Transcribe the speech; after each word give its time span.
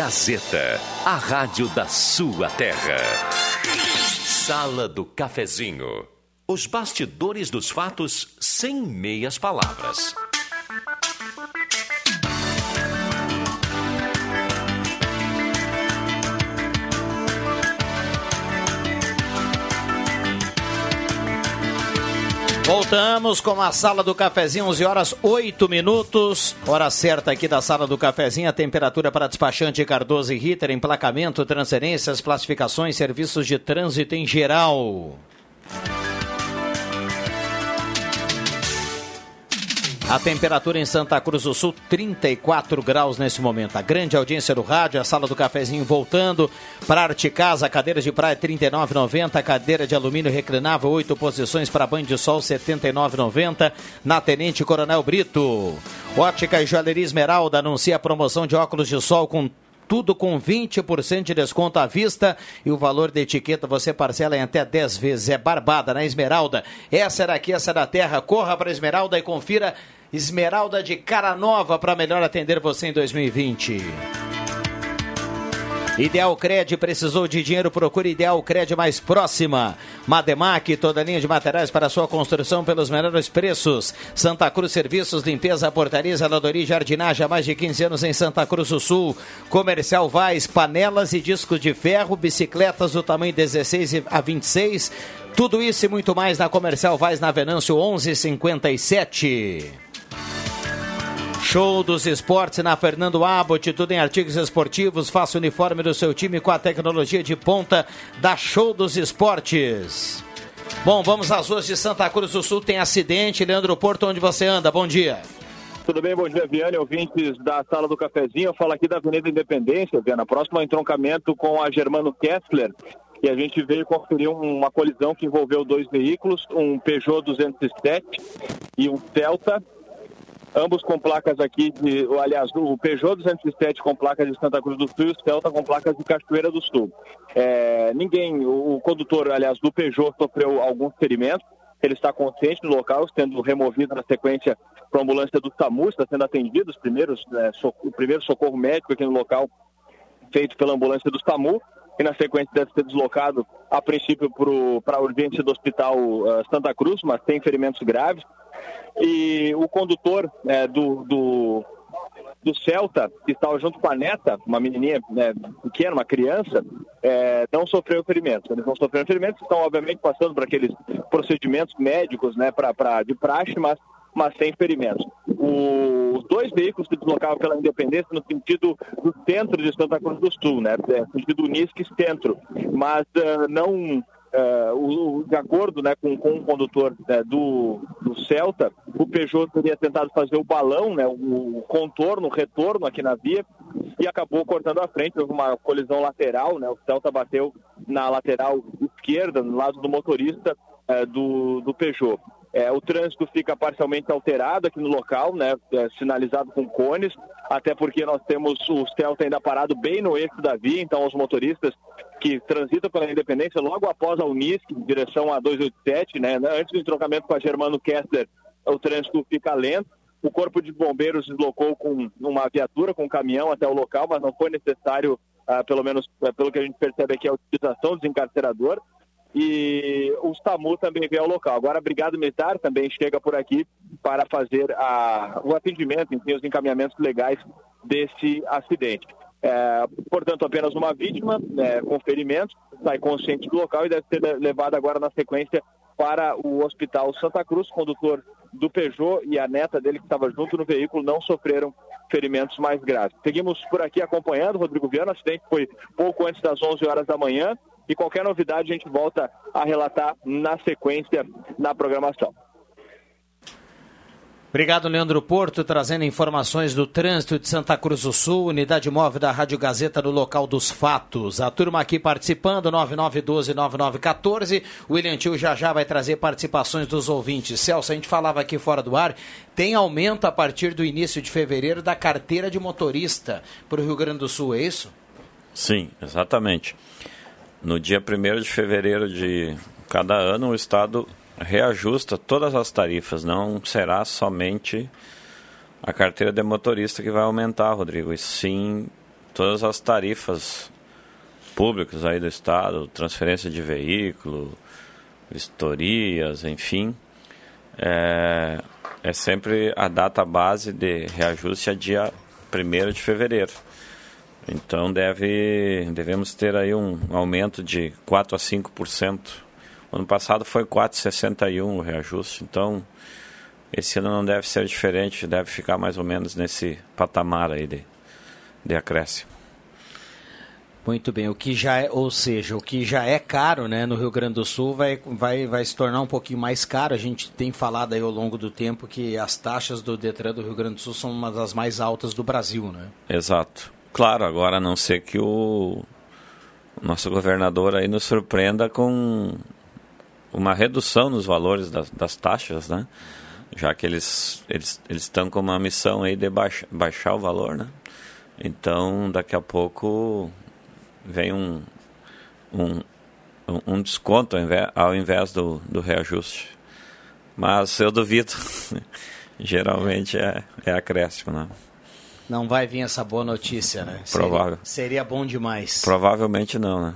Gazeta, 0.00 0.80
a 1.04 1.16
rádio 1.16 1.68
da 1.68 1.86
sua 1.86 2.48
terra. 2.48 2.96
Sala 4.24 4.88
do 4.88 5.04
Cafezinho. 5.04 6.08
Os 6.48 6.64
bastidores 6.66 7.50
dos 7.50 7.68
fatos 7.68 8.34
sem 8.40 8.80
meias 8.80 9.36
palavras. 9.36 10.14
Voltamos 22.70 23.40
com 23.40 23.60
a 23.60 23.72
sala 23.72 24.00
do 24.00 24.14
cafezinho, 24.14 24.66
11 24.66 24.84
horas 24.84 25.14
8 25.24 25.68
minutos. 25.68 26.54
Hora 26.64 26.88
certa 26.88 27.32
aqui 27.32 27.48
da 27.48 27.60
sala 27.60 27.84
do 27.84 27.98
cafezinho. 27.98 28.48
A 28.48 28.52
temperatura 28.52 29.10
para 29.10 29.26
despachante 29.26 29.84
Cardoso 29.84 30.32
e 30.32 30.38
Ritter, 30.38 30.70
emplacamento, 30.70 31.44
transferências, 31.44 32.20
classificações, 32.20 32.94
serviços 32.94 33.44
de 33.44 33.58
trânsito 33.58 34.14
em 34.14 34.24
geral. 34.24 35.18
A 40.10 40.18
temperatura 40.18 40.76
em 40.76 40.84
Santa 40.84 41.20
Cruz 41.20 41.44
do 41.44 41.54
Sul, 41.54 41.72
34 41.88 42.82
graus 42.82 43.16
nesse 43.16 43.40
momento. 43.40 43.76
A 43.76 43.80
grande 43.80 44.16
audiência 44.16 44.52
do 44.52 44.60
rádio, 44.60 45.00
a 45.00 45.04
sala 45.04 45.28
do 45.28 45.36
cafezinho 45.36 45.84
voltando. 45.84 46.50
Para 46.84 47.02
Arte 47.02 47.30
Casa, 47.30 47.68
cadeira 47.68 48.02
de 48.02 48.10
praia 48.10 48.34
39,90. 48.34 49.40
Cadeira 49.40 49.86
de 49.86 49.94
alumínio 49.94 50.32
reclinável, 50.32 50.90
8 50.90 51.14
posições 51.14 51.70
para 51.70 51.86
banho 51.86 52.04
de 52.04 52.18
sol 52.18 52.40
79,90. 52.40 53.70
Na 54.04 54.20
Tenente 54.20 54.64
Coronel 54.64 55.00
Brito. 55.00 55.78
Ótica 56.16 56.60
e 56.60 56.66
Joalheria 56.66 57.04
Esmeralda 57.04 57.60
anuncia 57.60 57.94
a 57.94 58.00
promoção 58.00 58.48
de 58.48 58.56
óculos 58.56 58.88
de 58.88 59.00
sol 59.00 59.28
com 59.28 59.48
tudo 59.86 60.12
com 60.12 60.40
20% 60.40 61.22
de 61.22 61.34
desconto 61.34 61.78
à 61.78 61.86
vista 61.86 62.36
e 62.64 62.70
o 62.70 62.76
valor 62.76 63.10
da 63.10 63.20
etiqueta 63.20 63.66
você 63.66 63.92
parcela 63.92 64.36
em 64.36 64.40
até 64.40 64.64
10 64.64 64.96
vezes. 64.96 65.28
É 65.28 65.38
barbada 65.38 65.94
na 65.94 66.04
Esmeralda. 66.04 66.64
Essa 66.90 67.22
era 67.22 67.34
aqui, 67.34 67.52
essa 67.52 67.70
é 67.70 67.74
da 67.74 67.86
terra. 67.86 68.20
Corra 68.20 68.56
para 68.56 68.70
Esmeralda 68.72 69.16
e 69.16 69.22
confira 69.22 69.74
Esmeralda 70.12 70.82
de 70.82 70.96
cara 70.96 71.36
nova 71.36 71.78
para 71.78 71.94
melhor 71.94 72.22
atender 72.22 72.58
você 72.58 72.88
em 72.88 72.92
2020. 72.92 73.80
Ideal 75.98 76.34
Cred 76.34 76.76
precisou 76.78 77.28
de 77.28 77.42
dinheiro, 77.42 77.70
procure 77.70 78.10
Ideal 78.10 78.42
Cred 78.42 78.74
mais 78.74 78.98
próxima. 78.98 79.76
Mademac, 80.06 80.74
toda 80.78 81.02
linha 81.02 81.20
de 81.20 81.28
materiais 81.28 81.70
para 81.70 81.90
sua 81.90 82.08
construção 82.08 82.64
pelos 82.64 82.88
melhores 82.88 83.28
preços. 83.28 83.92
Santa 84.14 84.50
Cruz 84.50 84.72
Serviços, 84.72 85.22
limpeza, 85.22 85.70
portaria, 85.70 86.16
zeladoria 86.16 86.62
e 86.62 86.66
jardinagem 86.66 87.24
há 87.24 87.28
mais 87.28 87.44
de 87.44 87.54
15 87.54 87.84
anos 87.84 88.02
em 88.02 88.14
Santa 88.14 88.46
Cruz 88.46 88.70
do 88.70 88.80
Sul. 88.80 89.16
Comercial 89.50 90.08
Vaz, 90.08 90.46
panelas 90.46 91.12
e 91.12 91.20
discos 91.20 91.60
de 91.60 91.74
ferro, 91.74 92.16
bicicletas 92.16 92.92
do 92.92 93.02
tamanho 93.02 93.32
16 93.32 94.02
a 94.06 94.20
26. 94.20 94.90
Tudo 95.36 95.62
isso 95.62 95.84
e 95.84 95.88
muito 95.88 96.16
mais 96.16 96.38
na 96.38 96.48
Comercial 96.48 96.96
Vaz 96.96 97.20
na 97.20 97.30
Venâncio 97.30 97.76
1157. 97.76 99.89
Show 101.50 101.82
dos 101.82 102.06
esportes 102.06 102.62
na 102.62 102.76
Fernando 102.76 103.24
Abbott, 103.24 103.72
tudo 103.72 103.90
em 103.90 103.98
artigos 103.98 104.36
esportivos. 104.36 105.10
Faça 105.10 105.36
o 105.36 105.40
uniforme 105.40 105.82
do 105.82 105.92
seu 105.92 106.14
time 106.14 106.38
com 106.38 106.52
a 106.52 106.60
tecnologia 106.60 107.24
de 107.24 107.34
ponta 107.34 107.84
da 108.20 108.36
Show 108.36 108.72
dos 108.72 108.96
Esportes. 108.96 110.22
Bom, 110.84 111.02
vamos 111.02 111.32
às 111.32 111.48
ruas 111.48 111.66
de 111.66 111.76
Santa 111.76 112.08
Cruz 112.08 112.30
do 112.30 112.42
Sul. 112.44 112.60
Tem 112.60 112.78
acidente. 112.78 113.44
Leandro 113.44 113.76
Porto, 113.76 114.06
onde 114.06 114.20
você 114.20 114.46
anda? 114.46 114.70
Bom 114.70 114.86
dia. 114.86 115.18
Tudo 115.84 116.00
bem, 116.00 116.14
bom 116.14 116.28
dia, 116.28 116.46
Viana, 116.46 116.78
ouvintes 116.78 117.36
da 117.42 117.64
Sala 117.68 117.88
do 117.88 117.96
Cafezinho. 117.96 118.50
Eu 118.50 118.54
falo 118.54 118.72
aqui 118.72 118.86
da 118.86 118.98
Avenida 118.98 119.28
Independência, 119.28 120.00
Viana, 120.00 120.24
próximo 120.24 120.58
ao 120.58 120.62
entroncamento 120.62 121.34
com 121.34 121.60
a 121.60 121.68
Germano 121.68 122.12
Kessler. 122.12 122.72
E 123.24 123.28
a 123.28 123.34
gente 123.34 123.60
veio 123.64 123.84
conferir 123.84 124.30
uma 124.30 124.70
colisão 124.70 125.16
que 125.16 125.26
envolveu 125.26 125.64
dois 125.64 125.88
veículos, 125.90 126.46
um 126.52 126.78
Peugeot 126.78 127.22
207 127.22 128.06
e 128.78 128.88
um 128.88 128.96
Celta 129.12 129.60
ambos 130.54 130.82
com 130.82 130.98
placas 130.98 131.38
aqui 131.40 131.70
de, 131.70 132.06
aliás, 132.18 132.50
o 132.54 132.76
Peugeot 132.76 133.16
207 133.16 133.82
com 133.82 133.94
placas 133.94 134.28
de 134.28 134.38
Santa 134.38 134.60
Cruz 134.60 134.76
do 134.78 134.88
Sul 134.88 135.06
e 135.06 135.10
o 135.10 135.14
Celta 135.24 135.50
com 135.50 135.62
placas 135.62 135.96
de 135.96 136.04
Cachoeira 136.04 136.50
do 136.50 136.60
Sul. 136.62 136.92
É, 137.34 137.92
ninguém, 137.94 138.44
o 138.44 138.80
condutor, 138.80 139.30
aliás, 139.30 139.58
do 139.60 139.72
Peugeot 139.72 140.14
sofreu 140.20 140.60
alguns 140.60 140.94
ferimentos, 140.98 141.46
ele 141.82 141.94
está 141.94 142.12
consciente 142.12 142.60
no 142.62 142.76
local, 142.76 143.06
sendo 143.16 143.40
removido 143.40 143.94
na 143.94 144.02
sequência 144.02 144.56
para 144.90 145.00
a 145.00 145.02
ambulância 145.02 145.40
do 145.40 145.52
SAMU, 145.58 145.88
está 145.88 146.04
sendo 146.08 146.24
atendido 146.24 146.70
os 146.70 146.76
primeiros, 146.76 147.24
é, 147.34 147.52
so, 147.52 147.72
o 147.82 147.90
primeiro 147.90 148.22
socorro 148.22 148.56
médico 148.56 148.92
aqui 148.92 149.04
no 149.04 149.12
local 149.12 149.48
feito 150.32 150.56
pela 150.56 150.74
ambulância 150.74 151.10
do 151.10 151.20
SAMU 151.20 151.60
e 152.00 152.02
na 152.02 152.14
sequência 152.14 152.48
deve 152.54 152.72
ser 152.72 152.82
deslocado 152.82 153.46
a 153.70 153.82
princípio 153.82 154.30
para 154.82 154.96
a 154.96 155.02
urgência 155.02 155.42
do 155.42 155.52
Hospital 155.52 155.98
uh, 155.98 156.42
Santa 156.50 156.74
Cruz, 156.74 157.02
mas 157.04 157.20
tem 157.26 157.38
ferimentos 157.42 157.82
graves. 157.82 158.24
E 158.98 159.54
o 159.54 159.68
condutor 159.68 160.30
é, 160.48 160.66
do, 160.66 161.04
do, 161.04 161.64
do, 162.42 162.54
Celta, 162.54 163.12
que 163.26 163.32
estava 163.32 163.58
junto 163.58 163.78
com 163.78 163.90
a 163.90 163.94
neta, 163.94 164.38
uma 164.46 164.58
menininha 164.58 164.98
né, 165.10 165.34
pequena, 165.62 165.92
uma 165.92 166.04
criança, 166.04 166.64
é, 167.02 167.46
não 167.52 167.66
sofreu 167.66 168.02
ferimentos. 168.02 168.50
Eles 168.50 168.64
não 168.64 168.74
sofreram 168.74 169.06
ferimentos, 169.06 169.42
estão 169.42 169.58
obviamente 169.58 169.98
passando 169.98 170.34
por 170.34 170.44
aqueles 170.44 170.74
procedimentos 171.10 171.74
médicos 171.78 172.34
né, 172.34 172.50
pra, 172.50 172.72
pra, 172.72 173.02
de 173.02 173.14
praxe, 173.14 173.58
mas 173.58 173.78
mas 174.14 174.34
sem 174.36 174.52
ferimentos. 174.52 175.04
Os 175.26 176.24
dois 176.28 176.50
veículos 176.52 176.88
se 176.88 176.96
deslocavam 176.96 177.38
pela 177.38 177.56
Independência 177.56 178.08
no 178.12 178.22
sentido 178.30 178.76
do 179.02 179.14
centro 179.28 179.62
de 179.62 179.74
Santa 179.74 179.98
Cruz 179.98 180.18
do 180.18 180.30
Sul, 180.42 180.60
né? 180.60 180.76
No 180.76 180.94
é, 180.94 181.06
sentido 181.12 181.44
Unisque 181.44 181.84
centro, 181.98 182.36
mas 182.72 183.02
uh, 183.16 183.48
não 183.48 184.02
Uh, 184.32 184.76
o, 184.76 185.24
de 185.24 185.34
acordo 185.34 185.82
né, 185.82 185.96
com, 186.00 186.16
com 186.16 186.34
o 186.34 186.44
condutor 186.44 186.94
né, 187.08 187.20
do, 187.24 187.80
do 188.00 188.16
Celta, 188.26 188.70
o 188.94 189.04
Peugeot 189.04 189.50
teria 189.50 189.76
tentado 189.76 190.08
fazer 190.14 190.36
o 190.36 190.44
balão, 190.44 190.94
né, 190.94 191.04
o 191.04 191.64
contorno, 191.66 192.28
o 192.28 192.30
retorno 192.30 192.86
aqui 192.86 193.02
na 193.02 193.16
via, 193.16 193.44
e 193.98 194.06
acabou 194.06 194.46
cortando 194.46 194.78
a 194.78 194.86
frente. 194.86 195.18
Houve 195.18 195.32
uma 195.32 195.56
colisão 195.56 196.00
lateral, 196.00 196.60
né, 196.60 196.68
o 196.68 196.78
Celta 196.86 197.10
bateu 197.10 197.52
na 197.88 198.08
lateral 198.08 198.62
esquerda, 198.80 199.42
no 199.42 199.56
lado 199.56 199.80
do 199.80 199.88
motorista 199.88 200.56
uh, 200.88 201.04
do, 201.06 201.60
do 201.62 201.74
Peugeot. 201.74 202.20
É, 202.52 202.70
o 202.72 202.80
trânsito 202.80 203.28
fica 203.32 203.56
parcialmente 203.56 204.10
alterado 204.10 204.66
aqui 204.66 204.80
no 204.80 204.88
local, 204.88 205.34
né, 205.34 205.54
é, 205.72 205.88
sinalizado 205.98 206.50
com 206.50 206.68
cones, 206.68 207.14
até 207.48 207.74
porque 207.74 208.04
nós 208.04 208.20
temos 208.26 208.58
o 208.68 208.84
Celta 208.98 209.22
ainda 209.24 209.40
parado 209.40 209.76
bem 209.76 210.02
no 210.02 210.16
eixo 210.16 210.40
da 210.42 210.56
via, 210.56 210.82
então 210.82 211.06
os 211.06 211.14
motoristas 211.14 211.72
que 212.20 212.40
transitam 212.40 212.90
pela 212.90 213.10
Independência 213.10 213.60
logo 213.60 213.86
após 213.86 214.18
a 214.18 214.24
Unisc, 214.24 214.64
em 214.70 214.82
direção 214.82 215.32
a 215.32 215.38
287, 215.38 216.18
né, 216.18 216.38
antes 216.42 216.72
do 216.72 216.78
entrocamento 216.78 217.26
com 217.26 217.34
a 217.34 217.40
Germano 217.40 217.78
Kessler, 217.78 218.28
o 218.66 218.78
trânsito 218.78 219.24
fica 219.28 219.54
lento. 219.54 219.88
O 220.22 220.30
Corpo 220.30 220.60
de 220.60 220.70
Bombeiros 220.70 221.26
deslocou 221.26 221.74
com 221.74 222.10
uma 222.20 222.48
viatura, 222.52 222.92
com 222.92 223.04
um 223.04 223.08
caminhão 223.08 223.50
até 223.50 223.66
o 223.66 223.72
local, 223.72 224.06
mas 224.08 224.20
não 224.20 224.32
foi 224.34 224.50
necessário, 224.50 225.18
ah, 225.46 225.64
pelo 225.64 225.82
menos 225.82 226.06
ah, 226.22 226.32
pelo 226.32 226.52
que 226.52 226.58
a 226.58 226.62
gente 226.62 226.76
percebe 226.78 227.14
aqui, 227.14 227.26
a 227.26 227.32
utilização 227.32 227.92
do 227.92 228.00
desencarcerador 228.00 228.82
e 229.34 230.12
o 230.22 230.34
SAMU 230.34 230.76
também 230.76 231.08
veio 231.08 231.22
ao 231.22 231.28
local. 231.28 231.56
Agora 231.56 231.78
a 231.78 231.82
Brigada 231.82 232.18
Militar 232.18 232.58
também 232.58 232.90
chega 232.90 233.20
por 233.20 233.34
aqui 233.34 233.66
para 234.02 234.26
fazer 234.30 234.72
a, 234.72 235.40
o 235.44 235.54
atendimento, 235.54 236.14
enfim, 236.14 236.34
os 236.34 236.44
encaminhamentos 236.44 236.96
legais 236.98 237.38
desse 237.84 238.42
acidente. 238.46 239.06
É, 239.42 239.84
portanto, 240.10 240.44
apenas 240.44 240.74
uma 240.74 240.92
vítima 240.92 241.40
é, 241.58 241.80
com 241.80 241.98
ferimentos, 242.00 242.54
sai 242.84 242.98
consciente 242.98 243.48
do 243.48 243.56
local 243.56 243.86
e 243.86 243.88
deve 243.88 244.04
ser 244.12 244.20
levada 244.38 244.76
agora 244.76 244.98
na 244.98 245.10
sequência 245.10 245.62
para 245.96 246.36
o 246.36 246.64
Hospital 246.64 247.14
Santa 247.14 247.44
Cruz. 247.44 247.68
O 247.70 247.74
condutor 247.74 248.24
do 248.52 248.68
Peugeot 248.68 249.22
e 249.24 249.38
a 249.38 249.46
neta 249.46 249.80
dele 249.80 249.98
que 249.98 250.04
estava 250.04 250.30
junto 250.30 250.56
no 250.56 250.64
veículo 250.64 251.02
não 251.02 251.20
sofreram 251.22 251.72
ferimentos 252.10 252.58
mais 252.58 252.80
graves. 252.82 253.16
Seguimos 253.24 253.58
por 253.70 253.80
aqui 253.80 254.02
acompanhando, 254.02 254.58
Rodrigo 254.58 254.88
Viana, 254.88 255.12
o 255.12 255.14
acidente 255.14 255.44
foi 255.48 255.68
pouco 255.96 256.26
antes 256.26 256.42
das 256.42 256.60
11 256.60 256.86
horas 256.86 257.06
da 257.06 257.16
manhã, 257.16 257.56
e 257.90 257.94
qualquer 257.96 258.22
novidade 258.22 258.70
a 258.70 258.72
gente 258.72 258.88
volta 258.88 259.28
a 259.52 259.64
relatar 259.64 260.14
na 260.24 260.56
sequência 260.58 261.26
na 261.58 261.74
programação. 261.74 262.32
Obrigado, 264.48 264.86
Leandro 264.88 265.20
Porto, 265.20 265.64
trazendo 265.64 266.04
informações 266.04 266.72
do 266.72 266.86
trânsito 266.86 267.36
de 267.36 267.48
Santa 267.48 267.76
Cruz 267.76 268.02
do 268.02 268.12
Sul, 268.12 268.46
unidade 268.46 268.88
móvel 268.88 269.18
da 269.18 269.32
Rádio 269.32 269.58
Gazeta 269.58 270.00
no 270.02 270.10
local 270.10 270.46
dos 270.46 270.70
fatos. 270.70 271.40
A 271.40 271.50
turma 271.50 271.80
aqui 271.80 271.98
participando, 271.98 272.70
9912-9914. 272.70 274.62
O 274.88 274.94
William 274.94 275.16
Tio 275.16 275.36
já 275.36 275.56
já 275.56 275.72
vai 275.72 275.84
trazer 275.84 276.14
participações 276.16 276.86
dos 276.86 277.08
ouvintes. 277.08 277.58
Celso, 277.58 277.90
a 277.90 277.94
gente 277.96 278.06
falava 278.06 278.40
aqui 278.40 278.56
fora 278.56 278.84
do 278.84 278.96
ar, 278.96 279.16
tem 279.54 279.74
aumento 279.74 280.26
a 280.26 280.32
partir 280.32 280.74
do 280.74 280.84
início 280.84 281.20
de 281.20 281.30
fevereiro 281.30 281.82
da 281.82 281.96
carteira 281.96 282.48
de 282.48 282.60
motorista 282.60 283.42
para 283.68 283.80
o 283.80 283.84
Rio 283.84 283.96
Grande 283.96 284.18
do 284.18 284.28
Sul, 284.28 284.54
é 284.54 284.62
isso? 284.62 284.92
Sim, 285.52 285.90
exatamente. 286.00 286.76
No 287.62 287.78
dia 287.78 288.00
1 288.02 288.40
de 288.40 288.50
fevereiro 288.50 289.06
de 289.06 289.54
cada 289.86 290.14
ano, 290.14 290.48
o 290.48 290.54
Estado 290.54 291.06
reajusta 291.38 292.16
todas 292.16 292.54
as 292.54 292.70
tarifas, 292.70 293.22
não 293.22 293.62
será 293.62 294.02
somente 294.02 294.88
a 295.82 295.92
carteira 295.92 296.32
de 296.32 296.42
motorista 296.42 297.02
que 297.02 297.10
vai 297.10 297.22
aumentar, 297.22 297.74
Rodrigo, 297.74 298.14
e 298.14 298.18
sim 298.18 298.88
todas 299.34 299.62
as 299.62 299.78
tarifas 299.78 300.72
públicas 301.54 302.02
aí 302.02 302.18
do 302.18 302.26
Estado, 302.26 302.88
transferência 302.88 303.50
de 303.50 303.60
veículo, 303.60 304.56
vistorias, 305.30 306.44
enfim, 306.44 306.96
é, 307.76 308.62
é 309.02 309.12
sempre 309.12 309.70
a 309.76 309.86
data 309.86 310.24
base 310.24 310.72
de 310.72 311.08
reajuste 311.08 311.68
a 311.68 311.74
dia 311.74 312.10
1 312.54 312.90
de 312.90 313.02
fevereiro. 313.02 313.52
Então 314.48 314.92
deve, 314.92 315.88
devemos 315.92 316.34
ter 316.34 316.56
aí 316.56 316.74
um 316.74 316.98
aumento 317.10 317.62
de 317.62 317.92
4 318.06 318.34
a 318.34 318.38
5%. 318.38 319.20
Ano 319.92 320.06
passado 320.06 320.44
foi 320.44 320.64
4,61 320.64 321.64
o 321.64 321.80
reajuste, 321.80 322.44
então 322.44 322.84
esse 323.72 323.98
ano 323.98 324.10
não 324.10 324.24
deve 324.24 324.48
ser 324.48 324.64
diferente, 324.64 325.26
deve 325.26 325.50
ficar 325.50 325.78
mais 325.78 325.98
ou 325.98 326.04
menos 326.04 326.34
nesse 326.34 326.78
patamar 326.96 327.50
aí 327.50 327.66
de, 327.66 327.84
de 328.64 328.74
acréscimo. 328.76 329.30
Muito 330.86 331.12
bem, 331.12 331.28
o 331.28 331.34
que 331.34 331.54
já 331.54 331.76
é, 331.76 331.90
ou 331.90 332.10
seja, 332.10 332.56
o 332.56 332.60
que 332.60 332.84
já 332.84 333.04
é 333.04 333.18
caro, 333.18 333.68
né, 333.68 333.84
no 333.84 333.94
Rio 333.94 334.10
Grande 334.10 334.34
do 334.34 334.44
Sul 334.44 334.74
vai, 334.74 334.98
vai, 335.04 335.46
vai 335.46 335.64
se 335.64 335.76
tornar 335.76 336.00
um 336.00 336.06
pouquinho 336.06 336.38
mais 336.38 336.64
caro. 336.64 336.94
A 336.94 336.98
gente 336.98 337.30
tem 337.30 337.52
falado 337.52 337.92
aí 337.92 338.00
ao 338.00 338.10
longo 338.10 338.38
do 338.38 338.50
tempo 338.50 338.86
que 338.86 339.16
as 339.18 339.36
taxas 339.36 339.82
do 339.82 339.96
Detran 339.96 340.32
do 340.32 340.42
Rio 340.42 340.54
Grande 340.54 340.76
do 340.76 340.80
Sul 340.80 340.94
são 340.94 341.10
uma 341.10 341.30
das 341.30 341.52
mais 341.52 341.80
altas 341.80 342.14
do 342.14 342.24
Brasil, 342.24 342.72
né? 342.72 342.88
Exato. 343.08 343.70
Claro, 343.92 344.24
agora 344.24 344.58
a 344.58 344.60
não 344.60 344.76
ser 344.76 345.00
que 345.00 345.18
o 345.18 345.84
nosso 346.80 347.10
governador 347.10 347.74
aí 347.74 347.88
nos 347.88 348.04
surpreenda 348.04 348.68
com 348.68 349.36
uma 350.32 350.54
redução 350.54 351.10
nos 351.10 351.26
valores 351.26 351.70
das, 351.70 351.90
das 351.90 352.16
taxas, 352.16 352.68
né? 352.68 352.86
Já 353.56 353.74
que 353.74 353.84
eles 353.84 354.44
eles 354.48 354.80
eles 354.88 355.02
estão 355.02 355.28
com 355.28 355.40
uma 355.40 355.58
missão 355.58 356.04
aí 356.04 356.14
de 356.14 356.30
baixar, 356.30 356.68
baixar 356.70 357.14
o 357.14 357.18
valor, 357.18 357.56
né? 357.56 357.68
Então, 358.42 359.10
daqui 359.10 359.36
a 359.36 359.40
pouco 359.40 360.30
vem 361.04 361.32
um, 361.32 361.62
um, 362.52 362.80
um 363.66 363.82
desconto 363.82 364.36
ao 364.36 364.42
invés, 364.42 364.68
ao 364.74 364.94
invés 364.94 365.32
do, 365.32 365.60
do 365.68 365.80
reajuste. 365.80 366.48
Mas 367.36 367.78
eu 367.80 367.90
duvido. 367.90 368.32
Geralmente 369.38 370.18
é, 370.18 370.44
é 370.64 370.72
acréscimo, 370.72 371.32
né? 371.32 371.48
Não 372.30 372.46
vai 372.46 372.64
vir 372.64 372.82
essa 372.82 373.02
boa 373.02 373.24
notícia, 373.24 373.84
né? 373.84 373.98
Provável. 374.12 374.60
Seria, 374.62 375.00
seria 375.00 375.04
bom 375.04 375.26
demais. 375.26 375.82
Provavelmente 375.82 376.60
não, 376.60 376.80
né? 376.80 376.94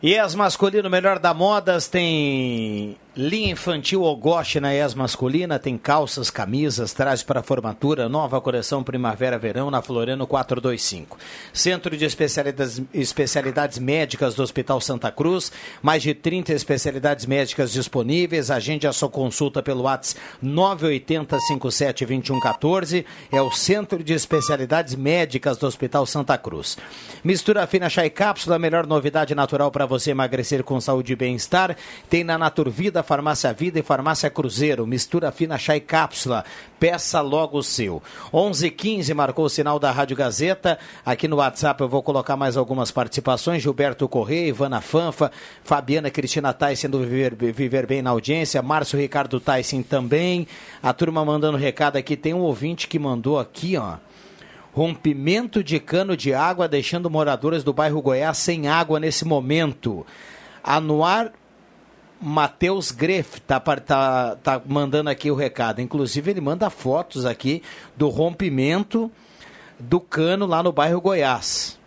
E 0.00 0.16
as 0.16 0.32
masculino 0.32 0.88
melhor 0.88 1.18
da 1.18 1.34
modas 1.34 1.88
tem 1.88 2.96
Linha 3.18 3.52
infantil 3.52 4.02
Ogoste 4.02 4.60
na 4.60 4.74
ES 4.74 4.94
masculina 4.94 5.58
tem 5.58 5.78
calças, 5.78 6.28
camisas, 6.28 6.92
trajes 6.92 7.22
para 7.22 7.42
formatura, 7.42 8.10
nova 8.10 8.38
coleção 8.42 8.84
primavera-verão 8.84 9.70
na 9.70 9.80
Floriano 9.80 10.26
425. 10.26 11.16
Centro 11.50 11.96
de 11.96 12.04
especialidades, 12.04 12.82
especialidades 12.92 13.78
médicas 13.78 14.34
do 14.34 14.42
Hospital 14.42 14.82
Santa 14.82 15.10
Cruz, 15.10 15.50
mais 15.80 16.02
de 16.02 16.12
30 16.12 16.52
especialidades 16.52 17.24
médicas 17.24 17.72
disponíveis. 17.72 18.50
Agende 18.50 18.86
a 18.86 18.92
sua 18.92 19.08
consulta 19.08 19.62
pelo 19.62 19.84
WhatsApp 19.84 20.20
980572114. 20.44 23.06
É 23.32 23.40
o 23.40 23.50
Centro 23.50 24.04
de 24.04 24.12
Especialidades 24.12 24.94
Médicas 24.94 25.56
do 25.56 25.66
Hospital 25.66 26.04
Santa 26.04 26.36
Cruz. 26.36 26.76
Mistura 27.24 27.66
fina 27.66 27.88
chá 27.88 28.04
e 28.04 28.10
cápsula, 28.10 28.58
melhor 28.58 28.86
novidade 28.86 29.34
natural 29.34 29.70
para 29.70 29.86
você 29.86 30.10
emagrecer 30.10 30.62
com 30.62 30.78
saúde 30.82 31.14
e 31.14 31.16
bem-estar. 31.16 31.74
Tem 32.10 32.22
na 32.22 32.36
Naturvida 32.36 33.05
Farmácia 33.06 33.52
Vida 33.52 33.78
e 33.78 33.82
Farmácia 33.82 34.28
Cruzeiro. 34.28 34.86
Mistura 34.86 35.32
fina 35.32 35.56
chá 35.56 35.76
e 35.76 35.80
cápsula. 35.80 36.44
Peça 36.78 37.20
logo 37.20 37.56
o 37.58 37.62
seu. 37.62 38.02
11:15 38.32 39.14
marcou 39.14 39.46
o 39.46 39.48
sinal 39.48 39.78
da 39.78 39.90
Rádio 39.90 40.16
Gazeta. 40.16 40.78
Aqui 41.04 41.26
no 41.26 41.36
WhatsApp 41.36 41.80
eu 41.80 41.88
vou 41.88 42.02
colocar 42.02 42.36
mais 42.36 42.56
algumas 42.56 42.90
participações. 42.90 43.62
Gilberto 43.62 44.08
Correia, 44.08 44.48
Ivana 44.48 44.80
Fanfa, 44.80 45.30
Fabiana 45.64 46.10
Cristina 46.10 46.52
Tyson 46.52 46.90
do 46.90 46.98
Viver, 46.98 47.34
Viver 47.34 47.86
Bem 47.86 48.02
na 48.02 48.10
audiência, 48.10 48.60
Márcio 48.60 48.98
Ricardo 48.98 49.40
Tyson 49.40 49.82
também. 49.82 50.46
A 50.82 50.92
turma 50.92 51.24
mandando 51.24 51.56
recado 51.56 51.96
aqui. 51.96 52.16
Tem 52.16 52.34
um 52.34 52.40
ouvinte 52.40 52.88
que 52.88 52.98
mandou 52.98 53.38
aqui, 53.38 53.76
ó 53.76 53.96
rompimento 54.76 55.64
de 55.64 55.80
cano 55.80 56.14
de 56.14 56.34
água, 56.34 56.68
deixando 56.68 57.08
moradores 57.08 57.64
do 57.64 57.72
bairro 57.72 58.02
Goiás 58.02 58.36
sem 58.36 58.68
água 58.68 59.00
nesse 59.00 59.24
momento. 59.24 60.04
Anuar 60.62 61.32
Matheus 62.20 62.90
Greff 62.90 63.40
tá, 63.40 63.60
tá, 63.60 64.36
tá 64.36 64.62
mandando 64.64 65.10
aqui 65.10 65.30
o 65.30 65.34
recado. 65.34 65.80
Inclusive, 65.80 66.30
ele 66.30 66.40
manda 66.40 66.70
fotos 66.70 67.26
aqui 67.26 67.62
do 67.96 68.08
rompimento 68.08 69.10
do 69.78 70.00
cano 70.00 70.46
lá 70.46 70.62
no 70.62 70.72
bairro 70.72 71.00
Goiás. 71.00 71.78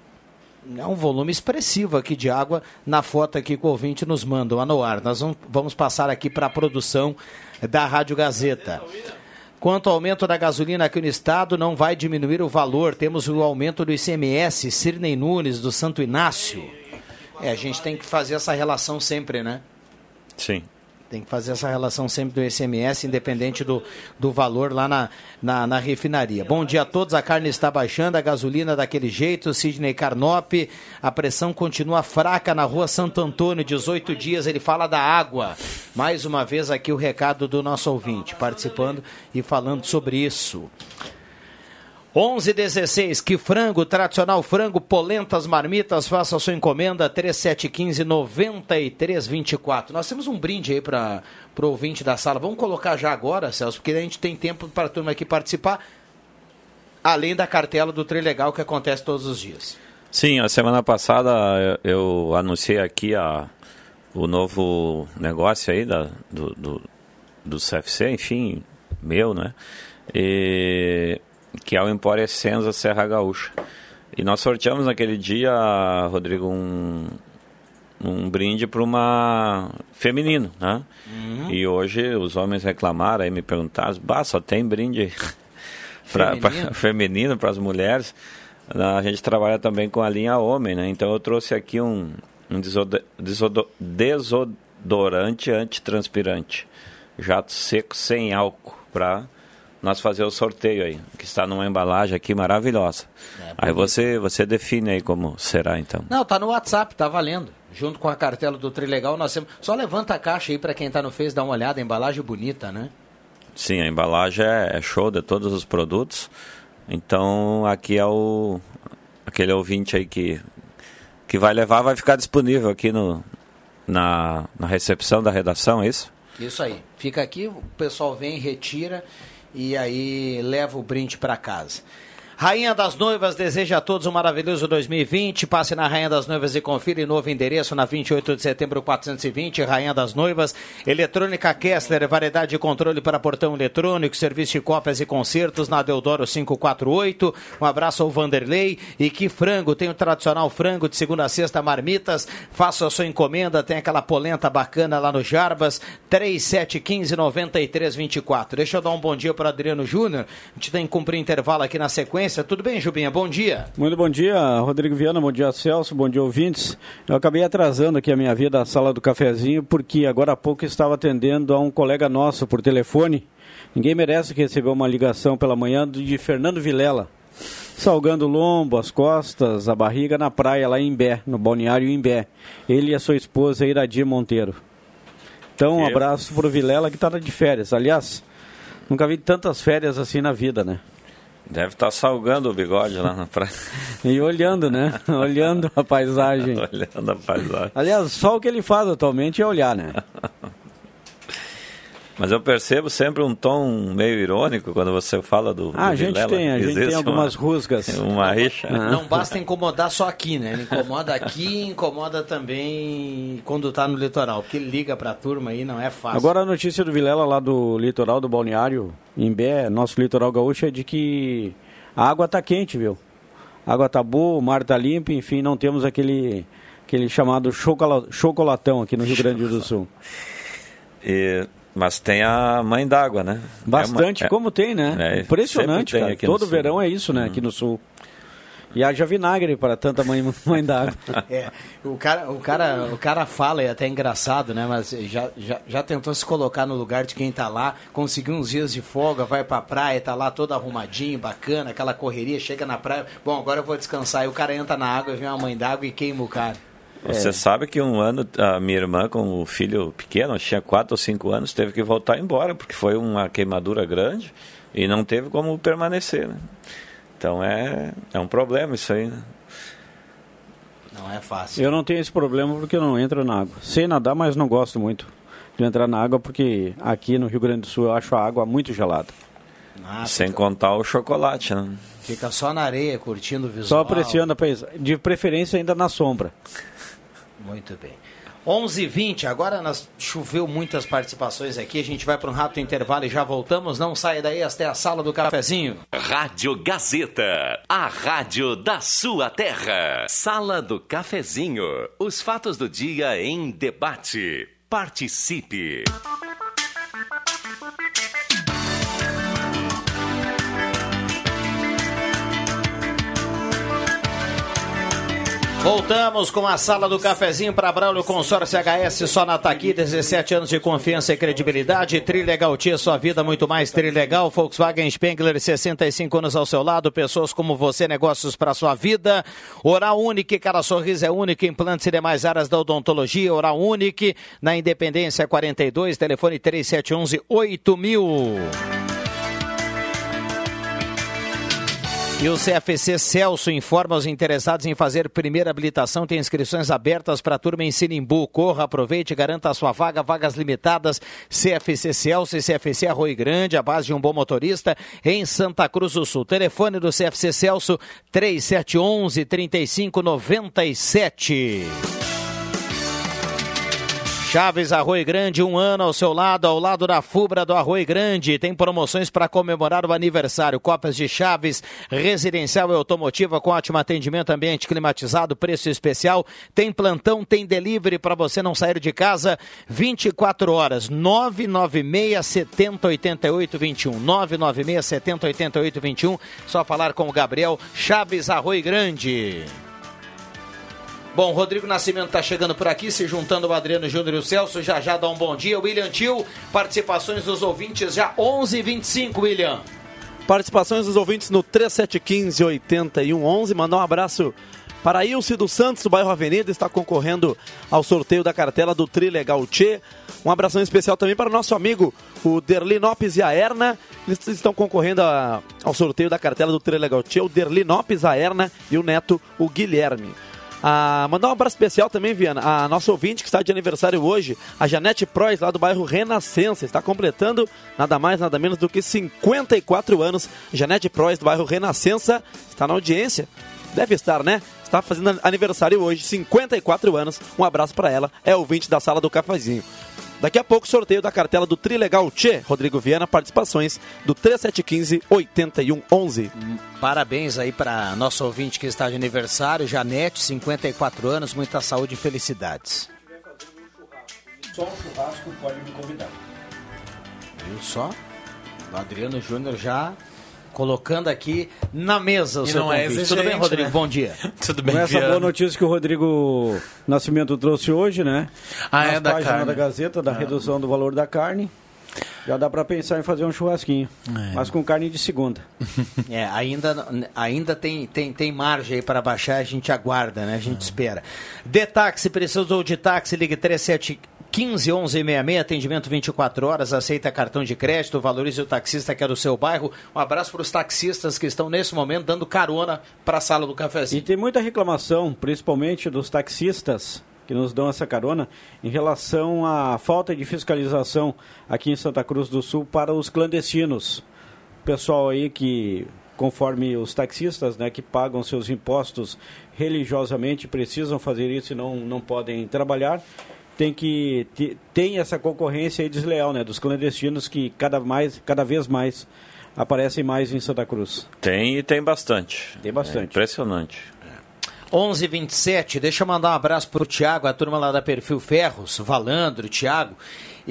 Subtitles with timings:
[0.77, 4.55] É um volume expressivo aqui de água na foto aqui que o ouvinte nos manda,
[4.55, 5.01] o Anoar.
[5.03, 7.15] Nós vamos passar aqui para a produção
[7.67, 8.81] da Rádio Gazeta.
[9.59, 12.93] Quanto ao aumento da gasolina aqui no estado, não vai diminuir o valor.
[12.93, 16.63] Temos o aumento do ICMS, Sirnei Nunes, do Santo Inácio.
[17.41, 19.61] É, a gente tem que fazer essa relação sempre, né?
[20.39, 20.63] Sim.
[21.09, 23.81] Tem que fazer essa relação sempre do ICMS, independente do,
[24.19, 25.09] do valor lá na,
[25.41, 26.45] na, na, refinaria.
[26.45, 30.69] Bom dia a todos, a carne está baixando, a gasolina daquele jeito, Sidney Carnop,
[31.01, 35.57] a pressão continua fraca na rua Santo Antônio, 18 dias, ele fala da água.
[35.95, 39.03] Mais uma vez aqui o recado do nosso ouvinte, participando
[39.33, 40.69] e falando sobre isso.
[42.15, 49.93] 11:16 que frango, tradicional frango, polentas, marmitas, faça a sua encomenda 3715 9324.
[49.93, 51.21] Nós temos um brinde aí para
[51.61, 52.39] o ouvinte da sala.
[52.39, 55.85] Vamos colocar já agora, Celso, porque a gente tem tempo para a turma aqui participar,
[57.03, 59.77] além da cartela do Trilegal que acontece todos os dias.
[60.11, 61.29] Sim, a semana passada
[61.83, 63.47] eu, eu anunciei aqui a,
[64.15, 66.81] o novo negócio aí da, do, do,
[67.45, 68.63] do CFC, enfim,
[68.99, 69.53] meu, né?
[70.11, 71.21] E
[71.63, 73.51] que é o Empório Essenza Serra Gaúcha.
[74.17, 75.51] E nós sorteamos naquele dia,
[76.11, 77.07] Rodrigo, um,
[78.03, 80.83] um brinde para uma feminino, né?
[81.07, 81.51] Uhum.
[81.51, 85.13] E hoje os homens reclamaram e me perguntaram, bah, só tem brinde
[86.73, 88.13] feminino para as mulheres.
[88.69, 90.87] A gente trabalha também com a linha homem, né?
[90.89, 92.13] Então eu trouxe aqui um,
[92.49, 92.61] um
[93.89, 96.67] desodorante antitranspirante,
[97.17, 99.25] jato seco sem álcool para
[99.81, 103.05] nós fazer o sorteio aí, que está numa embalagem aqui maravilhosa.
[103.39, 106.03] É, aí você você define aí como será então.
[106.09, 107.51] Não, tá no WhatsApp, tá valendo.
[107.73, 109.49] Junto com a cartela do Trilegal, nós temos.
[109.61, 112.21] Só levanta a caixa aí para quem está no Face dar uma olhada, a embalagem
[112.21, 112.89] bonita, né?
[113.55, 116.29] Sim, a embalagem é, é show de todos os produtos.
[116.87, 118.59] Então aqui é o
[119.25, 120.41] aquele ouvinte aí que
[121.27, 123.23] que vai levar vai ficar disponível aqui no
[123.87, 126.11] na, na recepção da redação, é isso?
[126.39, 126.81] Isso aí.
[126.97, 129.03] Fica aqui, o pessoal vem, retira
[129.53, 131.81] e aí leva o brinde para casa.
[132.41, 135.45] Rainha das Noivas deseja a todos um maravilhoso 2020.
[135.45, 139.61] Passe na Rainha das Noivas e confira em novo endereço na 28 de setembro 420,
[139.63, 140.55] Rainha das Noivas.
[140.87, 146.25] Eletrônica Kessler, variedade de controle para portão eletrônico, serviço de cópias e concertos na Deodoro
[146.25, 147.35] 548.
[147.59, 148.79] Um abraço ao Vanderlei.
[148.97, 152.25] E que frango, tem o tradicional frango de segunda a sexta, marmitas.
[152.53, 158.55] Faça a sua encomenda, tem aquela polenta bacana lá no Jarbas, 3715 9324.
[158.55, 160.25] Deixa eu dar um bom dia para Adriano Júnior.
[160.25, 162.28] A gente tem que cumprir intervalo aqui na sequência.
[162.47, 163.09] Tudo bem, Jubinha?
[163.09, 163.65] Bom dia.
[163.75, 166.77] Muito bom dia, Rodrigo Viana, bom dia, Celso, bom dia, ouvintes.
[167.07, 170.63] Eu acabei atrasando aqui a minha vida à sala do cafezinho, porque agora há pouco
[170.63, 173.27] estava atendendo a um colega nosso por telefone.
[173.73, 177.09] Ninguém merece que recebeu uma ligação pela manhã de Fernando Vilela,
[177.75, 182.27] salgando o lombo, as costas, a barriga na praia lá em Imbé, no balneário Imbé.
[182.67, 184.53] Ele e a sua esposa Iradia Monteiro.
[185.55, 187.73] Então, um abraço pro Vilela que está de férias.
[187.73, 188.23] Aliás,
[188.89, 190.79] nunca vi tantas férias assim na vida, né?
[191.49, 193.51] Deve estar tá salgando o bigode lá na praia.
[194.03, 194.93] e olhando, né?
[195.09, 196.55] olhando a paisagem.
[196.57, 197.71] olhando a paisagem.
[197.73, 199.93] Aliás, só o que ele faz atualmente é olhar, né?
[202.19, 205.69] Mas eu percebo sempre um tom meio irônico quando você fala do.
[205.73, 206.27] Ah, do a gente Vilela.
[206.27, 207.87] tem, a gente tem algumas uma, rusgas.
[207.97, 208.67] Uma rixa.
[208.69, 208.91] Ah.
[208.91, 210.51] Não basta incomodar só aqui, né?
[210.51, 214.41] Ele incomoda aqui incomoda também quando tá no litoral.
[214.43, 216.17] Porque ele liga pra turma aí, não é fácil.
[216.17, 220.65] Agora a notícia do Vilela lá do litoral do Balneário, em Bé, nosso litoral gaúcho,
[220.65, 221.53] é de que
[221.95, 222.97] a água tá quente, viu?
[223.65, 226.45] A água tá boa, o mar tá limpo, enfim, não temos aquele,
[226.85, 229.87] aquele chamado chocolatão aqui no Rio Grande do Sul.
[231.01, 233.41] E mas tem a mãe d'água, né?
[233.65, 234.95] Bastante, é uma, como tem, né?
[234.99, 236.15] É, Impressionante, cara.
[236.15, 237.23] Todo verão é isso, né?
[237.23, 237.25] Hum.
[237.25, 237.79] Aqui no sul.
[238.75, 240.93] E haja vinagre para tanta mãe, mãe d'água.
[241.29, 241.51] É,
[241.83, 244.65] o cara, o, cara, o cara fala, e é até engraçado, né?
[244.67, 248.49] Mas já, já, já tentou se colocar no lugar de quem tá lá, conseguiu uns
[248.49, 252.77] dias de folga, vai pra praia, tá lá todo arrumadinho, bacana, aquela correria, chega na
[252.77, 254.25] praia, bom, agora eu vou descansar.
[254.25, 256.55] E o cara entra na água, vem uma mãe d'água e queima o cara.
[257.05, 257.31] Você é.
[257.31, 261.31] sabe que um ano a minha irmã com o filho pequeno, tinha 4 ou 5
[261.31, 264.33] anos, teve que voltar embora, porque foi uma queimadura grande
[264.73, 266.27] e não teve como permanecer.
[266.27, 266.35] Né?
[267.17, 269.07] Então é, é um problema isso aí.
[269.07, 269.17] Né?
[270.93, 271.63] Não é fácil.
[271.63, 273.55] Eu não tenho esse problema porque eu não entro na água.
[273.61, 275.07] Sei nadar, mas não gosto muito
[275.57, 278.45] de entrar na água porque aqui no Rio Grande do Sul eu acho a água
[278.45, 279.07] muito gelada.
[279.85, 280.37] Ah, Sem fica...
[280.37, 281.69] contar o chocolate, né?
[282.01, 283.67] Fica só na areia, curtindo o visual.
[283.67, 284.81] Só apreciando a paisagem.
[284.81, 286.33] De preferência ainda na sombra.
[287.39, 287.93] Muito bem.
[288.45, 291.79] 11:20 agora nós choveu muitas participações aqui.
[291.79, 293.77] A gente vai para um rápido intervalo e já voltamos.
[293.77, 295.77] Não saia daí, esta é a sala do cafezinho.
[295.93, 300.05] Rádio Gazeta, a rádio da sua terra.
[300.07, 301.63] Sala do cafezinho.
[301.99, 304.47] Os fatos do dia em debate.
[304.69, 305.83] Participe.
[315.61, 320.49] Voltamos com a sala do cafezinho para Braulio Consórcio HS só na Taqui, 17 anos
[320.49, 321.99] de confiança e credibilidade.
[321.99, 324.29] Trilegal Tia, sua vida muito mais Trilegal.
[324.29, 326.91] Volkswagen Spengler, 65 anos ao seu lado.
[326.91, 329.23] Pessoas como você, negócios para sua vida.
[329.61, 331.45] Oral Unique, cada sorriso é único.
[331.45, 333.33] Implantes e demais áreas da odontologia.
[333.33, 338.88] Oral Unique, na Independência 42, telefone 3711 8000.
[342.21, 346.05] E o CFC Celso informa os interessados em fazer primeira habilitação.
[346.05, 348.27] Tem inscrições abertas para a turma em Sinimbu.
[348.27, 350.03] Corra, aproveite, garanta a sua vaga.
[350.03, 350.99] Vagas limitadas.
[351.29, 355.93] CFC Celso e CFC Arroio Grande, a base de um bom motorista em Santa Cruz
[355.93, 356.25] do Sul.
[356.25, 357.79] Telefone do CFC Celso
[358.11, 361.98] 3711 3597.
[364.29, 368.37] Chaves Arroio Grande, um ano ao seu lado, ao lado da Fubra do Arroio Grande.
[368.37, 370.59] Tem promoções para comemorar o aniversário.
[370.59, 376.23] Copas de Chaves, residencial e automotiva com ótimo atendimento, ambiente climatizado, preço especial.
[376.53, 379.35] Tem plantão, tem delivery para você não sair de casa.
[379.67, 383.99] 24 horas, 996 70 88 21.
[383.99, 386.17] 996 70 88 21.
[386.45, 389.43] Só falar com o Gabriel Chaves Arroio Grande.
[391.19, 394.63] Bom, Rodrigo Nascimento está chegando por aqui, se juntando o Adriano Júnior e o Celso.
[394.63, 395.59] Já já dá um bom dia.
[395.59, 399.59] William Tio, participações dos ouvintes já 11h25, William.
[400.25, 403.53] Participações dos ouvintes no 3715-8111.
[403.53, 404.33] Mandar um abraço
[404.81, 407.37] para Ilse dos Santos, do bairro Avenida, está concorrendo
[407.69, 409.81] ao sorteio da cartela do Trilegal Tchê.
[410.23, 413.77] Um abração especial também para o nosso amigo, o Derli Nopes e a Erna.
[414.07, 418.15] Eles estão concorrendo a, ao sorteio da cartela do Trilegal Tchê, o Derli Nopes, a
[418.15, 420.15] Erna e o neto, o Guilherme.
[420.61, 422.41] Ah, mandar um abraço especial também, Viana.
[422.41, 426.65] A nossa ouvinte que está de aniversário hoje, a Janete Prois, lá do bairro Renascença.
[426.65, 427.47] Está completando
[427.77, 430.29] nada mais, nada menos do que 54 anos.
[430.53, 433.27] Janete Prois, do bairro Renascença, está na audiência.
[433.73, 434.41] Deve estar, né?
[434.63, 437.19] Está fazendo aniversário hoje, 54 anos.
[437.37, 438.11] Um abraço para ela.
[438.23, 439.63] É ouvinte da sala do cafezinho.
[440.21, 442.39] Daqui a pouco, sorteio da cartela do Trilegal Tchê.
[442.39, 446.29] Rodrigo Viana, participações do 3715-8111.
[446.81, 451.97] Parabéns aí para nosso ouvinte que está de aniversário, Janete, 54 anos, muita saúde e
[451.97, 452.89] felicidades.
[454.53, 456.09] Só um churrasco pode me convidar.
[457.45, 457.89] Viu só?
[458.73, 459.93] O Adriano Júnior já
[460.59, 463.07] colocando aqui na mesa o E seu não é convite.
[463.07, 463.63] Tudo exigente, bem, Rodrigo?
[463.63, 463.69] né?
[463.69, 464.13] Bom dia.
[464.45, 465.07] Tudo Com bem, essa Viana?
[465.07, 468.27] boa notícia que o Rodrigo Nascimento trouxe hoje, né?
[468.69, 469.45] Ah, Nas é da carne.
[469.45, 471.49] da Gazeta, da redução do valor da carne.
[472.27, 473.87] Já dá para pensar em fazer um churrasquinho.
[474.35, 475.39] Mas com carne de segunda.
[476.09, 480.35] É, ainda, ainda tem, tem, tem margem aí para baixar, a gente aguarda, né?
[480.35, 481.01] A gente espera.
[481.45, 483.37] De táxi, precisou de táxi, ligue
[484.31, 489.15] 3715 1166, atendimento 24 horas, aceita cartão de crédito, valorize o taxista que é do
[489.15, 489.71] seu bairro.
[489.95, 493.53] Um abraço para os taxistas que estão nesse momento dando carona para a sala do
[493.53, 494.03] E cafezinho.
[494.03, 498.27] tem muita reclamação, principalmente dos taxistas que nos dão essa carona,
[498.63, 501.13] em relação à falta de fiscalização
[501.47, 504.03] aqui em Santa Cruz do Sul para os clandestinos.
[504.65, 505.85] Pessoal aí que,
[506.17, 509.15] conforme os taxistas, né, que pagam seus impostos
[509.53, 512.99] religiosamente, precisam fazer isso e não, não podem trabalhar,
[513.59, 518.45] tem que te- tem essa concorrência aí desleal, né, dos clandestinos que cada mais, cada
[518.45, 519.05] vez mais
[519.57, 521.05] aparecem mais em Santa Cruz.
[521.19, 522.57] Tem e tem bastante.
[522.63, 522.99] Tem bastante.
[523.01, 523.77] É impressionante.
[524.71, 525.79] 11:27.
[525.79, 529.95] Deixa eu mandar um abraço pro Thiago, a turma lá da Perfil Ferros, Valandro, Thiago.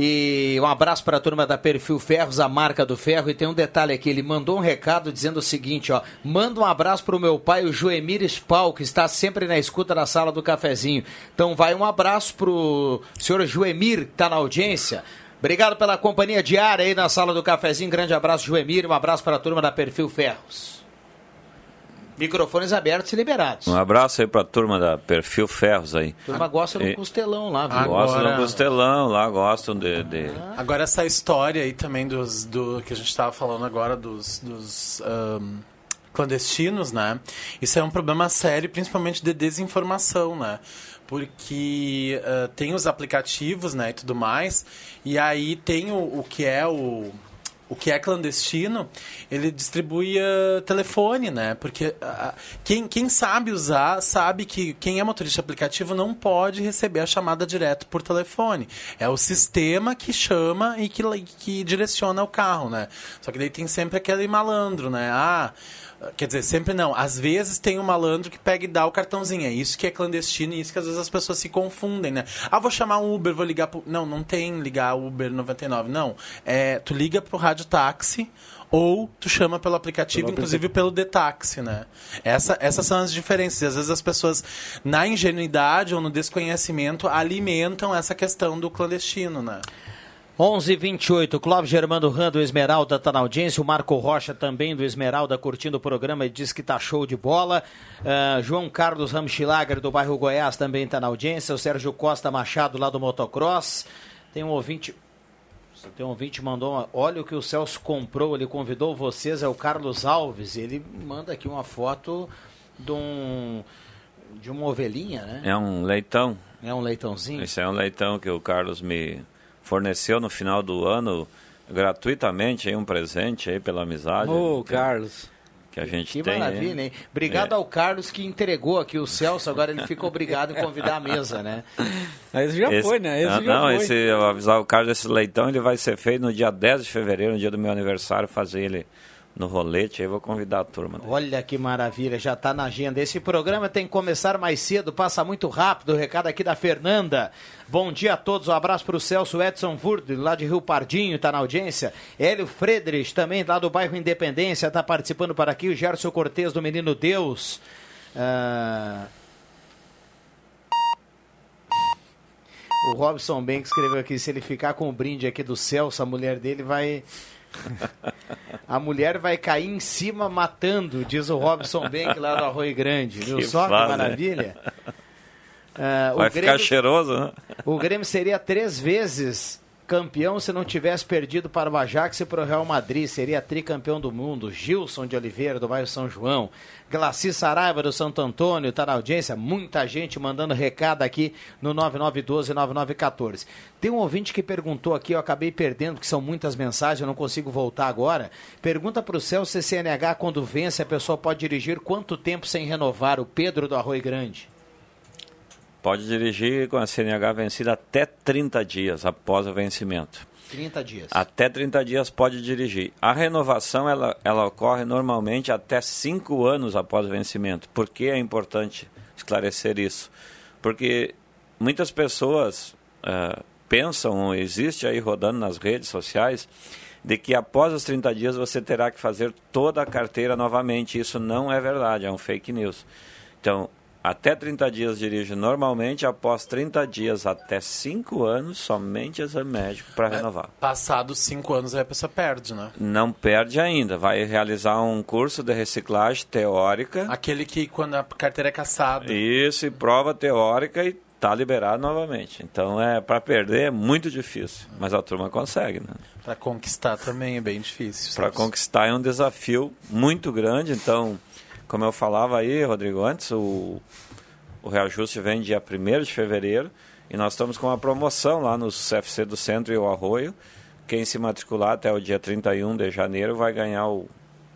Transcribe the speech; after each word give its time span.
E 0.01 0.57
um 0.63 0.65
abraço 0.65 1.03
para 1.03 1.17
a 1.17 1.21
turma 1.21 1.45
da 1.45 1.59
Perfil 1.59 1.99
Ferros, 1.99 2.39
a 2.39 2.49
marca 2.49 2.87
do 2.87 2.97
ferro. 2.97 3.29
E 3.29 3.35
tem 3.35 3.49
um 3.49 3.53
detalhe 3.53 3.93
aqui, 3.93 4.09
ele 4.09 4.23
mandou 4.23 4.57
um 4.57 4.61
recado 4.61 5.13
dizendo 5.13 5.39
o 5.39 5.43
seguinte, 5.43 5.91
ó: 5.91 6.03
"Manda 6.23 6.61
um 6.61 6.65
abraço 6.65 7.03
pro 7.03 7.19
meu 7.19 7.37
pai, 7.37 7.65
o 7.65 7.73
Joemir 7.73 8.23
Spal, 8.23 8.73
que 8.73 8.85
está 8.85 9.09
sempre 9.09 9.49
na 9.49 9.59
escuta 9.59 9.97
da 9.97 10.07
sala 10.07 10.31
do 10.31 10.41
cafezinho". 10.41 11.03
Então 11.35 11.57
vai 11.57 11.75
um 11.75 11.85
abraço 11.85 12.33
pro 12.37 13.03
senhor 13.19 13.45
Joemir, 13.45 14.05
que 14.05 14.13
está 14.13 14.29
na 14.29 14.37
audiência. 14.37 15.03
Obrigado 15.41 15.75
pela 15.75 15.99
companhia 15.99 16.45
diária 16.45 16.85
aí 16.85 16.95
na 16.95 17.09
sala 17.09 17.35
do 17.35 17.43
cafezinho. 17.43 17.91
Grande 17.91 18.15
abraço, 18.15 18.47
Joemir. 18.47 18.87
Um 18.87 18.93
abraço 18.93 19.25
para 19.25 19.35
a 19.35 19.41
turma 19.41 19.61
da 19.61 19.73
Perfil 19.73 20.09
Ferros. 20.09 20.78
Microfones 22.19 22.73
abertos 22.73 23.13
e 23.13 23.17
liberados. 23.17 23.67
Um 23.69 23.77
abraço 23.77 24.21
aí 24.21 24.27
pra 24.27 24.43
turma 24.45 24.79
da 24.81 24.99
Perfil 24.99 25.47
Ferros 25.47 25.95
aí. 25.95 26.15
A 26.23 26.27
turma 26.27 26.49
gosta 26.49 26.79
do 26.79 26.95
costelão 26.95 27.51
lá, 27.51 27.67
viu? 27.67 27.79
Agora- 27.79 28.07
Gostam 28.07 28.31
do 28.33 28.37
costelão 28.43 29.07
lá, 29.09 29.29
gostam 29.31 29.75
de. 29.79 30.03
de- 30.05 30.31
Agora 30.57 30.83
essa 30.85 31.07
história 31.07 31.63
aí 31.63 31.73
também 31.73 32.07
dos 32.09 32.45
do 32.45 32.83
que 32.85 32.93
a 32.93 32.97
gente 32.97 33.09
estava 33.09 33.31
falando 33.33 33.65
agora 33.65 33.97
dos, 33.97 34.41
dos 34.41 35.01
ahn, 35.03 35.59
clandestinos, 36.13 36.91
né? 36.93 37.21
Isso 37.63 37.79
é 37.79 37.83
um 37.83 37.91
problema 37.91 38.29
sério, 38.29 38.69
principalmente 38.69 39.23
de 39.23 39.33
desinformação, 39.33 40.35
né? 40.37 40.59
Porque 41.07 42.21
ah, 42.25 42.49
tem 42.55 42.75
os 42.75 42.87
aplicativos, 42.87 43.75
né, 43.75 43.91
e 43.91 43.93
tudo 43.93 44.15
mais, 44.15 44.65
e 45.05 45.19
aí 45.19 45.57
tem 45.57 45.91
o, 45.91 45.97
o 46.19 46.27
que 46.29 46.45
é 46.45 46.67
o 46.67 47.11
o 47.69 47.77
que 47.77 47.91
é 47.91 47.99
clandestino, 47.99 48.89
ele 49.31 49.51
distribui 49.51 50.19
ah, 50.19 50.63
telefone, 50.63 51.31
né? 51.31 51.55
Porque 51.55 51.95
ah, 52.01 52.35
quem, 52.65 52.89
quem 52.89 53.09
sabe 53.09 53.51
usar, 53.51 54.01
sabe 54.01 54.45
que 54.45 54.75
quem 54.75 55.01
é 55.01 55.05
motorista 55.05 55.41
aplicativo 55.41 55.95
não 55.95 56.15
pode 56.15 56.63
receber 56.63 57.01
a 57.01 57.07
chamada 57.07 57.47
direto 57.47 57.87
por 57.87 58.03
telefone. 58.03 58.69
É 58.99 59.09
o 59.09 59.17
sistema 59.17 59.95
que 59.95 60.13
chama 60.13 60.77
e 60.79 60.89
que, 60.89 61.03
que 61.39 61.65
direciona 61.65 62.23
o 62.23 62.29
carro, 62.29 62.71
né? 62.71 62.89
Só 63.21 63.31
que 63.31 63.39
daí 63.39 63.51
tem 63.51 63.67
sempre 63.67 63.99
aquele 63.99 64.27
malandro, 64.27 64.91
né? 64.91 65.11
Ah, 65.13 65.53
Quer 66.17 66.27
dizer, 66.27 66.43
sempre 66.43 66.73
não. 66.73 66.95
Às 66.95 67.19
vezes 67.19 67.59
tem 67.59 67.79
um 67.79 67.83
malandro 67.83 68.31
que 68.31 68.39
pega 68.39 68.65
e 68.65 68.69
dá 68.69 68.87
o 68.87 68.93
cartãozinho. 68.93 69.45
É 69.45 69.51
isso 69.51 69.77
que 69.77 69.87
é 69.87 69.91
clandestino 69.91 70.55
e 70.55 70.61
isso 70.61 70.73
que 70.73 70.79
às 70.79 70.85
vezes 70.85 71.01
as 71.01 71.11
pessoas 71.11 71.39
se 71.39 71.49
confundem, 71.49 72.13
né? 72.13 72.25
Ah, 72.51 72.61
vou 72.61 72.71
chamar 72.71 72.99
um 72.99 73.13
Uber, 73.13 73.35
vou 73.35 73.45
ligar 73.45 73.67
pro... 73.67 73.83
Não, 73.85 74.07
não 74.07 74.23
tem 74.23 74.61
ligar 74.61 74.95
Uber 74.95 75.31
99, 75.31 75.89
não. 75.89 76.15
É, 76.47 76.79
tu 76.79 76.95
liga 76.95 77.21
pro 77.21 77.37
rádio 77.37 77.65
táxi 77.65 78.31
ou 78.71 79.09
tu 79.19 79.29
chama 79.29 79.59
pelo 79.59 79.75
aplicativo, 79.75 80.27
Pelo 80.27 80.39
inclusive 80.39 80.69
pelo 80.69 80.91
Detaxi, 80.91 81.63
né? 81.63 81.87
Essa, 82.23 82.57
essas 82.61 82.87
são 82.87 82.99
as 82.99 83.13
diferenças. 83.13 83.63
E 83.63 83.67
às 83.67 83.75
vezes 83.75 83.91
as 83.91 84.03
pessoas, 84.03 84.45
na 84.85 85.07
ingenuidade 85.07 85.95
ou 85.95 86.01
no 86.01 86.11
desconhecimento, 86.11 87.09
alimentam 87.09 87.95
essa 87.95 88.15
questão 88.15 88.61
do 88.61 88.71
clandestino, 88.71 89.43
né? 89.43 89.61
11:28. 90.39 91.41
Clóvis 91.41 91.69
Germano 91.69 92.09
Ran 92.11 92.31
do 92.31 92.41
Esmeralda 92.41 92.95
está 92.95 93.11
na 93.11 93.19
audiência. 93.19 93.61
O 93.61 93.67
Marco 93.67 93.97
Rocha 93.97 94.33
também 94.33 94.77
do 94.77 94.85
Esmeralda 94.85 95.37
curtindo 95.37 95.79
o 95.79 95.81
programa 95.81 96.25
e 96.27 96.31
diz 96.31 96.53
que 96.53 96.63
tá 96.63 96.79
show 96.79 97.05
de 97.05 97.17
bola. 97.17 97.61
Ah, 98.05 98.41
João 98.41 98.71
Carlos 98.71 99.11
Ramschlager 99.11 99.81
do 99.81 99.91
bairro 99.91 100.17
Goiás 100.17 100.57
também 100.57 100.85
está 100.85 101.01
na 101.01 101.09
audiência. 101.09 101.53
O 101.53 101.59
Sérgio 101.59 101.93
Costa 101.93 102.31
Machado 102.31 102.79
lá 102.79 102.89
do 102.89 103.01
Motocross. 103.01 103.85
Tem 104.33 104.45
um 104.45 104.51
ouvinte. 104.51 104.95
Tem 105.97 106.07
um 106.07 106.11
ouvinte 106.11 106.43
mandou 106.43 106.75
uma, 106.75 106.89
olha 106.93 107.21
o 107.21 107.25
que 107.25 107.35
o 107.35 107.43
Celso 107.43 107.81
comprou, 107.81 108.35
ele 108.35 108.49
convidou 108.49 108.97
vocês, 108.97 109.45
é 109.45 109.49
o 109.49 109.55
Carlos 109.55 110.05
Alves. 110.05 110.57
Ele 110.57 110.85
manda 111.05 111.33
aqui 111.33 111.47
uma 111.47 111.63
foto 111.63 112.29
de 112.79 112.93
um 112.93 113.63
de 114.41 114.51
uma 114.51 114.67
ovelhinha, 114.67 115.23
né? 115.23 115.43
É 115.45 115.57
um 115.57 115.83
leitão. 115.83 116.37
É 116.63 116.75
um 116.75 116.81
leitãozinho. 116.81 117.43
Esse 117.43 117.61
é 117.61 117.69
um 117.69 117.73
leitão 117.73 118.19
que 118.19 118.29
o 118.29 118.41
Carlos 118.41 118.83
me 118.83 119.25
forneceu 119.69 120.19
no 120.19 120.31
final 120.31 120.63
do 120.63 120.87
ano 120.87 121.29
gratuitamente 121.71 122.69
aí 122.69 122.75
um 122.75 122.85
presente 122.85 123.51
aí 123.51 123.61
pela 123.61 123.83
amizade 123.83 124.31
Ô, 124.31 124.65
que, 124.65 124.73
Carlos. 124.73 125.29
que 125.71 125.79
a 125.79 125.85
gente 125.85 126.13
Que 126.13 126.23
tem. 126.23 126.39
maravilha, 126.39 126.81
hein? 126.83 126.93
Obrigado 127.11 127.53
É. 127.53 127.55
ao 127.57 127.65
Carlos 127.65 128.11
que 128.11 128.25
entregou 128.25 128.81
aqui 128.81 128.99
o 128.99 129.07
Celso, 129.07 129.51
agora 129.51 129.71
ele 129.71 129.87
fica 129.87 130.07
obrigado 130.07 130.53
em 130.53 130.55
convidar 130.63 130.97
a 130.97 131.01
mesa, 131.01 131.43
né? 131.43 131.63
Esse 132.35 132.57
já 132.57 132.73
Esse- 132.73 132.89
foi, 132.89 132.99
né? 132.99 133.21
Esse 133.23 133.29
Ah, 133.31 133.43
já 133.43 133.55
não, 133.55 133.63
foi. 133.67 133.75
esse, 133.77 133.93
eu 133.95 134.25
avisar 134.25 134.59
o 134.59 134.65
Carlos, 134.65 134.91
esse 134.91 135.07
leitão 135.07 135.49
ele 135.49 135.61
vai 135.61 135.77
ser 135.77 135.97
feito 135.99 136.23
no 136.23 136.33
dia 136.33 136.51
10 136.51 136.85
de 136.85 136.91
fevereiro, 136.91 137.35
no 137.35 137.39
dia 137.39 137.51
do 137.51 137.59
meu 137.59 137.71
aniversário, 137.71 138.27
fazer 138.27 138.63
ele 138.63 138.87
no 139.39 139.47
rolete, 139.47 140.03
aí 140.03 140.09
vou 140.09 140.21
convidar 140.21 140.61
a 140.61 140.65
turma. 140.65 141.01
Olha 141.07 141.41
que 141.43 141.57
maravilha, 141.57 142.19
já 142.19 142.33
está 142.33 142.53
na 142.53 142.65
agenda. 142.65 143.01
Esse 143.01 143.21
programa 143.21 143.69
tem 143.69 143.87
que 143.87 143.91
começar 143.91 144.37
mais 144.37 144.59
cedo, 144.59 144.93
passa 144.93 145.23
muito 145.23 145.49
rápido. 145.49 145.93
O 145.93 145.97
recado 145.97 146.27
aqui 146.27 146.43
da 146.43 146.57
Fernanda. 146.57 147.31
Bom 147.69 147.93
dia 147.93 148.15
a 148.15 148.17
todos, 148.17 148.49
um 148.49 148.53
abraço 148.53 148.85
para 148.85 148.97
o 148.97 149.01
Celso 149.01 149.41
Edson 149.41 149.77
Vurde, 149.77 150.17
lá 150.17 150.35
de 150.35 150.45
Rio 150.45 150.61
Pardinho, 150.61 151.15
está 151.15 151.31
na 151.31 151.39
audiência. 151.39 151.95
Hélio 152.19 152.47
Friedrich, 152.47 153.15
também 153.15 153.45
lá 153.45 153.61
do 153.61 153.71
bairro 153.71 153.95
Independência, 153.97 154.67
está 154.67 154.83
participando 154.83 155.35
para 155.35 155.53
aqui. 155.53 155.69
O 155.69 155.75
Gerson 155.75 156.11
Cortez 156.11 156.53
do 156.53 156.61
Menino 156.61 156.95
Deus. 156.95 157.61
Ah, 158.17 159.07
O 162.89 162.93
Robson 162.93 163.43
Bank 163.43 163.67
escreveu 163.67 163.99
aqui, 163.99 164.19
se 164.19 164.31
ele 164.31 164.41
ficar 164.41 164.73
com 164.73 164.89
o 164.89 164.93
brinde 164.93 165.27
aqui 165.27 165.43
do 165.43 165.57
Celso, 165.57 166.03
a 166.03 166.07
mulher 166.07 166.39
dele 166.39 166.63
vai... 166.63 167.03
A 168.69 168.79
mulher 168.79 169.19
vai 169.19 169.37
cair 169.39 169.67
em 169.69 169.81
cima 169.81 170.29
matando, 170.29 171.05
diz 171.05 171.31
o 171.31 171.39
Robson 171.39 171.89
Bank 171.89 172.19
lá 172.19 172.35
do 172.35 172.45
Arroio 172.45 172.75
Grande. 172.75 173.21
Viu 173.21 173.39
Que 173.39 173.47
só 173.47 173.65
que 173.67 173.73
né? 173.73 173.87
maravilha? 173.89 174.57
Ah, 175.81 176.13
Vai 176.17 176.27
o, 176.27 176.31
ficar 176.33 176.47
Grêmio, 176.47 176.59
cheiroso, 176.59 177.17
né? 177.17 177.33
o 177.65 177.79
Grêmio 177.79 178.05
seria 178.05 178.37
três 178.37 178.81
vezes 178.81 179.63
campeão 179.89 180.39
se 180.39 180.53
não 180.53 180.67
tivesse 180.67 181.03
perdido 181.03 181.49
para 181.49 181.71
o 181.71 181.77
Ajax 181.77 182.21
e 182.21 182.27
para 182.27 182.43
o 182.43 182.45
Real 182.45 182.65
Madrid. 182.67 183.09
Seria 183.09 183.41
tricampeão 183.41 183.99
do 183.99 184.13
mundo. 184.13 184.53
Gilson 184.53 185.07
de 185.07 185.17
Oliveira, 185.17 185.59
do 185.59 185.67
bairro 185.67 185.87
São 185.87 186.11
João. 186.11 186.51
Glaci 186.91 187.33
Saraiva, 187.33 187.83
do 187.83 187.91
Santo 187.91 188.21
Antônio, 188.21 188.69
está 188.69 188.85
na 188.85 188.93
audiência. 188.93 189.35
Muita 189.35 189.87
gente 189.87 190.21
mandando 190.21 190.53
recado 190.53 191.03
aqui 191.03 191.33
no 191.63 191.75
9912-9914. 191.75 193.47
Tem 193.81 193.91
um 193.91 193.97
ouvinte 193.97 194.35
que 194.35 194.43
perguntou 194.43 194.95
aqui, 194.95 195.15
eu 195.15 195.19
acabei 195.19 195.51
perdendo, 195.51 195.95
porque 195.95 196.07
são 196.07 196.21
muitas 196.21 196.55
mensagens, 196.55 197.01
eu 197.01 197.07
não 197.07 197.15
consigo 197.15 197.51
voltar 197.51 197.87
agora. 197.87 198.31
Pergunta 198.61 199.03
para 199.03 199.17
o 199.17 199.21
céu 199.21 199.47
se 199.47 199.63
CNH, 199.63 200.17
quando 200.17 200.45
vence, 200.45 200.83
a 200.83 200.87
pessoa 200.87 201.17
pode 201.17 201.41
dirigir 201.41 201.81
quanto 201.81 202.19
tempo 202.19 202.47
sem 202.47 202.67
renovar? 202.67 203.19
O 203.19 203.25
Pedro 203.25 203.67
do 203.67 203.75
Arroio 203.75 204.03
Grande. 204.03 204.51
Pode 205.89 206.07
dirigir 206.07 206.69
com 206.69 206.77
a 206.77 206.87
CNH 206.87 207.33
vencida 207.33 207.73
até 207.73 208.05
30 208.05 208.63
dias 208.63 209.07
após 209.07 209.47
o 209.47 209.55
vencimento. 209.55 210.29
30 210.51 210.85
dias. 210.85 211.09
Até 211.11 211.49
30 211.49 211.83
dias 211.83 212.11
pode 212.11 212.43
dirigir. 212.43 212.93
A 213.01 213.15
renovação 213.15 213.89
ela, 213.89 214.15
ela 214.23 214.45
ocorre 214.45 214.85
normalmente 214.85 215.51
até 215.51 215.81
5 215.81 216.45
anos 216.45 216.77
após 216.77 217.07
o 217.07 217.09
vencimento. 217.09 217.71
Por 217.71 217.89
que 217.89 218.07
é 218.11 218.19
importante 218.19 218.87
esclarecer 219.17 219.79
isso? 219.79 220.11
Porque 220.61 221.15
muitas 221.59 221.91
pessoas 221.91 222.77
uh, 223.03 223.43
pensam, 223.67 224.35
existe 224.35 224.87
aí 224.87 224.99
rodando 224.99 225.39
nas 225.39 225.57
redes 225.57 225.89
sociais, 225.89 226.47
de 227.03 227.17
que 227.17 227.35
após 227.35 227.73
os 227.73 227.83
30 227.85 228.15
dias 228.15 228.37
você 228.37 228.61
terá 228.61 228.91
que 228.91 229.01
fazer 229.01 229.33
toda 229.51 229.81
a 229.81 229.87
carteira 229.87 230.37
novamente. 230.37 230.99
Isso 230.99 231.19
não 231.19 231.51
é 231.51 231.59
verdade, 231.59 232.05
é 232.05 232.13
um 232.13 232.19
fake 232.19 232.53
news. 232.53 232.85
Então, 233.41 233.71
até 234.03 234.35
30 234.35 234.71
dias 234.71 234.99
dirige 234.99 235.35
normalmente, 235.35 236.07
após 236.07 236.47
30 236.47 236.87
dias 236.87 237.27
até 237.27 237.61
5 237.61 238.25
anos, 238.25 238.59
somente 238.59 239.23
exame 239.23 239.53
médico 239.53 239.93
para 239.95 240.09
renovar. 240.09 240.51
Passados 240.61 241.19
5 241.19 241.55
anos 241.55 241.75
a 241.75 241.85
pessoa 241.85 242.09
perde, 242.09 242.55
né? 242.55 242.71
Não 242.79 243.13
perde 243.13 243.61
ainda, 243.61 243.99
vai 243.99 244.25
realizar 244.25 244.81
um 244.81 245.03
curso 245.03 245.43
de 245.43 245.53
reciclagem 245.53 246.27
teórica. 246.31 247.07
Aquele 247.09 247.45
que 247.45 247.67
quando 247.67 247.95
a 247.95 248.05
carteira 248.05 248.49
é 248.49 248.53
caçada. 248.53 249.13
Isso, 249.13 249.67
e 249.67 249.71
prova 249.71 250.15
teórica 250.15 250.85
e 250.85 250.97
tá 251.19 251.35
liberado 251.35 251.83
novamente. 251.83 252.43
Então 252.43 252.81
é 252.81 253.01
para 253.01 253.21
perder 253.21 253.63
é 253.63 253.71
muito 253.71 254.11
difícil, 254.11 254.67
mas 254.79 254.95
a 254.95 255.03
turma 255.03 255.29
consegue, 255.29 255.81
né? 255.81 255.95
Para 256.25 256.37
conquistar 256.37 256.97
também 256.97 257.37
é 257.37 257.41
bem 257.41 257.61
difícil. 257.61 258.15
Para 258.15 258.31
conquistar 258.31 258.87
é 258.87 258.95
um 258.95 259.01
desafio 259.01 259.73
muito 259.91 260.31
grande, 260.31 260.73
então 260.73 261.19
como 261.69 261.85
eu 261.85 261.93
falava 261.93 262.39
aí, 262.39 262.65
Rodrigo, 262.65 263.05
antes, 263.05 263.31
o, 263.31 263.81
o 264.63 264.69
reajuste 264.69 265.21
vem 265.21 265.43
dia 265.43 265.63
1 265.63 266.03
de 266.03 266.13
fevereiro 266.13 266.71
e 267.11 267.17
nós 267.17 267.35
estamos 267.35 267.59
com 267.59 267.67
uma 267.67 267.79
promoção 267.79 268.41
lá 268.41 268.57
no 268.57 268.69
CFC 268.69 269.25
do 269.27 269.37
Centro 269.37 269.73
e 269.73 269.77
o 269.77 269.87
Arroio. 269.87 270.35
Quem 270.87 271.05
se 271.05 271.19
matricular 271.19 271.73
até 271.73 271.93
o 271.93 272.01
dia 272.01 272.19
31 272.19 272.77
de 272.77 272.91
janeiro 272.91 273.37
vai 273.37 273.53
ganhar 273.53 273.87
o, 273.87 274.09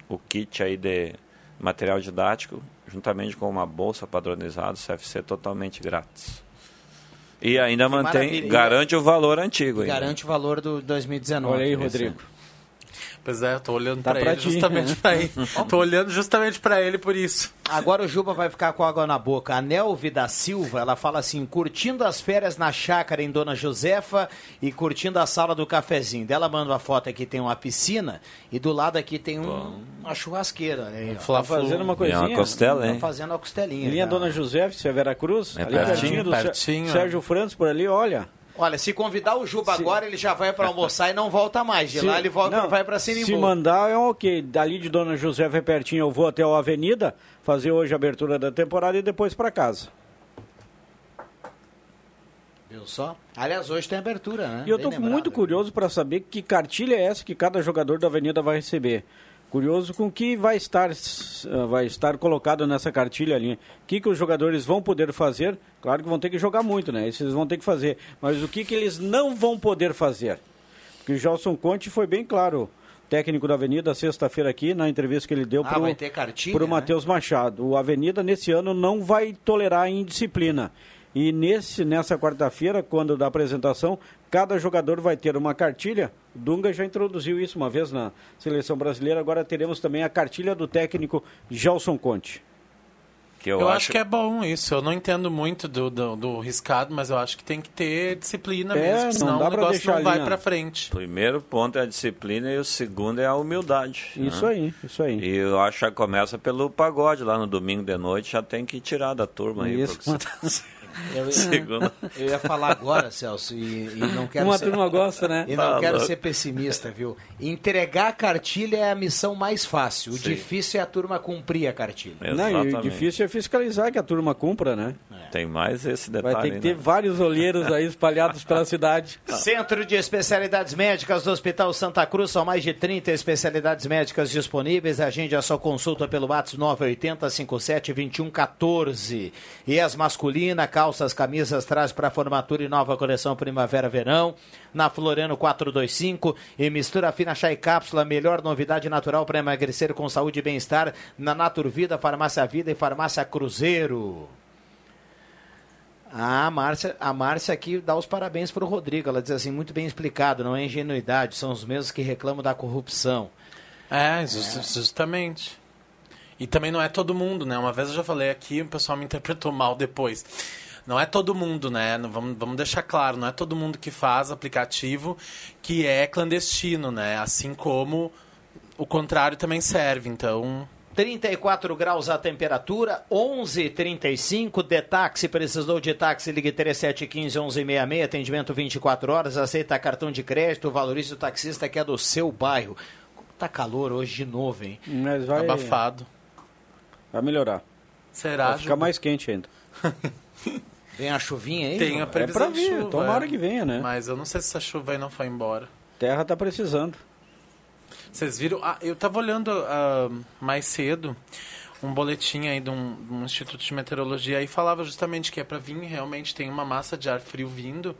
o 0.08 0.18
kit 0.18 0.62
aí 0.62 0.78
de 0.78 1.12
material 1.60 2.00
didático, 2.00 2.62
juntamente 2.88 3.36
com 3.36 3.48
uma 3.48 3.66
bolsa 3.66 4.06
padronizada, 4.06 4.72
CFC 4.72 5.22
totalmente 5.22 5.82
grátis. 5.82 6.42
E 7.40 7.58
ainda 7.58 7.84
que 7.84 7.90
mantém, 7.90 8.20
maravilha. 8.20 8.48
garante 8.48 8.96
o 8.96 9.02
valor 9.02 9.38
antigo. 9.38 9.84
Garante 9.84 10.22
ainda. 10.22 10.24
o 10.24 10.26
valor 10.28 10.60
do 10.60 10.80
2019. 10.80 11.54
Olha 11.54 11.64
aí, 11.64 11.74
Rodrigo. 11.74 12.16
Pois 13.24 13.40
é, 13.40 13.54
eu 13.54 13.60
tô 13.60 13.72
olhando 13.72 14.02
tá 14.02 14.10
para 14.10 14.32
ele 14.32 14.40
justamente 14.40 14.96
para 14.96 15.14
ele. 15.14 15.30
tô 15.68 15.76
olhando 15.78 16.10
justamente 16.10 16.58
para 16.58 16.82
ele 16.82 16.98
por 16.98 17.14
isso. 17.14 17.54
Agora 17.68 18.02
o 18.02 18.08
Juba 18.08 18.34
vai 18.34 18.50
ficar 18.50 18.72
com 18.72 18.82
água 18.82 19.06
na 19.06 19.16
boca. 19.16 19.54
A 19.54 19.62
Nelvi 19.62 20.10
da 20.10 20.26
Silva, 20.26 20.80
ela 20.80 20.96
fala 20.96 21.20
assim: 21.20 21.46
curtindo 21.46 22.04
as 22.04 22.20
férias 22.20 22.56
na 22.56 22.72
chácara 22.72 23.22
em 23.22 23.30
Dona 23.30 23.54
Josefa 23.54 24.28
e 24.60 24.72
curtindo 24.72 25.20
a 25.20 25.26
sala 25.26 25.54
do 25.54 25.64
cafezinho. 25.64 26.26
Dela 26.26 26.48
manda 26.48 26.72
uma 26.72 26.80
foto 26.80 27.08
aqui, 27.08 27.24
tem 27.24 27.40
uma 27.40 27.54
piscina 27.54 28.20
e 28.50 28.58
do 28.58 28.72
lado 28.72 28.96
aqui 28.96 29.20
tem 29.20 29.38
um, 29.38 29.84
uma 30.00 30.14
churrasqueira. 30.14 30.88
Aí, 30.88 31.14
tá 31.14 31.44
fazendo 31.44 31.82
uma 31.82 31.94
coisinha. 31.94 32.20
uma 32.20 32.34
costela, 32.34 32.86
hein? 32.86 32.94
Tá 32.94 33.00
fazendo 33.00 33.30
uma 33.30 33.38
costelinha. 33.38 33.88
Linha 33.88 34.04
já. 34.04 34.10
Dona 34.10 34.30
Josefa, 34.30 34.74
isso 34.74 34.88
é 34.88 34.92
Vera 34.92 35.14
Cruz? 35.14 35.56
É 35.56 35.62
ali 35.62 35.76
pertinho, 35.76 36.00
pertinho 36.00 36.24
do 36.24 36.30
pertinho, 36.30 36.90
Sérgio 36.90 37.22
Francis 37.22 37.54
por 37.54 37.68
ali, 37.68 37.86
olha. 37.86 38.28
Olha, 38.56 38.76
se 38.76 38.92
convidar 38.92 39.36
o 39.36 39.46
Juba 39.46 39.74
se... 39.74 39.80
agora, 39.80 40.06
ele 40.06 40.16
já 40.16 40.34
vai 40.34 40.52
para 40.52 40.66
almoçar 40.66 41.10
e 41.10 41.12
não 41.12 41.30
volta 41.30 41.64
mais. 41.64 41.90
De 41.90 42.00
se... 42.00 42.06
lá 42.06 42.18
ele 42.18 42.28
volta, 42.28 42.62
não, 42.62 42.68
vai 42.68 42.84
para 42.84 42.98
Sinimbu. 42.98 43.26
Se 43.26 43.36
mandar 43.36 43.90
é 43.90 43.96
ok. 43.96 44.42
Dali 44.42 44.78
de 44.78 44.88
Dona 44.88 45.16
José 45.16 45.44
é 45.44 45.60
pertinho, 45.60 46.00
eu 46.00 46.10
vou 46.10 46.26
até 46.26 46.42
a 46.42 46.56
Avenida, 46.56 47.14
fazer 47.42 47.72
hoje 47.72 47.92
a 47.92 47.96
abertura 47.96 48.38
da 48.38 48.52
temporada 48.52 48.98
e 48.98 49.02
depois 49.02 49.34
para 49.34 49.50
casa. 49.50 49.88
Viu 52.72 52.86
só? 52.86 53.16
Aliás, 53.36 53.68
hoje 53.68 53.86
tem 53.86 53.98
abertura, 53.98 54.48
né? 54.48 54.64
E 54.66 54.70
eu 54.70 54.76
estou 54.76 54.98
muito 54.98 55.30
curioso 55.30 55.70
para 55.70 55.90
saber 55.90 56.20
que 56.20 56.40
cartilha 56.40 56.94
é 56.94 57.02
essa 57.02 57.22
que 57.22 57.34
cada 57.34 57.60
jogador 57.60 57.98
da 57.98 58.06
Avenida 58.06 58.40
vai 58.40 58.56
receber. 58.56 59.04
Curioso 59.52 59.92
com 59.92 60.06
o 60.06 60.10
que 60.10 60.34
vai 60.34 60.56
estar, 60.56 60.90
eh, 60.90 61.66
vai 61.68 61.84
estar 61.84 62.16
colocado 62.16 62.66
nessa 62.66 62.90
cartilha 62.90 63.36
ali. 63.36 63.52
O 63.52 63.58
que, 63.86 64.00
que 64.00 64.08
os 64.08 64.16
jogadores 64.16 64.64
vão 64.64 64.80
poder 64.80 65.12
fazer? 65.12 65.58
Claro 65.82 66.02
que 66.02 66.08
vão 66.08 66.18
ter 66.18 66.30
que 66.30 66.38
jogar 66.38 66.62
muito, 66.62 66.90
né? 66.90 67.06
Isso 67.06 67.22
eles 67.22 67.34
vão 67.34 67.46
ter 67.46 67.58
que 67.58 67.64
fazer. 67.64 67.98
Mas 68.18 68.42
o 68.42 68.48
que, 68.48 68.64
que 68.64 68.74
eles 68.74 68.98
não 68.98 69.36
vão 69.36 69.58
poder 69.58 69.92
fazer? 69.92 70.38
Porque 70.96 71.12
o 71.12 71.18
Gelson 71.18 71.54
Conte 71.54 71.90
foi 71.90 72.06
bem 72.06 72.24
claro 72.24 72.70
técnico 73.10 73.46
da 73.46 73.52
Avenida, 73.52 73.94
sexta-feira 73.94 74.48
aqui, 74.48 74.72
na 74.72 74.88
entrevista 74.88 75.28
que 75.28 75.34
ele 75.34 75.44
deu 75.44 75.60
ah, 75.60 75.68
para 75.68 75.78
o 76.64 76.68
Matheus 76.68 77.04
né? 77.04 77.12
Machado. 77.12 77.66
O 77.66 77.76
Avenida, 77.76 78.22
nesse 78.22 78.52
ano, 78.52 78.72
não 78.72 79.02
vai 79.02 79.36
tolerar 79.44 79.86
indisciplina. 79.86 80.72
E 81.14 81.30
nesse, 81.30 81.84
nessa 81.84 82.18
quarta-feira, 82.18 82.82
quando 82.82 83.16
da 83.16 83.26
apresentação, 83.26 83.98
cada 84.30 84.58
jogador 84.58 85.00
vai 85.00 85.16
ter 85.16 85.36
uma 85.36 85.54
cartilha. 85.54 86.12
O 86.34 86.38
Dunga 86.38 86.72
já 86.72 86.84
introduziu 86.84 87.38
isso 87.38 87.58
uma 87.58 87.68
vez 87.68 87.92
na 87.92 88.12
seleção 88.38 88.76
brasileira. 88.76 89.20
Agora 89.20 89.44
teremos 89.44 89.78
também 89.78 90.02
a 90.02 90.08
cartilha 90.08 90.54
do 90.54 90.66
técnico 90.66 91.22
Gelson 91.50 91.98
Conte. 91.98 92.42
Que 93.42 93.50
eu, 93.50 93.60
eu 93.60 93.68
acho... 93.68 93.76
acho... 93.76 93.90
que 93.90 93.98
é 93.98 94.04
bom 94.04 94.44
isso. 94.44 94.72
Eu 94.72 94.80
não 94.80 94.92
entendo 94.92 95.28
muito 95.28 95.66
do, 95.66 95.90
do, 95.90 96.14
do, 96.14 96.38
riscado, 96.38 96.94
mas 96.94 97.10
eu 97.10 97.18
acho 97.18 97.36
que 97.36 97.42
tem 97.42 97.60
que 97.60 97.68
ter 97.68 98.14
disciplina 98.14 98.72
é, 98.78 98.80
mesmo, 98.80 99.12
senão 99.12 99.40
o 99.40 99.50
negócio 99.50 99.92
não 99.92 100.02
vai 100.02 100.24
para 100.24 100.38
frente. 100.38 100.92
O 100.92 100.96
primeiro 100.96 101.42
ponto 101.42 101.76
é 101.76 101.82
a 101.82 101.86
disciplina 101.86 102.52
e 102.52 102.56
o 102.56 102.64
segundo 102.64 103.20
é 103.20 103.26
a 103.26 103.34
humildade. 103.34 104.12
Né? 104.14 104.28
Isso 104.28 104.46
né? 104.46 104.52
aí, 104.52 104.74
isso 104.84 105.02
aí. 105.02 105.18
E 105.18 105.36
eu 105.38 105.58
acho 105.58 105.84
que 105.84 105.90
começa 105.90 106.38
pelo 106.38 106.70
pagode 106.70 107.24
lá 107.24 107.36
no 107.36 107.48
domingo 107.48 107.82
de 107.82 107.98
noite, 107.98 108.30
já 108.30 108.42
tem 108.42 108.64
que 108.64 108.80
tirar 108.80 109.12
da 109.12 109.26
turma 109.26 109.64
aí. 109.64 109.82
Isso. 109.82 109.98
Eu 111.14 111.28
ia, 111.28 111.92
eu 112.16 112.28
ia 112.28 112.38
falar 112.38 112.70
agora, 112.70 113.10
Celso, 113.10 113.54
e, 113.54 113.88
e 113.94 113.98
não 114.14 114.26
quero 114.26 114.46
Uma 114.46 114.58
ser, 114.58 114.66
turma 114.66 114.88
gosta, 114.88 115.28
né? 115.28 115.44
E 115.48 115.56
não 115.56 115.74
tá 115.74 115.80
quero 115.80 115.92
louco. 115.94 116.06
ser 116.06 116.16
pessimista, 116.16 116.90
viu? 116.90 117.16
Entregar 117.40 118.08
a 118.08 118.12
cartilha 118.12 118.76
é 118.76 118.90
a 118.90 118.94
missão 118.94 119.34
mais 119.34 119.64
fácil. 119.64 120.12
O 120.12 120.16
Sim. 120.16 120.30
difícil 120.30 120.80
é 120.80 120.82
a 120.82 120.86
turma 120.86 121.18
cumprir 121.18 121.66
a 121.66 121.72
cartilha. 121.72 122.34
Não, 122.34 122.64
e 122.64 122.74
o 122.74 122.80
difícil 122.80 123.24
é 123.24 123.28
fiscalizar 123.28 123.90
que 123.92 123.98
a 123.98 124.02
turma 124.02 124.34
cumpra, 124.34 124.76
né? 124.76 124.94
É. 125.10 125.30
Tem 125.30 125.46
mais 125.46 125.86
esse 125.86 126.10
detalhe. 126.10 126.34
Vai 126.34 126.42
ter 126.42 126.50
que 126.52 126.60
ter 126.60 126.76
né? 126.76 126.80
vários 126.80 127.20
olheiros 127.20 127.70
aí 127.72 127.86
espalhados 127.86 128.44
pela 128.44 128.64
cidade. 128.64 129.18
Centro 129.26 129.84
de 129.84 129.94
Especialidades 129.94 130.74
Médicas 130.74 131.24
do 131.24 131.30
Hospital 131.30 131.72
Santa 131.72 132.04
Cruz, 132.06 132.30
são 132.30 132.44
mais 132.44 132.62
de 132.62 132.72
30 132.72 133.10
especialidades 133.12 133.86
médicas 133.86 134.30
disponíveis. 134.30 135.00
Agende 135.00 135.34
a 135.34 135.42
sua 135.42 135.58
consulta 135.58 136.06
pelo 136.06 136.26
WhatsApp 136.28 136.58
980 136.58 137.30
57 137.30 137.92
21 137.92 138.30
14. 138.30 139.32
E 139.66 139.80
as 139.80 139.96
masculinas, 139.96 140.68
calças, 140.82 141.14
camisas, 141.14 141.64
traz 141.64 141.92
para 141.92 142.10
formatura 142.10 142.64
e 142.64 142.68
nova 142.68 142.96
coleção 142.96 143.36
Primavera-Verão. 143.36 144.34
Na 144.74 144.90
Floriano 144.90 145.36
425 145.36 146.34
e 146.58 146.68
mistura 146.70 147.12
fina 147.12 147.36
chá 147.36 147.52
e 147.52 147.56
cápsula, 147.56 148.04
melhor 148.04 148.42
novidade 148.42 148.88
natural 148.88 149.24
para 149.24 149.38
emagrecer 149.38 149.94
com 149.94 150.08
saúde 150.08 150.40
e 150.40 150.42
bem-estar 150.42 150.92
na 151.16 151.36
Naturvida, 151.36 151.96
Farmácia 151.98 152.44
Vida 152.46 152.72
e 152.72 152.74
Farmácia 152.74 153.24
Cruzeiro. 153.24 154.28
A 156.12 156.50
Márcia, 156.50 156.96
a 156.98 157.12
Márcia 157.12 157.54
aqui 157.54 157.78
dá 157.78 157.94
os 157.94 158.04
parabéns 158.04 158.50
para 158.50 158.64
o 158.64 158.68
Rodrigo. 158.68 159.08
Ela 159.08 159.22
diz 159.22 159.30
assim, 159.30 159.52
muito 159.52 159.72
bem 159.72 159.86
explicado, 159.86 160.42
não 160.42 160.56
é 160.56 160.64
ingenuidade, 160.64 161.36
são 161.36 161.52
os 161.52 161.64
mesmos 161.64 161.92
que 161.92 162.02
reclamam 162.02 162.42
da 162.42 162.54
corrupção. 162.54 163.30
É, 163.88 164.26
justamente. 164.26 165.62
E 166.42 166.46
também 166.48 166.72
não 166.72 166.82
é 166.82 166.88
todo 166.88 167.14
mundo, 167.14 167.46
né? 167.46 167.56
Uma 167.56 167.72
vez 167.72 167.88
eu 167.88 167.94
já 167.94 168.02
falei 168.02 168.28
aqui, 168.28 168.62
o 168.62 168.66
pessoal 168.66 168.98
me 168.98 169.04
interpretou 169.04 169.52
mal 169.52 169.76
depois. 169.76 170.24
Não 170.86 170.98
é 170.98 171.06
todo 171.06 171.34
mundo, 171.34 171.70
né? 171.70 171.98
Vamos, 171.98 172.36
vamos 172.36 172.56
deixar 172.56 172.82
claro, 172.82 173.16
não 173.16 173.28
é 173.28 173.32
todo 173.32 173.54
mundo 173.54 173.78
que 173.78 173.90
faz 173.90 174.30
aplicativo 174.30 175.16
que 175.60 175.86
é 175.86 176.06
clandestino, 176.06 176.90
né? 176.90 177.18
Assim 177.18 177.54
como 177.54 178.12
o 178.76 178.84
contrário 178.84 179.36
também 179.36 179.60
serve. 179.60 180.08
Então, 180.08 180.68
34 180.94 181.74
graus 181.76 182.08
a 182.08 182.18
temperatura, 182.18 183.04
11:35 183.10 184.62
de 184.62 184.82
táxi, 184.82 185.28
precisou 185.28 185.80
de 185.80 185.94
táxi, 185.94 186.32
ligue 186.32 186.52
3715 186.52 187.64
1166, 187.64 188.04
atendimento 188.04 188.52
24 188.54 189.12
horas, 189.12 189.36
aceita 189.36 189.78
cartão 189.78 190.10
de 190.10 190.22
crédito, 190.22 190.70
valorize 190.70 191.14
o 191.14 191.16
taxista 191.16 191.68
que 191.68 191.78
é 191.78 191.84
do 191.84 191.96
seu 191.96 192.30
bairro. 192.30 192.76
Tá 193.38 193.48
calor 193.48 193.92
hoje 193.92 194.16
de 194.16 194.26
novo, 194.26 194.64
hein? 194.64 194.78
Mas 194.86 195.24
vai 195.24 195.40
abafado. 195.40 196.06
Vai 197.12 197.22
melhorar. 197.22 197.62
Será? 198.12 198.50
Vai 198.50 198.58
ficar 198.58 198.76
mais 198.76 198.98
quente 198.98 199.30
ainda. 199.30 199.48
Tem 200.96 201.10
a 201.10 201.18
chuvinha 201.18 201.68
aí? 201.68 201.78
Tem 201.78 202.00
a 202.00 202.06
previsão 202.06 202.42
É 202.42 202.44
pra 202.46 202.54
vir, 202.54 202.70
de 202.70 202.76
chuva. 202.76 202.90
tomara 202.90 203.24
é. 203.24 203.28
que 203.28 203.38
venha, 203.38 203.64
né? 203.64 203.80
Mas 203.82 204.08
eu 204.08 204.16
não 204.16 204.24
sei 204.24 204.40
se 204.40 204.48
essa 204.48 204.60
chuva 204.60 204.92
aí 204.92 204.98
não 204.98 205.10
foi 205.10 205.26
embora. 205.26 205.68
Terra 205.98 206.24
tá 206.24 206.36
precisando. 206.36 206.96
Vocês 208.12 208.38
viram? 208.38 208.60
Ah, 208.62 208.76
eu 208.82 208.94
tava 208.94 209.18
olhando 209.18 209.50
ah, 209.50 210.10
mais 210.40 210.66
cedo 210.66 211.16
um 211.82 211.92
boletim 211.92 212.46
aí 212.46 212.60
de 212.60 212.70
um, 212.70 212.94
de 213.04 213.12
um 213.12 213.24
instituto 213.24 213.58
de 213.58 213.74
meteorologia 213.74 214.40
e 214.40 214.46
falava 214.46 214.84
justamente 214.84 215.32
que 215.32 215.40
é 215.40 215.44
para 215.44 215.58
vir 215.58 215.76
realmente 215.80 216.34
tem 216.34 216.48
uma 216.48 216.64
massa 216.64 216.96
de 216.96 217.10
ar 217.10 217.20
frio 217.20 217.48
vindo 217.48 217.96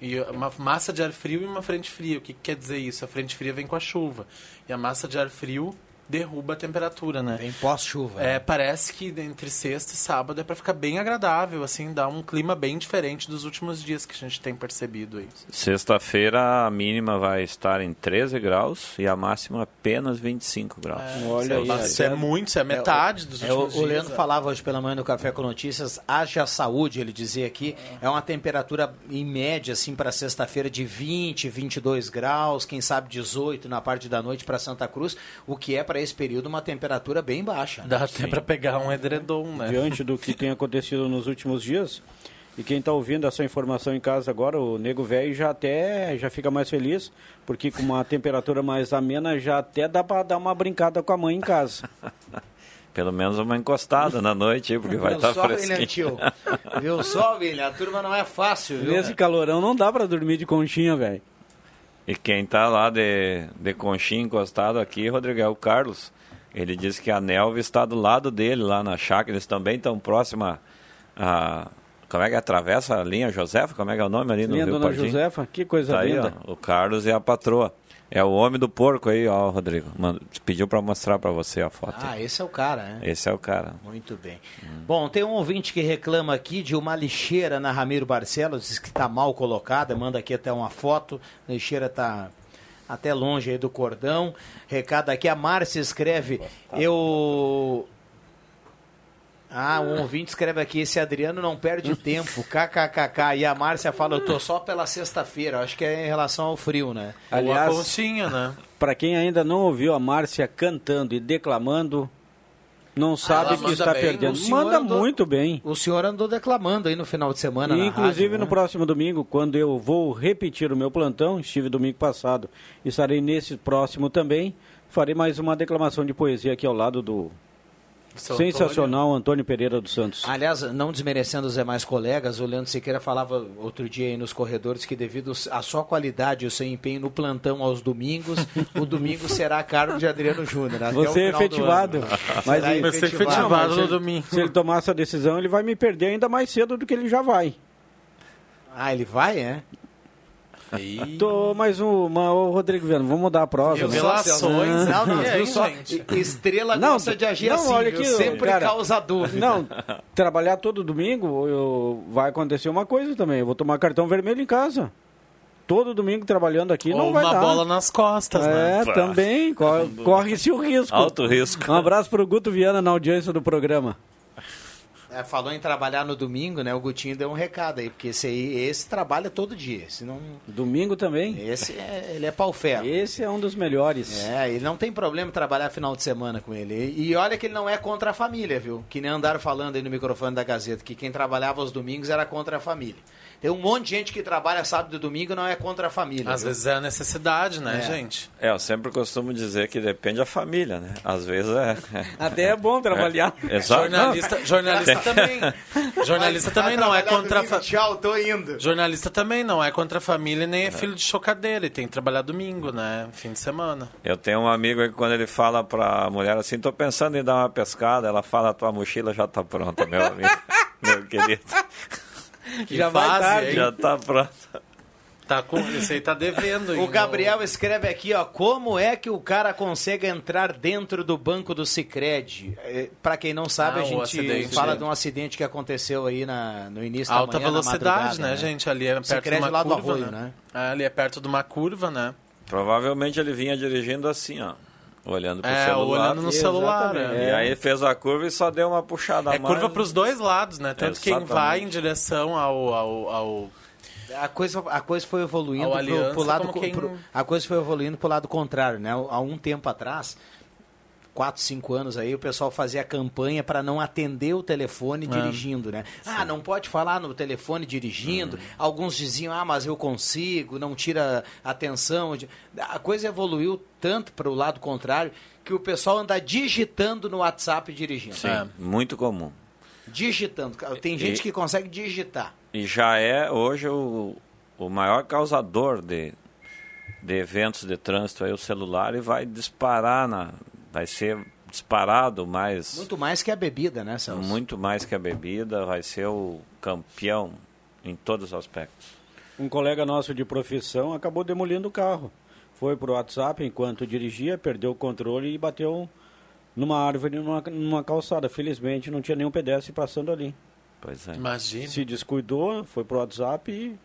e 0.00 0.18
uma 0.20 0.50
massa 0.58 0.92
de 0.92 1.02
ar 1.02 1.12
frio 1.12 1.42
e 1.42 1.44
uma 1.44 1.60
frente 1.60 1.90
fria. 1.90 2.18
O 2.18 2.20
que, 2.20 2.32
que 2.32 2.40
quer 2.42 2.56
dizer 2.56 2.78
isso? 2.78 3.04
A 3.04 3.08
frente 3.08 3.36
fria 3.36 3.52
vem 3.52 3.66
com 3.66 3.76
a 3.76 3.80
chuva 3.80 4.26
e 4.68 4.72
a 4.72 4.78
massa 4.78 5.06
de 5.06 5.18
ar 5.18 5.28
frio 5.28 5.76
derruba 6.08 6.52
a 6.52 6.56
temperatura, 6.56 7.22
né? 7.22 7.36
Vem 7.38 7.52
pós-chuva. 7.52 8.20
É, 8.20 8.34
né? 8.34 8.38
parece 8.38 8.92
que 8.92 9.12
entre 9.18 9.50
sexta 9.50 9.94
e 9.94 9.96
sábado 9.96 10.40
é 10.40 10.44
para 10.44 10.54
ficar 10.56 10.72
bem 10.72 10.98
agradável, 10.98 11.62
assim, 11.64 11.92
dá 11.92 12.06
um 12.08 12.22
clima 12.22 12.54
bem 12.54 12.78
diferente 12.78 13.28
dos 13.30 13.44
últimos 13.44 13.82
dias 13.82 14.06
que 14.06 14.14
a 14.14 14.18
gente 14.18 14.40
tem 14.40 14.54
percebido 14.54 15.18
aí. 15.18 15.28
Sexta-feira 15.50 16.66
a 16.66 16.70
mínima 16.70 17.18
vai 17.18 17.42
estar 17.42 17.80
em 17.80 17.92
13 17.92 18.38
graus 18.38 18.94
e 18.98 19.06
a 19.06 19.14
máxima 19.16 19.62
apenas 19.62 20.18
25 20.18 20.80
graus. 20.80 21.02
Olha 21.26 21.56
aí. 21.58 21.84
Isso 21.84 22.02
é 22.02 22.14
muito, 22.14 22.48
isso 22.48 22.58
é 22.58 22.64
metade 22.64 23.26
dos 23.26 23.42
É, 23.42 23.52
o, 23.52 23.56
últimos 23.56 23.74
o 23.74 23.78
dias. 23.78 23.90
Leandro 23.90 24.12
é. 24.12 24.16
falava 24.16 24.48
hoje 24.48 24.62
pela 24.62 24.80
manhã 24.80 24.94
no 24.94 25.04
Café 25.04 25.30
com 25.32 25.42
Notícias, 25.42 25.98
haja 26.06 26.46
saúde, 26.46 27.00
ele 27.00 27.12
dizia 27.12 27.46
aqui, 27.46 27.76
é 28.00 28.08
uma 28.08 28.22
temperatura 28.22 28.94
em 29.10 29.24
média, 29.24 29.72
assim, 29.72 29.94
para 29.94 30.10
sexta-feira 30.12 30.70
de 30.70 30.84
20, 30.84 31.48
22 31.48 32.08
graus, 32.08 32.64
quem 32.64 32.80
sabe 32.80 33.08
18 33.08 33.68
na 33.68 33.80
parte 33.80 34.08
da 34.08 34.22
noite 34.22 34.44
para 34.44 34.58
Santa 34.58 34.86
Cruz, 34.88 35.16
o 35.46 35.56
que 35.56 35.76
é 35.76 35.84
para 35.84 35.95
esse 36.00 36.14
período 36.14 36.46
uma 36.46 36.62
temperatura 36.62 37.22
bem 37.22 37.42
baixa. 37.42 37.82
né? 37.82 37.88
Dá 37.88 38.04
até 38.04 38.26
para 38.26 38.40
pegar 38.40 38.78
um 38.78 38.92
edredom, 38.92 39.46
né? 39.56 39.68
diante 39.68 40.02
do 40.04 40.16
que 40.16 40.34
tem 40.34 40.50
acontecido 40.50 41.08
nos 41.08 41.26
últimos 41.26 41.62
dias. 41.62 42.02
E 42.58 42.62
quem 42.62 42.78
está 42.78 42.90
ouvindo 42.90 43.26
essa 43.26 43.44
informação 43.44 43.94
em 43.94 44.00
casa 44.00 44.30
agora, 44.30 44.58
o 44.58 44.78
nego 44.78 45.04
velho 45.04 45.34
já 45.34 45.50
até 45.50 46.16
já 46.16 46.30
fica 46.30 46.50
mais 46.50 46.70
feliz, 46.70 47.12
porque 47.44 47.70
com 47.70 47.82
uma 47.82 48.02
temperatura 48.02 48.62
mais 48.62 48.94
amena 48.94 49.38
já 49.38 49.58
até 49.58 49.86
dá 49.86 50.02
para 50.02 50.22
dar 50.22 50.38
uma 50.38 50.54
brincada 50.54 51.02
com 51.02 51.12
a 51.12 51.16
mãe 51.18 51.36
em 51.36 51.40
casa. 51.40 51.88
Pelo 52.94 53.12
menos 53.12 53.38
uma 53.38 53.58
encostada 53.58 54.22
na 54.22 54.34
noite, 54.34 54.78
porque 54.78 54.96
vai 54.96 55.16
estar 55.16 55.34
só, 55.34 55.42
William, 55.42 55.58
fresquinho. 55.58 55.86
tio? 55.86 56.18
Viu 56.80 57.02
só, 57.02 57.36
William? 57.36 57.66
A 57.66 57.70
turma 57.70 58.00
não 58.00 58.14
é 58.14 58.24
fácil, 58.24 58.78
viu? 58.78 58.90
Nesse 58.90 59.14
calorão 59.14 59.60
não 59.60 59.76
dá 59.76 59.92
para 59.92 60.06
dormir 60.08 60.38
de 60.38 60.46
conchinha, 60.46 60.96
velho. 60.96 61.20
E 62.06 62.14
quem 62.14 62.46
tá 62.46 62.68
lá 62.68 62.88
de, 62.90 63.46
de 63.58 63.74
conchinha 63.74 64.22
encostado 64.22 64.78
aqui, 64.78 65.08
Rodrigo, 65.08 65.40
é 65.40 65.48
o 65.48 65.56
Carlos. 65.56 66.12
Ele 66.54 66.76
disse 66.76 67.02
que 67.02 67.10
a 67.10 67.20
Nelva 67.20 67.58
está 67.58 67.84
do 67.84 67.96
lado 67.96 68.30
dele, 68.30 68.62
lá 68.62 68.82
na 68.82 68.96
chácara. 68.96 69.32
Eles 69.32 69.46
também 69.46 69.76
estão 69.76 69.98
próxima 69.98 70.60
a... 71.16 71.68
Como 72.08 72.22
é 72.22 72.30
que 72.30 72.36
atravessa 72.36 73.00
a 73.00 73.04
linha 73.04 73.30
Josefa? 73.30 73.74
Como 73.74 73.90
é 73.90 73.96
que 73.96 74.00
é 74.00 74.04
o 74.04 74.08
nome 74.08 74.32
ali 74.32 74.46
no 74.46 74.54
Rio 74.54 74.66
dona? 74.66 74.92
Josefa, 74.92 75.46
que 75.52 75.64
coisa 75.64 75.94
Tá 75.94 76.00
aí, 76.00 76.12
linda. 76.12 76.32
ó, 76.46 76.52
o 76.52 76.56
Carlos 76.56 77.04
e 77.04 77.10
a 77.10 77.18
patroa. 77.18 77.74
É 78.10 78.22
o 78.22 78.30
homem 78.30 78.58
do 78.58 78.68
porco 78.68 79.08
aí, 79.08 79.26
ó, 79.26 79.50
Rodrigo. 79.50 79.90
Mano, 79.98 80.20
pediu 80.44 80.68
para 80.68 80.80
mostrar 80.80 81.18
para 81.18 81.32
você 81.32 81.60
a 81.60 81.68
foto. 81.68 81.96
Ah, 81.98 82.20
esse 82.20 82.40
é 82.40 82.44
o 82.44 82.48
cara, 82.48 82.82
né? 82.82 83.00
Esse 83.02 83.28
é 83.28 83.32
o 83.32 83.38
cara. 83.38 83.74
Muito 83.82 84.16
bem. 84.16 84.40
Bom, 84.86 85.08
tem 85.08 85.24
um 85.24 85.32
ouvinte 85.32 85.72
que 85.72 85.80
reclama 85.80 86.32
aqui 86.32 86.62
de 86.62 86.76
uma 86.76 86.94
lixeira 86.94 87.58
na 87.58 87.72
Ramiro 87.72 88.06
Barcelos, 88.06 88.68
diz 88.68 88.78
que 88.78 88.88
está 88.88 89.08
mal 89.08 89.34
colocada, 89.34 89.96
manda 89.96 90.18
aqui 90.18 90.34
até 90.34 90.52
uma 90.52 90.70
foto, 90.70 91.20
a 91.48 91.52
lixeira 91.52 91.86
está 91.86 92.30
até 92.88 93.12
longe 93.12 93.50
aí 93.50 93.58
do 93.58 93.68
cordão. 93.68 94.32
Recado 94.68 95.10
aqui, 95.10 95.28
a 95.28 95.34
Márcia 95.34 95.80
escreve, 95.80 96.40
eu... 96.72 97.88
Ah, 99.50 99.80
um 99.80 100.00
ouvinte 100.00 100.30
escreve 100.30 100.60
aqui, 100.60 100.80
esse 100.80 100.98
Adriano 100.98 101.40
não 101.40 101.56
perde 101.56 101.94
tempo, 101.94 102.42
kkkk. 102.50 103.36
E 103.38 103.44
a 103.44 103.54
Márcia 103.54 103.92
fala, 103.92 104.16
eu 104.16 104.24
tô 104.24 104.38
só 104.40 104.58
pela 104.58 104.86
sexta-feira, 104.86 105.60
acho 105.60 105.76
que 105.76 105.84
é 105.84 106.04
em 106.04 106.08
relação 106.08 106.46
ao 106.46 106.56
frio, 106.56 106.92
né? 106.92 107.14
Aliás, 107.30 107.68
Ou 107.70 107.74
a 107.74 107.78
conchinha, 107.78 108.28
né? 108.28 108.52
para 108.78 108.94
quem 108.94 109.16
ainda 109.16 109.44
não 109.44 109.60
ouviu 109.60 109.94
a 109.94 109.98
Márcia 110.00 110.46
cantando 110.48 111.14
e 111.14 111.20
declamando, 111.20 112.10
não 112.94 113.16
sabe 113.16 113.54
ela 113.54 113.64
que 113.66 113.72
está 113.72 113.92
bem. 113.92 114.02
perdendo. 114.02 114.32
O 114.34 114.36
senhor 114.36 114.64
Manda 114.64 114.78
andou- 114.78 114.98
muito 114.98 115.24
bem. 115.26 115.60
O 115.64 115.74
senhor 115.76 116.04
andou 116.04 116.26
declamando 116.26 116.88
aí 116.88 116.96
no 116.96 117.04
final 117.04 117.32
de 117.32 117.38
semana 117.38 117.74
E, 117.74 117.78
na 117.78 117.86
inclusive 117.86 118.22
rádio, 118.24 118.38
no 118.38 118.44
né? 118.44 118.50
próximo 118.50 118.86
domingo, 118.86 119.22
quando 119.24 119.56
eu 119.56 119.78
vou 119.78 120.12
repetir 120.12 120.72
o 120.72 120.76
meu 120.76 120.90
plantão, 120.90 121.38
estive 121.38 121.68
domingo 121.68 121.98
passado, 121.98 122.48
estarei 122.84 123.20
nesse 123.20 123.56
próximo 123.58 124.08
também, 124.10 124.54
farei 124.88 125.14
mais 125.14 125.38
uma 125.38 125.54
declamação 125.54 126.04
de 126.06 126.14
poesia 126.14 126.52
aqui 126.54 126.66
ao 126.66 126.72
lado 126.72 127.02
do 127.02 127.30
Seu 128.16 128.36
sensacional 128.36 129.12
Antônio 129.14 129.44
Pereira 129.44 129.80
dos 129.80 129.92
Santos. 129.92 130.22
Aliás, 130.26 130.62
não 130.62 130.90
desmerecendo 130.92 131.46
os 131.46 131.54
demais 131.54 131.84
colegas, 131.84 132.40
o 132.40 132.46
Leandro 132.46 132.70
Siqueira 132.70 132.98
falava 133.00 133.46
outro 133.58 133.88
dia 133.88 134.06
aí 134.08 134.16
nos 134.16 134.32
corredores 134.32 134.84
que 134.84 134.96
devido 134.96 135.32
à 135.50 135.62
sua 135.62 135.84
qualidade 135.84 136.44
e 136.44 136.48
o 136.48 136.50
seu 136.50 136.66
empenho 136.66 137.00
no 137.00 137.10
plantão 137.10 137.62
aos 137.62 137.80
domingos, 137.80 138.38
o 138.74 138.84
domingo 138.86 139.28
será 139.28 139.58
a 139.58 139.62
cargo 139.62 139.98
de 139.98 140.06
Adriano 140.06 140.44
Júnior. 140.44 140.80
o 140.82 140.92
Você 140.92 141.20
é 141.20 141.28
efetivado. 141.30 142.00
Mas 142.44 142.62
Será 142.64 142.80
Vai 142.80 142.92
ser 142.92 143.04
efetivado. 143.06 143.24
efetivado 143.32 143.50
Mas 143.68 143.76
no 143.76 143.82
se- 143.84 143.88
domingo. 143.88 144.26
Se 144.30 144.40
ele 144.40 144.48
tomar 144.50 144.78
essa 144.78 144.94
decisão, 144.94 145.38
ele 145.38 145.48
vai 145.48 145.62
me 145.62 145.76
perder 145.76 146.06
ainda 146.06 146.28
mais 146.28 146.50
cedo 146.50 146.76
do 146.76 146.86
que 146.86 146.94
ele 146.94 147.08
já 147.08 147.22
vai. 147.22 147.54
Ah, 148.74 148.92
ele 148.92 149.04
vai, 149.04 149.38
é? 149.38 149.62
Aí... 150.72 151.16
Tô 151.18 151.54
mais 151.54 151.78
uma, 151.78 152.32
ô 152.32 152.50
Rodrigo 152.50 152.86
Viano, 152.86 153.04
vamos 153.06 153.20
mudar 153.22 153.42
a 153.42 153.46
prosa. 153.46 153.86
né? 153.86 153.94
Revelações. 153.94 154.88
Não, 154.88 155.06
não, 155.06 155.22
E 155.22 155.24
viu 155.24 155.32
aí, 155.34 155.46
só? 155.46 155.66
gente? 155.68 156.04
Estrela 156.12 156.76
Não, 156.76 156.94
gosta 156.94 157.14
de 157.14 157.24
agir 157.24 157.48
não, 157.50 157.56
assim, 157.56 157.72
olha 157.72 157.88
aqui, 157.88 158.04
sempre 158.04 158.48
cara. 158.48 158.66
causa 158.66 158.98
dúvida. 159.00 159.38
Não, 159.38 159.66
trabalhar 160.14 160.56
todo 160.56 160.82
domingo 160.82 161.46
eu- 161.46 162.02
vai 162.10 162.30
acontecer 162.30 162.68
uma 162.68 162.84
coisa 162.84 163.14
também. 163.14 163.38
Eu 163.40 163.46
vou 163.46 163.54
tomar 163.54 163.78
cartão 163.78 164.08
vermelho 164.08 164.40
em 164.40 164.46
casa. 164.46 164.90
Todo 165.68 165.92
domingo 165.94 166.24
trabalhando 166.24 166.72
aqui 166.72 166.92
Ou 166.92 166.98
não 166.98 167.12
vai 167.12 167.24
uma 167.24 167.32
dar. 167.34 167.40
bola 167.40 167.64
nas 167.64 167.90
costas, 167.90 168.44
né? 168.46 168.80
É, 168.80 168.84
Pá. 168.84 168.92
também. 168.92 169.52
co- 169.54 169.88
Corre-se 170.04 170.50
o 170.50 170.56
risco. 170.58 170.94
Alto 170.94 171.26
risco. 171.26 171.70
Um 171.70 171.74
abraço 171.74 172.08
pro 172.10 172.24
Guto 172.26 172.50
Viana 172.52 172.80
na 172.80 172.90
audiência 172.92 173.32
do 173.32 173.42
programa. 173.42 173.96
É, 175.16 175.24
falou 175.24 175.52
em 175.52 175.58
trabalhar 175.58 176.04
no 176.04 176.14
domingo, 176.14 176.62
né? 176.62 176.74
O 176.74 176.80
Gutinho 176.80 177.16
deu 177.16 177.30
um 177.30 177.34
recado 177.34 177.80
aí, 177.80 177.88
porque 177.88 178.08
esse 178.08 178.26
aí, 178.26 178.58
esse 178.58 178.86
trabalha 178.86 179.30
todo 179.30 179.56
dia. 179.56 179.84
Esse 179.86 180.04
não, 180.04 180.20
Domingo 180.46 180.94
também. 180.94 181.40
esse 181.48 181.72
é, 181.72 182.12
ele 182.14 182.26
é 182.26 182.30
pau 182.30 182.52
ferro. 182.52 182.86
Esse 182.86 183.22
é 183.22 183.30
um 183.30 183.40
dos 183.40 183.54
melhores. 183.54 184.24
É, 184.24 184.50
ele 184.50 184.64
não 184.64 184.76
tem 184.76 184.92
problema 184.92 185.28
em 185.28 185.32
trabalhar 185.32 185.70
final 185.70 185.96
de 185.96 186.02
semana 186.02 186.40
com 186.40 186.54
ele. 186.54 186.94
E 186.96 187.14
olha 187.16 187.38
que 187.38 187.46
ele 187.46 187.54
não 187.54 187.68
é 187.68 187.78
contra 187.78 188.10
a 188.10 188.14
família, 188.14 188.60
viu? 188.60 188.84
Que 188.90 189.00
nem 189.00 189.10
andaram 189.10 189.40
falando 189.40 189.76
aí 189.76 189.82
no 189.82 189.90
microfone 189.90 190.34
da 190.34 190.44
Gazeta, 190.44 190.84
que 190.84 190.94
quem 190.94 191.10
trabalhava 191.10 191.60
aos 191.60 191.72
domingos 191.72 192.10
era 192.10 192.26
contra 192.26 192.58
a 192.58 192.60
família. 192.60 193.00
Tem 193.46 193.52
um 193.52 193.58
monte 193.58 193.84
de 193.84 193.90
gente 193.90 194.12
que 194.12 194.24
trabalha 194.24 194.64
sábado 194.64 194.96
e 194.96 194.98
domingo 194.98 195.32
e 195.32 195.36
não 195.36 195.46
é 195.46 195.54
contra 195.54 195.86
a 195.86 195.90
família. 195.90 196.32
Às 196.32 196.42
viu? 196.42 196.50
vezes 196.50 196.66
é 196.66 196.74
a 196.74 196.80
necessidade, 196.80 197.62
né, 197.62 197.78
É. 197.78 197.82
gente? 197.82 198.28
É, 198.40 198.50
eu 198.50 198.58
sempre 198.58 198.90
costumo 198.90 199.32
dizer 199.32 199.68
que 199.68 199.78
depende 199.78 200.16
da 200.18 200.26
família, 200.26 200.80
né? 200.80 200.94
Às 201.04 201.24
vezes 201.24 201.54
é. 201.54 201.76
Até 202.18 202.42
é 202.46 202.56
bom 202.56 202.82
trabalhar. 202.82 203.32
é 203.48 203.54
exato. 203.54 203.82
Jornalista, 203.82 204.44
jornalista 204.44 204.96
também. 204.96 205.40
Jornalista 206.04 206.50
Vai 206.50 206.64
também 206.64 206.76
não 206.76 206.92
é 206.92 207.02
contra 207.02 207.38
a 207.38 207.42
domingo, 207.42 207.54
fa... 207.54 207.60
Tchau, 207.60 207.96
tô 207.98 208.16
indo. 208.16 208.58
Jornalista 208.58 209.10
também 209.10 209.44
não 209.44 209.62
é 209.62 209.70
contra 209.70 209.98
a 209.98 210.00
família 210.00 210.44
nem 210.44 210.64
é 210.64 210.72
filho 210.72 210.96
de 210.96 211.02
chocadeira. 211.02 211.66
E 211.66 211.70
tem 211.70 211.86
que 211.86 211.92
trabalhar 211.92 212.22
domingo, 212.22 212.72
né? 212.72 213.06
Fim 213.12 213.32
de 213.32 213.38
semana. 213.38 213.88
Eu 214.02 214.16
tenho 214.16 214.40
um 214.40 214.48
amigo 214.48 214.80
aí 214.80 214.88
que 214.88 214.96
quando 214.96 215.12
ele 215.12 215.28
fala 215.28 215.62
pra 215.62 216.10
mulher 216.10 216.36
assim, 216.36 216.58
tô 216.58 216.72
pensando 216.72 217.16
em 217.16 217.22
dar 217.22 217.36
uma 217.36 217.48
pescada, 217.48 218.08
ela 218.08 218.24
fala, 218.24 218.52
tua 218.52 218.72
mochila 218.72 219.14
já 219.14 219.28
tá 219.28 219.44
pronta, 219.44 219.86
meu 219.86 220.04
amigo. 220.04 220.28
meu 220.82 221.06
querido. 221.06 221.42
Que 222.66 222.76
Já 222.76 222.88
vai 222.88 223.06
fase, 223.08 223.20
tarde. 223.24 223.48
hein? 223.50 223.54
Já 223.56 223.72
tá 223.72 223.96
pronta. 223.98 224.62
Tá 225.26 225.42
com... 225.42 225.58
Esse 225.58 225.94
aí 225.94 226.00
tá 226.00 226.14
devendo. 226.14 226.68
O 226.70 226.76
hein? 226.76 226.88
Gabriel 226.88 227.42
escreve 227.42 227.88
aqui, 227.88 228.14
ó, 228.14 228.24
como 228.24 228.78
é 228.78 228.94
que 228.94 229.10
o 229.10 229.18
cara 229.18 229.52
consegue 229.52 230.06
entrar 230.06 230.52
dentro 230.52 231.02
do 231.02 231.18
banco 231.18 231.52
do 231.52 231.66
Sicredi? 231.66 232.56
É, 232.62 232.90
Para 233.02 233.16
quem 233.16 233.34
não 233.34 233.48
sabe, 233.48 233.80
Ah, 233.80 233.82
a 233.82 233.84
o 233.84 233.88
gente 233.88 234.02
acidente, 234.02 234.54
fala 234.54 234.72
né? 234.74 234.78
de 234.78 234.84
um 234.84 234.90
acidente 234.90 235.36
que 235.36 235.42
aconteceu 235.42 236.06
aí 236.06 236.24
na, 236.24 236.70
no 236.70 236.84
início 236.84 237.12
Alta 237.12 237.32
da 237.32 237.38
manhã, 237.40 237.46
na 237.50 237.60
velocidade, 237.60 238.02
madrugada, 238.04 238.28
né, 238.30 238.36
gente? 238.36 238.70
Ali 238.70 238.86
é 238.86 239.00
perto 239.00 239.22
de 239.24 239.36
uma 239.38 239.48
lá 239.48 239.62
do 239.64 239.68
curva, 239.70 239.92
Arroio, 239.92 240.10
né? 240.12 240.32
né? 240.54 240.62
É, 240.68 240.70
ali 240.70 240.84
é 240.84 240.88
perto 240.90 241.20
de 241.20 241.26
uma 241.26 241.42
curva, 241.42 241.90
né? 241.90 242.14
Provavelmente 242.46 243.18
ele 243.18 243.32
vinha 243.32 243.56
dirigindo 243.56 244.08
assim, 244.08 244.40
ó. 244.40 244.54
Olhando 245.06 245.40
pro 245.40 245.50
É, 245.50 245.66
celular. 245.66 246.00
olhando 246.02 246.22
no 246.22 246.32
celular. 246.32 246.96
É. 246.96 247.28
E 247.28 247.30
aí 247.30 247.56
fez 247.56 247.80
a 247.82 247.94
curva 247.94 248.26
e 248.26 248.30
só 248.30 248.50
deu 248.50 248.68
uma 248.68 248.82
puxada 248.82 249.32
É 249.34 249.38
mais. 249.38 249.54
curva 249.54 249.70
para 249.72 249.82
os 249.82 249.92
dois 249.92 250.18
lados, 250.18 250.58
né? 250.58 250.74
Tanto 250.74 251.00
quem 251.00 251.12
Exatamente. 251.12 251.32
vai 251.32 251.60
em 251.60 251.68
direção 251.68 252.36
ao, 252.36 252.74
ao, 252.74 253.08
ao- 253.08 253.50
A 254.20 254.28
coisa, 254.28 254.60
a 254.68 254.80
coisa 254.80 255.06
foi 255.06 255.22
evoluindo 255.22 255.68
pro, 255.68 255.78
Aliança, 255.78 256.10
pro 256.12 256.22
lado 256.24 256.52
quem- 256.52 256.72
pro- 256.72 256.98
a 257.14 257.22
coisa 257.24 257.46
foi 257.46 257.56
evoluindo 257.56 257.96
pro 257.96 258.08
lado 258.08 258.26
contrário, 258.28 258.78
né? 258.80 258.90
Há 258.92 259.20
um 259.20 259.36
tempo 259.38 259.68
atrás, 259.68 260.16
quatro, 261.16 261.40
cinco 261.42 261.72
anos 261.72 261.96
aí, 261.96 262.14
o 262.14 262.18
pessoal 262.18 262.50
fazia 262.50 262.84
campanha 262.84 263.42
para 263.42 263.62
não 263.62 263.80
atender 263.80 264.34
o 264.34 264.42
telefone 264.42 265.06
dirigindo, 265.06 265.72
né? 265.72 265.82
Ah, 266.04 266.24
não 266.24 266.38
pode 266.40 266.68
falar 266.68 267.00
no 267.00 267.14
telefone 267.14 267.64
dirigindo. 267.64 268.38
Alguns 268.58 268.94
diziam, 268.96 269.32
ah, 269.32 269.44
mas 269.44 269.64
eu 269.64 269.76
consigo, 269.76 270.58
não 270.58 270.74
tira 270.74 271.24
atenção. 271.42 272.12
A 272.58 272.78
coisa 272.78 273.08
evoluiu 273.08 273.60
tanto 273.80 274.12
para 274.12 274.28
o 274.28 274.34
lado 274.34 274.60
contrário 274.60 275.10
que 275.42 275.54
o 275.54 275.58
pessoal 275.58 275.98
anda 275.98 276.20
digitando 276.20 277.08
no 277.08 277.18
WhatsApp 277.18 277.72
dirigindo. 277.72 278.14
Sim, 278.16 278.28
É. 278.28 278.46
muito 278.58 278.96
comum. 278.96 279.32
Digitando. 279.88 280.56
Tem 280.80 280.98
gente 280.98 281.20
E- 281.20 281.22
que 281.22 281.32
consegue 281.32 281.68
digitar. 281.68 282.34
E 282.52 282.66
já 282.66 282.98
é 282.98 283.30
hoje 283.30 283.68
o, 283.68 284.16
o 284.58 284.68
maior 284.68 285.04
causador 285.04 285.80
de, 285.80 286.12
de 287.02 287.14
eventos 287.14 287.64
de 287.64 287.76
trânsito 287.76 288.24
aí 288.24 288.32
o 288.32 288.36
celular 288.38 288.94
e 288.96 289.00
vai 289.00 289.24
disparar 289.24 290.08
na 290.08 290.32
vai 290.76 290.86
ser 290.86 291.18
disparado 291.50 292.26
mais 292.26 292.76
Muito 292.76 292.98
mais 292.98 293.22
que 293.22 293.30
a 293.30 293.36
bebida, 293.36 293.82
né, 293.82 293.96
Celso? 293.96 294.20
muito 294.20 294.58
mais 294.58 294.84
que 294.84 294.94
a 294.94 294.98
bebida, 294.98 295.64
vai 295.64 295.82
ser 295.82 296.06
o 296.06 296.40
campeão 296.60 297.32
em 297.82 297.96
todos 297.96 298.26
os 298.26 298.34
aspectos. 298.34 298.88
Um 299.38 299.48
colega 299.48 299.86
nosso 299.86 300.12
de 300.14 300.22
profissão 300.22 300.92
acabou 300.92 301.24
demolindo 301.24 301.68
o 301.68 301.70
carro. 301.70 302.12
Foi 302.56 302.76
pro 302.76 302.92
WhatsApp 302.92 303.42
enquanto 303.42 303.86
dirigia, 303.86 304.36
perdeu 304.36 304.72
o 304.72 304.74
controle 304.74 305.32
e 305.32 305.38
bateu 305.38 305.88
numa 306.54 306.78
árvore 306.78 307.16
numa, 307.16 307.40
numa 307.40 307.82
calçada. 307.82 308.28
Felizmente 308.28 308.90
não 308.90 309.00
tinha 309.00 309.16
nenhum 309.16 309.30
pedestre 309.30 309.72
passando 309.72 310.12
ali. 310.12 310.34
Pois 310.78 311.08
é. 311.08 311.14
Imagina. 311.14 311.68
Se 311.68 311.86
descuidou, 311.86 312.64
foi 312.64 312.84
pro 312.84 312.98
WhatsApp 312.98 313.50
e, 313.50 313.78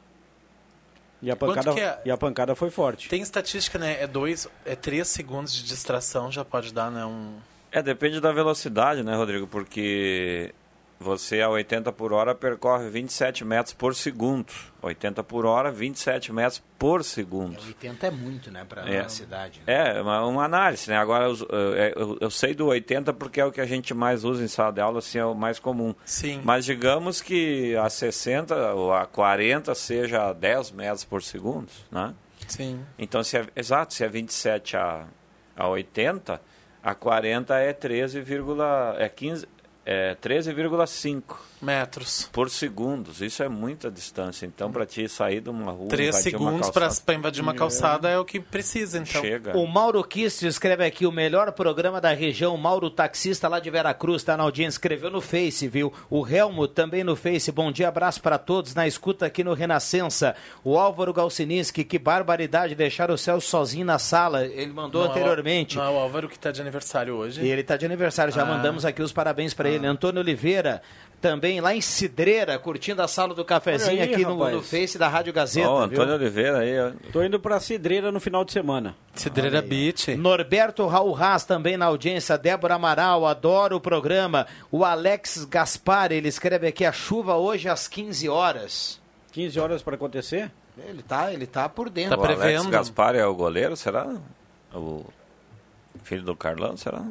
e, 1.22 1.30
a, 1.30 1.36
pancada, 1.36 1.80
é? 1.80 2.02
e 2.06 2.12
a 2.12 2.18
pancada 2.18 2.56
foi 2.56 2.70
forte. 2.70 3.08
Tem 3.08 3.22
estatística, 3.22 3.78
né? 3.78 4.02
É 4.02 4.08
dois, 4.08 4.48
é 4.66 4.76
três 4.76 5.08
segundos 5.08 5.54
de 5.54 5.64
distração 5.64 6.32
já 6.32 6.44
pode 6.44 6.74
dar, 6.74 6.90
né? 6.90 7.06
Um... 7.06 7.38
É, 7.72 7.82
depende 7.82 8.20
da 8.20 8.32
velocidade, 8.32 9.04
né, 9.04 9.16
Rodrigo? 9.16 9.48
Porque 9.48 10.54
você 11.02 11.42
a 11.42 11.50
80 11.50 11.92
por 11.92 12.14
hora 12.14 12.34
percorre 12.36 12.90
27 12.90 13.44
metros 13.44 13.74
por 13.74 13.94
segundo. 13.96 14.54
80 14.82 15.24
por 15.24 15.46
hora, 15.46 15.72
27 15.72 16.32
metros 16.32 16.64
por 16.80 17.04
segundo. 17.04 17.58
80 17.62 18.08
é 18.08 18.12
muito, 18.12 18.50
né, 18.52 18.66
pra 18.68 18.88
É. 18.90 19.02
nossa 19.04 19.16
cidade. 19.18 19.62
né? 19.68 19.98
É, 19.98 20.02
uma, 20.02 20.26
uma 20.26 20.46
análise, 20.46 20.90
né? 20.90 20.98
Agora, 20.98 21.26
eh, 21.30 21.94
eu, 21.96 22.18
eu 22.22 22.30
sei 22.32 22.54
do 22.54 22.68
80 22.68 23.12
porque 23.14 23.40
é 23.42 23.46
o 23.46 23.52
que 23.52 23.62
a 23.62 23.66
gente 23.66 23.94
mais 23.94 24.24
usa 24.24 24.44
em 24.44 24.48
sala 24.48 24.72
de 24.72 24.82
aula, 24.82 25.00
assim, 25.00 25.18
é 25.20 25.26
o 25.26 25.36
mais 25.36 25.60
comum. 25.60 25.94
Sim. 26.06 26.42
Mas 26.44 26.66
digamos 26.66 27.22
que 27.22 27.76
a 27.76 27.90
60 27.90 28.74
ou 28.74 28.94
a 28.94 29.06
40 29.06 29.76
seja 29.76 30.30
a 30.30 30.34
10 30.34 30.72
metros 30.72 31.04
por 31.04 31.22
segundo, 31.22 31.68
né? 31.92 32.14
Sim. 32.48 32.80
Então, 32.98 33.24
se 33.24 33.38
é, 33.38 33.46
exato, 33.56 33.94
se 33.94 34.04
é 34.04 34.08
27 34.10 34.76
a, 34.78 35.06
a 35.56 35.68
80, 35.68 36.42
a 36.84 36.96
40 36.96 37.56
é 37.60 37.72
13, 37.72 38.24
é 38.98 39.08
15, 39.08 39.48
é 39.86 40.16
13,5 40.16 41.51
Metros. 41.62 42.28
por 42.32 42.50
segundos. 42.50 43.22
Isso 43.22 43.44
é 43.44 43.48
muita 43.50 43.92
distância. 43.92 44.46
Então, 44.46 44.72
para 44.72 44.86
ti 44.86 45.08
sair 45.08 45.42
de 45.42 45.50
uma 45.50 45.72
rua, 45.72 45.88
Três 45.90 46.16
segundos 46.18 46.70
para 46.70 46.90
invadir 47.16 47.42
uma 47.42 47.54
calçada 47.54 48.10
é 48.10 48.18
o 48.18 48.26
que 48.26 48.40
precisa, 48.40 48.98
então. 48.98 49.22
chega. 49.22 49.58
O 49.58 49.68
Mauro 49.68 50.04
Kist 50.04 50.44
escreve 50.44 50.84
aqui, 50.86 51.06
o 51.06 51.12
melhor 51.12 51.52
programa 51.52 52.02
da 52.02 52.12
região, 52.14 52.56
Mauro 52.58 52.90
Taxista 52.90 53.48
lá 53.48 53.60
de 53.60 53.70
Veracruz, 53.70 54.24
tá 54.24 54.36
na 54.36 54.44
audiência, 54.44 54.76
escreveu 54.78 55.10
no 55.12 55.22
Face, 55.22 55.68
viu? 55.68 55.94
O 56.10 56.28
Helmut 56.28 56.74
também 56.74 57.04
no 57.04 57.16
Face, 57.16 57.52
bom 57.52 57.72
dia, 57.72 57.88
abraço 57.88 58.22
para 58.22 58.38
todos 58.38 58.74
na 58.74 58.88
escuta 58.88 59.26
aqui 59.26 59.44
no 59.44 59.54
Renascença. 59.54 60.36
O 60.64 60.78
Álvaro 60.78 61.14
Galcininski, 61.14 61.84
que 61.84 62.00
barbaridade 62.00 62.74
deixar 62.76 63.12
o 63.12 63.18
Celso 63.18 63.48
sozinho 63.48 63.86
na 63.86 64.00
sala, 64.00 64.46
ele 64.46 64.74
mandou 64.74 65.02
Não 65.04 65.08
é 65.08 65.10
o- 65.10 65.12
anteriormente. 65.12 65.78
Não 65.78 65.84
é 65.84 65.90
o 65.90 65.98
Álvaro 66.00 66.28
que 66.28 66.36
está 66.36 66.52
de 66.52 66.60
aniversário 66.62 67.14
hoje. 67.16 67.42
E 67.42 67.48
ele 67.50 67.64
tá 67.64 67.78
de 67.78 67.86
aniversário, 67.86 68.34
já 68.34 68.42
Ah. 68.42 68.46
mandamos 68.46 68.86
aqui 68.86 69.02
os 69.02 69.12
parabéns 69.12 69.54
para 69.54 69.70
ele. 69.70 69.86
Antônio 69.86 70.22
Oliveira, 70.22 70.82
também 71.22 71.62
lá 71.62 71.74
em 71.76 71.80
Cidreira, 71.80 72.58
curtindo 72.58 73.02
a 73.02 73.08
sala 73.08 73.34
do 73.36 73.46
cafezinho 73.46 74.02
aí, 74.02 74.14
aqui 74.14 74.24
no, 74.24 74.36
no 74.50 74.62
Face 74.62 74.98
da 74.98 75.08
Rádio 75.08 75.32
Gazeta. 75.32 75.70
Ó, 75.70 75.88
viu? 75.88 76.02
Antônio 76.02 76.16
Oliveira 76.16 76.60
aí, 76.60 76.80
ó. 76.80 76.92
Tô 77.14 77.24
indo 77.24 77.40
pra 77.40 77.60
Cidreira 77.60 78.12
no 78.12 78.20
final 78.20 78.44
de 78.44 78.52
semana. 78.52 78.96
Cidreira 79.14 79.62
Beach. 79.62 80.16
Norberto 80.16 80.86
Raul 80.88 81.16
Haas 81.16 81.46
também 81.46 81.78
na 81.78 81.86
audiência, 81.86 82.38
Débora 82.38 82.76
Amaral, 82.76 83.26
adoro 83.28 83.76
o 83.76 83.80
programa. 83.80 84.48
O 84.72 84.84
Alex 84.84 85.46
Gaspar, 85.46 86.12
ele 86.12 86.28
escreve 86.28 86.68
aqui 86.68 86.84
a 86.84 86.92
chuva 86.92 87.36
hoje 87.36 87.70
às 87.70 87.88
15 87.88 88.28
horas. 88.28 89.00
15 89.32 89.60
horas 89.60 89.84
para 89.84 89.96
acontecer? 89.96 90.52
Ele 90.88 91.04
tá, 91.04 91.32
ele 91.32 91.46
tá 91.46 91.70
por 91.70 91.90
dentro. 91.90 92.18
Tá 92.18 92.22
o 92.22 92.26
Alex 92.26 92.40
prevendo? 92.40 92.70
Gaspar 92.70 93.16
é 93.16 93.26
o 93.26 93.36
goleiro, 93.36 93.78
será? 93.78 94.08
O 94.74 95.06
filho 96.04 96.24
do 96.24 96.36
Carlão, 96.36 96.76
será? 96.76 97.04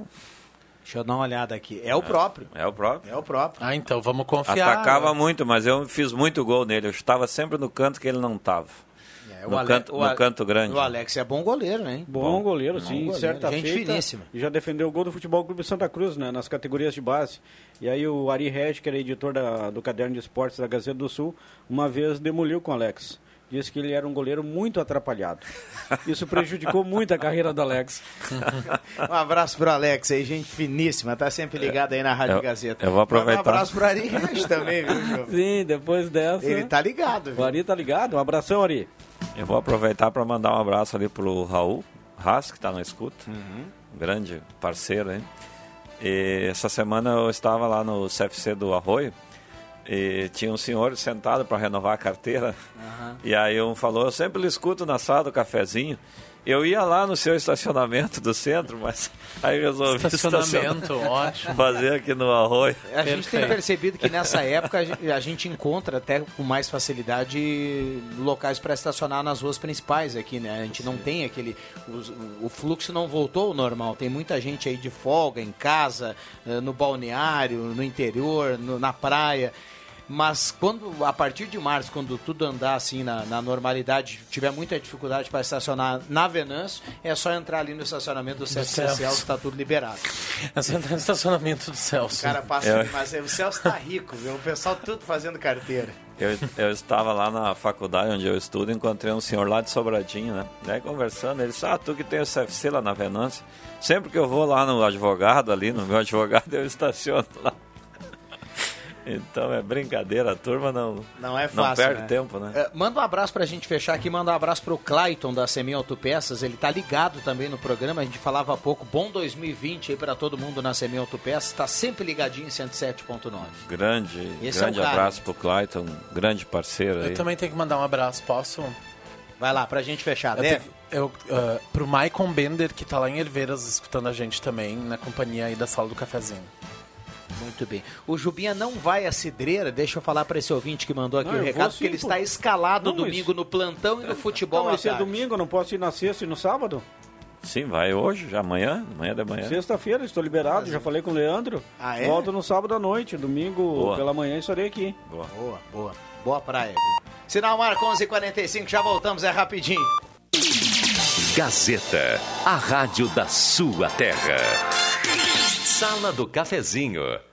Deixa 0.91 0.99
eu 0.99 1.05
dar 1.05 1.15
uma 1.15 1.23
olhada 1.23 1.55
aqui. 1.55 1.81
É 1.85 1.95
o 1.95 2.03
próprio. 2.03 2.49
É 2.53 2.67
o 2.67 2.73
próprio. 2.73 3.13
É 3.13 3.17
o 3.17 3.23
próprio. 3.23 3.65
Ah, 3.65 3.77
então 3.77 4.03
vamos 4.03 4.27
confiar. 4.27 4.73
Atacava 4.73 5.15
muito, 5.15 5.47
mas 5.47 5.65
eu 5.65 5.87
fiz 5.87 6.13
muito 6.13 6.45
gol 6.45 6.67
nele. 6.67 6.89
Eu 6.89 6.91
estava 6.91 7.29
sempre 7.29 7.57
no 7.59 7.71
canto 7.71 8.01
que 8.01 8.09
ele 8.09 8.19
não 8.19 8.35
estava. 8.35 8.67
É, 9.41 9.47
No 9.47 9.57
Ale- 9.57 9.69
canto- 9.69 9.93
no 9.93 10.03
Ale- 10.03 10.17
canto 10.17 10.45
grande. 10.45 10.75
O 10.75 10.81
Alex 10.81 11.17
é 11.17 11.23
bom 11.23 11.45
goleiro, 11.45 11.89
hein? 11.89 12.05
Bom, 12.09 12.43
goleiro, 12.43 12.81
Bom 12.81 12.85
sim. 12.85 12.95
goleiro, 13.07 13.21
Certa 13.21 13.53
gente 13.53 13.71
feita, 13.73 13.93
finíssima. 13.93 14.25
Já 14.35 14.49
defendeu 14.49 14.89
o 14.89 14.91
gol 14.91 15.05
do 15.05 15.13
Futebol 15.13 15.45
Clube 15.45 15.63
Santa 15.63 15.89
Cruz, 15.89 16.17
né, 16.17 16.33
nas 16.33 16.49
categorias 16.49 16.93
de 16.93 17.01
base. 17.01 17.39
E 17.81 17.89
aí 17.89 18.05
o 18.09 18.29
Ari 18.29 18.49
Regi, 18.49 18.83
que 18.83 18.89
era 18.89 18.99
editor 18.99 19.33
da- 19.33 19.71
do 19.71 19.81
Caderno 19.81 20.15
de 20.15 20.19
Esportes 20.19 20.59
da 20.59 20.67
Gazeta 20.67 20.99
do 20.99 21.09
Sul, 21.09 21.35
uma 21.71 21.89
vez 21.89 22.19
demoliu 22.19 22.61
com 22.61 22.73
o 22.73 22.75
Alex. 22.75 23.21
Disse 23.51 23.73
que 23.73 23.81
ele 23.81 23.93
era 23.93 24.07
um 24.07 24.13
goleiro 24.13 24.45
muito 24.45 24.81
atrapalhado. 24.81 25.41
Isso 26.07 26.25
prejudicou 26.27 26.85
muito 26.85 27.13
a 27.13 27.19
carreira 27.19 27.53
do 27.53 27.61
Alex. 27.61 28.01
Um 29.11 29.13
abraço 29.15 29.57
pro 29.57 29.71
Alex 29.71 30.11
aí, 30.11 30.25
gente 30.25 30.49
finíssima, 30.49 31.17
tá 31.17 31.31
sempre 31.31 31.59
ligado 31.59 31.93
aí 31.95 32.03
na 32.03 32.13
Rádio 32.15 32.37
Eu- 32.37 32.43
Gazeta. 32.43 32.85
eu 32.87 32.91
vou 32.93 33.01
aproveitar. 33.01 33.39
Um 33.45 33.49
abraço 33.49 33.73
pro 33.73 33.85
Ari 33.85 34.09
Reis 34.09 34.45
também, 34.45 34.85
viu, 34.85 35.07
Jô? 35.17 35.27
Sim, 35.31 35.65
depois 35.65 36.09
dessa. 36.11 36.47
Ele 36.47 36.65
tá 36.65 36.81
ligado, 36.81 37.31
O 37.31 37.35
viu? 37.35 37.45
Ari 37.45 37.65
tá 37.65 37.75
ligado? 37.75 38.15
Um 38.17 38.19
abração, 38.19 38.63
Ari. 38.63 38.89
Eu 39.37 39.47
vou 39.47 39.57
aproveitar 39.57 40.11
para 40.11 40.25
mandar 40.25 40.53
um 40.57 40.61
abraço 40.61 40.97
ali 40.97 41.09
pro 41.09 41.45
Raul 41.45 41.83
Haas, 42.23 42.51
que 42.51 42.59
está 42.59 42.71
na 42.71 42.81
escuta. 42.83 43.17
Uhum. 43.29 43.65
Grande 43.99 44.41
parceiro, 44.61 45.13
hein? 45.13 45.25
E 46.01 46.47
essa 46.51 46.69
semana 46.69 47.11
eu 47.11 47.31
estava 47.31 47.67
lá 47.67 47.83
no 47.83 48.07
CFC 48.09 48.55
do 48.55 48.75
Arroio 48.75 49.13
e 49.93 50.29
tinha 50.29 50.53
um 50.53 50.57
senhor 50.57 50.97
sentado 50.97 51.45
para 51.45 51.59
renovar 51.59 51.95
a 51.95 51.99
carteira. 51.99 52.55
E 53.25 53.35
aí 53.35 53.61
um 53.61 53.75
falou, 53.75 54.05
eu 54.05 54.13
sempre 54.13 54.41
lhe 54.41 54.47
escuto 54.47 54.87
na 54.87 54.99
sala 55.01 55.25
do 55.25 55.33
cafezinho. 55.33 55.99
Eu 56.47 56.65
ia 56.65 56.83
lá 56.83 57.07
no 57.07 57.15
seu 57.19 57.37
estacionamento 57.37 58.19
do 58.19 58.33
centro, 58.33 58.79
mas 58.79 59.11
aí 59.43 59.61
resolvi 59.61 60.07
Estacionamento, 60.07 60.95
ótimo. 60.95 61.53
fazer 61.55 61.93
aqui 61.97 62.15
no 62.15 62.31
Arroio. 62.33 62.75
A 62.95 63.03
gente 63.03 63.29
tem 63.29 63.41
Perfeito. 63.41 63.49
percebido 63.49 63.99
que 63.99 64.09
nessa 64.09 64.41
época 64.43 64.79
a 64.79 65.21
gente- 65.21 65.49
encontra 65.49 65.99
até 65.99 66.21
com 66.21 66.43
mais 66.43 66.71
facilidade 66.71 68.01
locais 68.19 68.59
para 68.59 68.73
estacionar 68.73 69.23
nas 69.23 69.43
ruas 69.43 69.59
principais 69.59 70.17
aqui, 70.17 70.41
né? 70.41 70.61
A 70.61 70.65
gente 70.65 70.83
não 70.83 70.97
tem 70.97 71.25
aquele. 71.27 71.55
os- 71.87 72.11
O, 72.41 72.49
fluxo 72.49 72.91
não 72.93 73.07
voltou 73.07 73.49
ao 73.49 73.55
normal. 73.55 73.95
Tem 73.95 74.09
muita 74.09 74.41
gente 74.41 74.67
aí 74.69 74.77
de 74.79 74.89
folga, 74.89 75.43
em 75.43 75.53
casa, 75.53 76.17
eh, 76.47 76.61
no 76.61 76.73
balneário, 76.73 77.59
no 77.59 77.83
interior, 77.83 78.57
no- 78.59 78.79
na 78.79 78.93
praia. 78.95 79.53
Mas 80.13 80.51
quando, 80.51 81.05
a 81.05 81.13
partir 81.13 81.47
de 81.47 81.57
março, 81.57 81.93
quando 81.93 82.19
tudo 82.19 82.45
andar 82.45 82.75
assim 82.75 83.05
na, 83.05 83.25
na 83.27 83.41
normalidade, 83.41 84.19
tiver 84.29 84.51
muita 84.51 84.79
dificuldade 84.81 85.31
para 85.31 85.41
estacionar 85.41 86.01
na 86.09 86.27
Venâncio, 86.27 86.83
é 87.05 87.15
só 87.15 87.33
entrar 87.33 87.61
ali 87.61 87.75
no 87.75 87.85
estacionamento 87.85 88.39
do 88.41 88.45
CFC 88.45 88.65
Celso. 88.65 88.97
Celso, 88.97 89.25
tá 89.27 89.39
tudo 89.39 89.57
liberado. 89.57 90.01
É 90.53 90.61
só 90.61 90.73
entrar 90.73 90.91
no 90.91 90.97
estacionamento 90.97 91.71
do 91.71 91.77
Celso. 91.77 92.19
O 92.19 92.23
cara 92.23 92.43
passa, 92.43 92.69
Eu- 92.69 92.89
mas 92.93 93.13
o 93.13 93.29
Celso 93.29 93.63
tá 93.63 93.71
rico, 93.71 94.17
viu? 94.17 94.35
O 94.35 94.39
pessoal 94.41 94.75
tudo 94.75 95.01
fazendo 95.05 95.39
carteira. 95.39 95.93
Eu, 96.19 96.37
eu 96.59 96.73
estava 96.73 97.13
lá 97.13 97.31
na 97.31 97.55
faculdade 97.55 98.11
onde 98.11 98.27
eu 98.27 98.37
estudo, 98.37 98.73
encontrei 98.73 99.13
um 99.13 99.21
senhor 99.21 99.49
lá 99.49 99.61
de 99.61 99.71
Sobradinho, 99.71 100.35
né? 100.35 100.45
Daí 100.65 100.81
conversando, 100.81 101.41
ele 101.41 101.53
disse, 101.53 101.65
ah, 101.65 101.79
tu 101.79 101.95
que 101.95 102.03
tem 102.03 102.21
o 102.21 102.27
CFC 102.27 102.69
lá 102.69 102.83
na 102.83 102.93
Venância, 102.93 103.45
sempre 103.81 104.11
que 104.11 104.19
eu 104.19 104.29
vou 104.29 104.45
lá 104.45 104.67
no 104.67 104.83
advogado, 104.85 105.53
ali 105.53 105.73
no 105.73 105.87
meu 105.87 105.97
advogado, 106.03 106.53
eu 106.53 106.67
estaciono 106.67 107.25
lá. 107.45 107.53
Então 109.07 109.53
é 109.53 109.63
brincadeira, 109.63 110.33
a 110.33 110.37
turma 110.37 110.71
não, 110.71 111.05
Não 111.19 111.39
é 111.39 111.49
não 111.55 111.65
fácil, 111.65 111.85
perde 111.85 112.03
né? 112.03 112.07
tempo, 112.07 112.39
né? 112.39 112.53
É, 112.55 112.71
manda 112.75 113.01
um 113.01 113.03
abraço 113.03 113.33
pra 113.33 113.47
gente 113.47 113.67
fechar 113.67 113.95
aqui, 113.95 114.11
manda 114.11 114.31
um 114.31 114.35
abraço 114.35 114.63
pro 114.63 114.77
Clayton 114.77 115.33
da 115.33 115.47
Semi 115.47 115.73
Autopeças, 115.73 116.43
ele 116.43 116.57
tá 116.57 116.71
ligado 116.71 117.21
também 117.23 117.49
no 117.49 117.57
programa, 117.57 118.03
a 118.03 118.05
gente 118.05 118.19
falava 118.19 118.53
há 118.53 118.57
pouco, 118.59 118.85
bom 118.85 119.11
2020 119.11 119.93
aí 119.93 119.97
pra 119.97 120.15
todo 120.15 120.37
mundo 120.37 120.61
na 120.61 120.75
Semi 120.75 120.99
Autopeças, 120.99 121.53
tá 121.53 121.67
sempre 121.67 122.05
ligadinho 122.05 122.47
em 122.47 122.51
107.9. 122.51 123.31
Grande, 123.69 124.19
Esse 124.43 124.59
é 124.59 124.63
grande 124.63 124.81
o 124.81 124.83
cara. 124.83 124.95
abraço 124.97 125.23
pro 125.23 125.33
Clayton, 125.35 125.87
grande 126.13 126.45
parceiro 126.45 127.01
aí. 127.01 127.09
Eu 127.09 127.15
também 127.15 127.37
tenho 127.37 127.51
que 127.53 127.57
mandar 127.59 127.79
um 127.79 127.83
abraço, 127.83 128.23
posso? 128.25 128.63
Vai 129.39 129.53
lá, 129.55 129.67
pra 129.67 129.81
gente 129.81 130.05
fechar, 130.05 130.37
Eu 130.37 130.43
deve? 130.43 130.71
eu, 130.91 131.13
ah, 131.31 131.59
pro 131.73 131.87
Maicon 131.87 132.31
Bender, 132.31 132.75
que 132.75 132.85
tá 132.85 132.99
lá 132.99 133.09
em 133.09 133.19
Herveiras 133.19 133.67
escutando 133.67 134.09
a 134.09 134.13
gente 134.13 134.43
também, 134.43 134.77
na 134.77 134.99
companhia 134.99 135.47
aí 135.47 135.57
da 135.57 135.67
sala 135.67 135.89
do 135.89 135.95
cafezinho. 135.95 136.43
Muito 137.41 137.67
bem. 137.67 137.83
O 138.07 138.17
Jubinha 138.19 138.55
não 138.55 138.73
vai 138.73 139.07
à 139.07 139.13
cidreira, 139.13 139.73
deixa 139.73 139.99
eu 139.99 140.03
falar 140.03 140.25
pra 140.25 140.39
esse 140.39 140.53
ouvinte 140.53 140.87
que 140.87 140.95
mandou 140.95 141.19
aqui 141.21 141.31
Não, 141.31 141.39
o 141.41 141.43
recado, 141.43 141.63
vou 141.63 141.71
porque 141.71 141.85
ele 141.85 141.99
pô. 141.99 142.07
está 142.07 142.21
escalado 142.21 142.91
Não, 142.91 142.97
domingo 142.97 143.33
no 143.35 143.45
plantão 143.45 144.03
e 144.03 144.07
no 144.07 144.15
futebol 144.15 144.65
Não, 144.65 144.75
esse 144.75 144.89
é 144.89 144.95
domingo, 144.95 145.37
não 145.37 145.47
posso 145.47 145.75
ir 145.75 145.79
na 145.79 145.91
sexta 145.91 146.25
e 146.25 146.27
no 146.27 146.37
sábado? 146.37 146.83
Sim, 147.43 147.65
vai 147.65 147.95
hoje, 147.95 148.29
já 148.29 148.41
amanhã, 148.41 148.85
amanhã 148.95 149.15
de 149.15 149.25
manhã. 149.25 149.49
Sexta-feira, 149.49 150.05
estou 150.05 150.23
liberado, 150.23 150.71
já 150.71 150.79
falei 150.79 151.01
com 151.01 151.11
o 151.11 151.15
Leandro. 151.15 151.63
Ah, 151.79 151.99
é? 151.99 152.07
Volto 152.07 152.31
no 152.31 152.43
sábado 152.43 152.75
à 152.75 152.79
noite, 152.79 153.17
domingo 153.17 153.63
Boa. 153.63 153.97
pela 153.97 154.13
manhã 154.13 154.39
estarei 154.39 154.67
aqui. 154.67 154.95
Boa. 155.11 155.25
Boa, 155.37 155.59
boa. 155.73 155.93
Boa 156.23 156.41
praia, 156.41 156.73
viu? 156.75 157.11
Sinal 157.27 157.57
Marco 157.57 157.83
11:45, 157.87 158.69
já 158.69 158.83
voltamos, 158.83 159.25
é 159.25 159.31
rapidinho. 159.31 159.81
Gazeta, 161.35 162.21
a 162.45 162.57
rádio 162.57 163.09
da 163.09 163.27
sua 163.27 163.89
terra. 163.89 164.37
Sala 165.65 166.13
do 166.13 166.27
Cafezinho, 166.27 167.03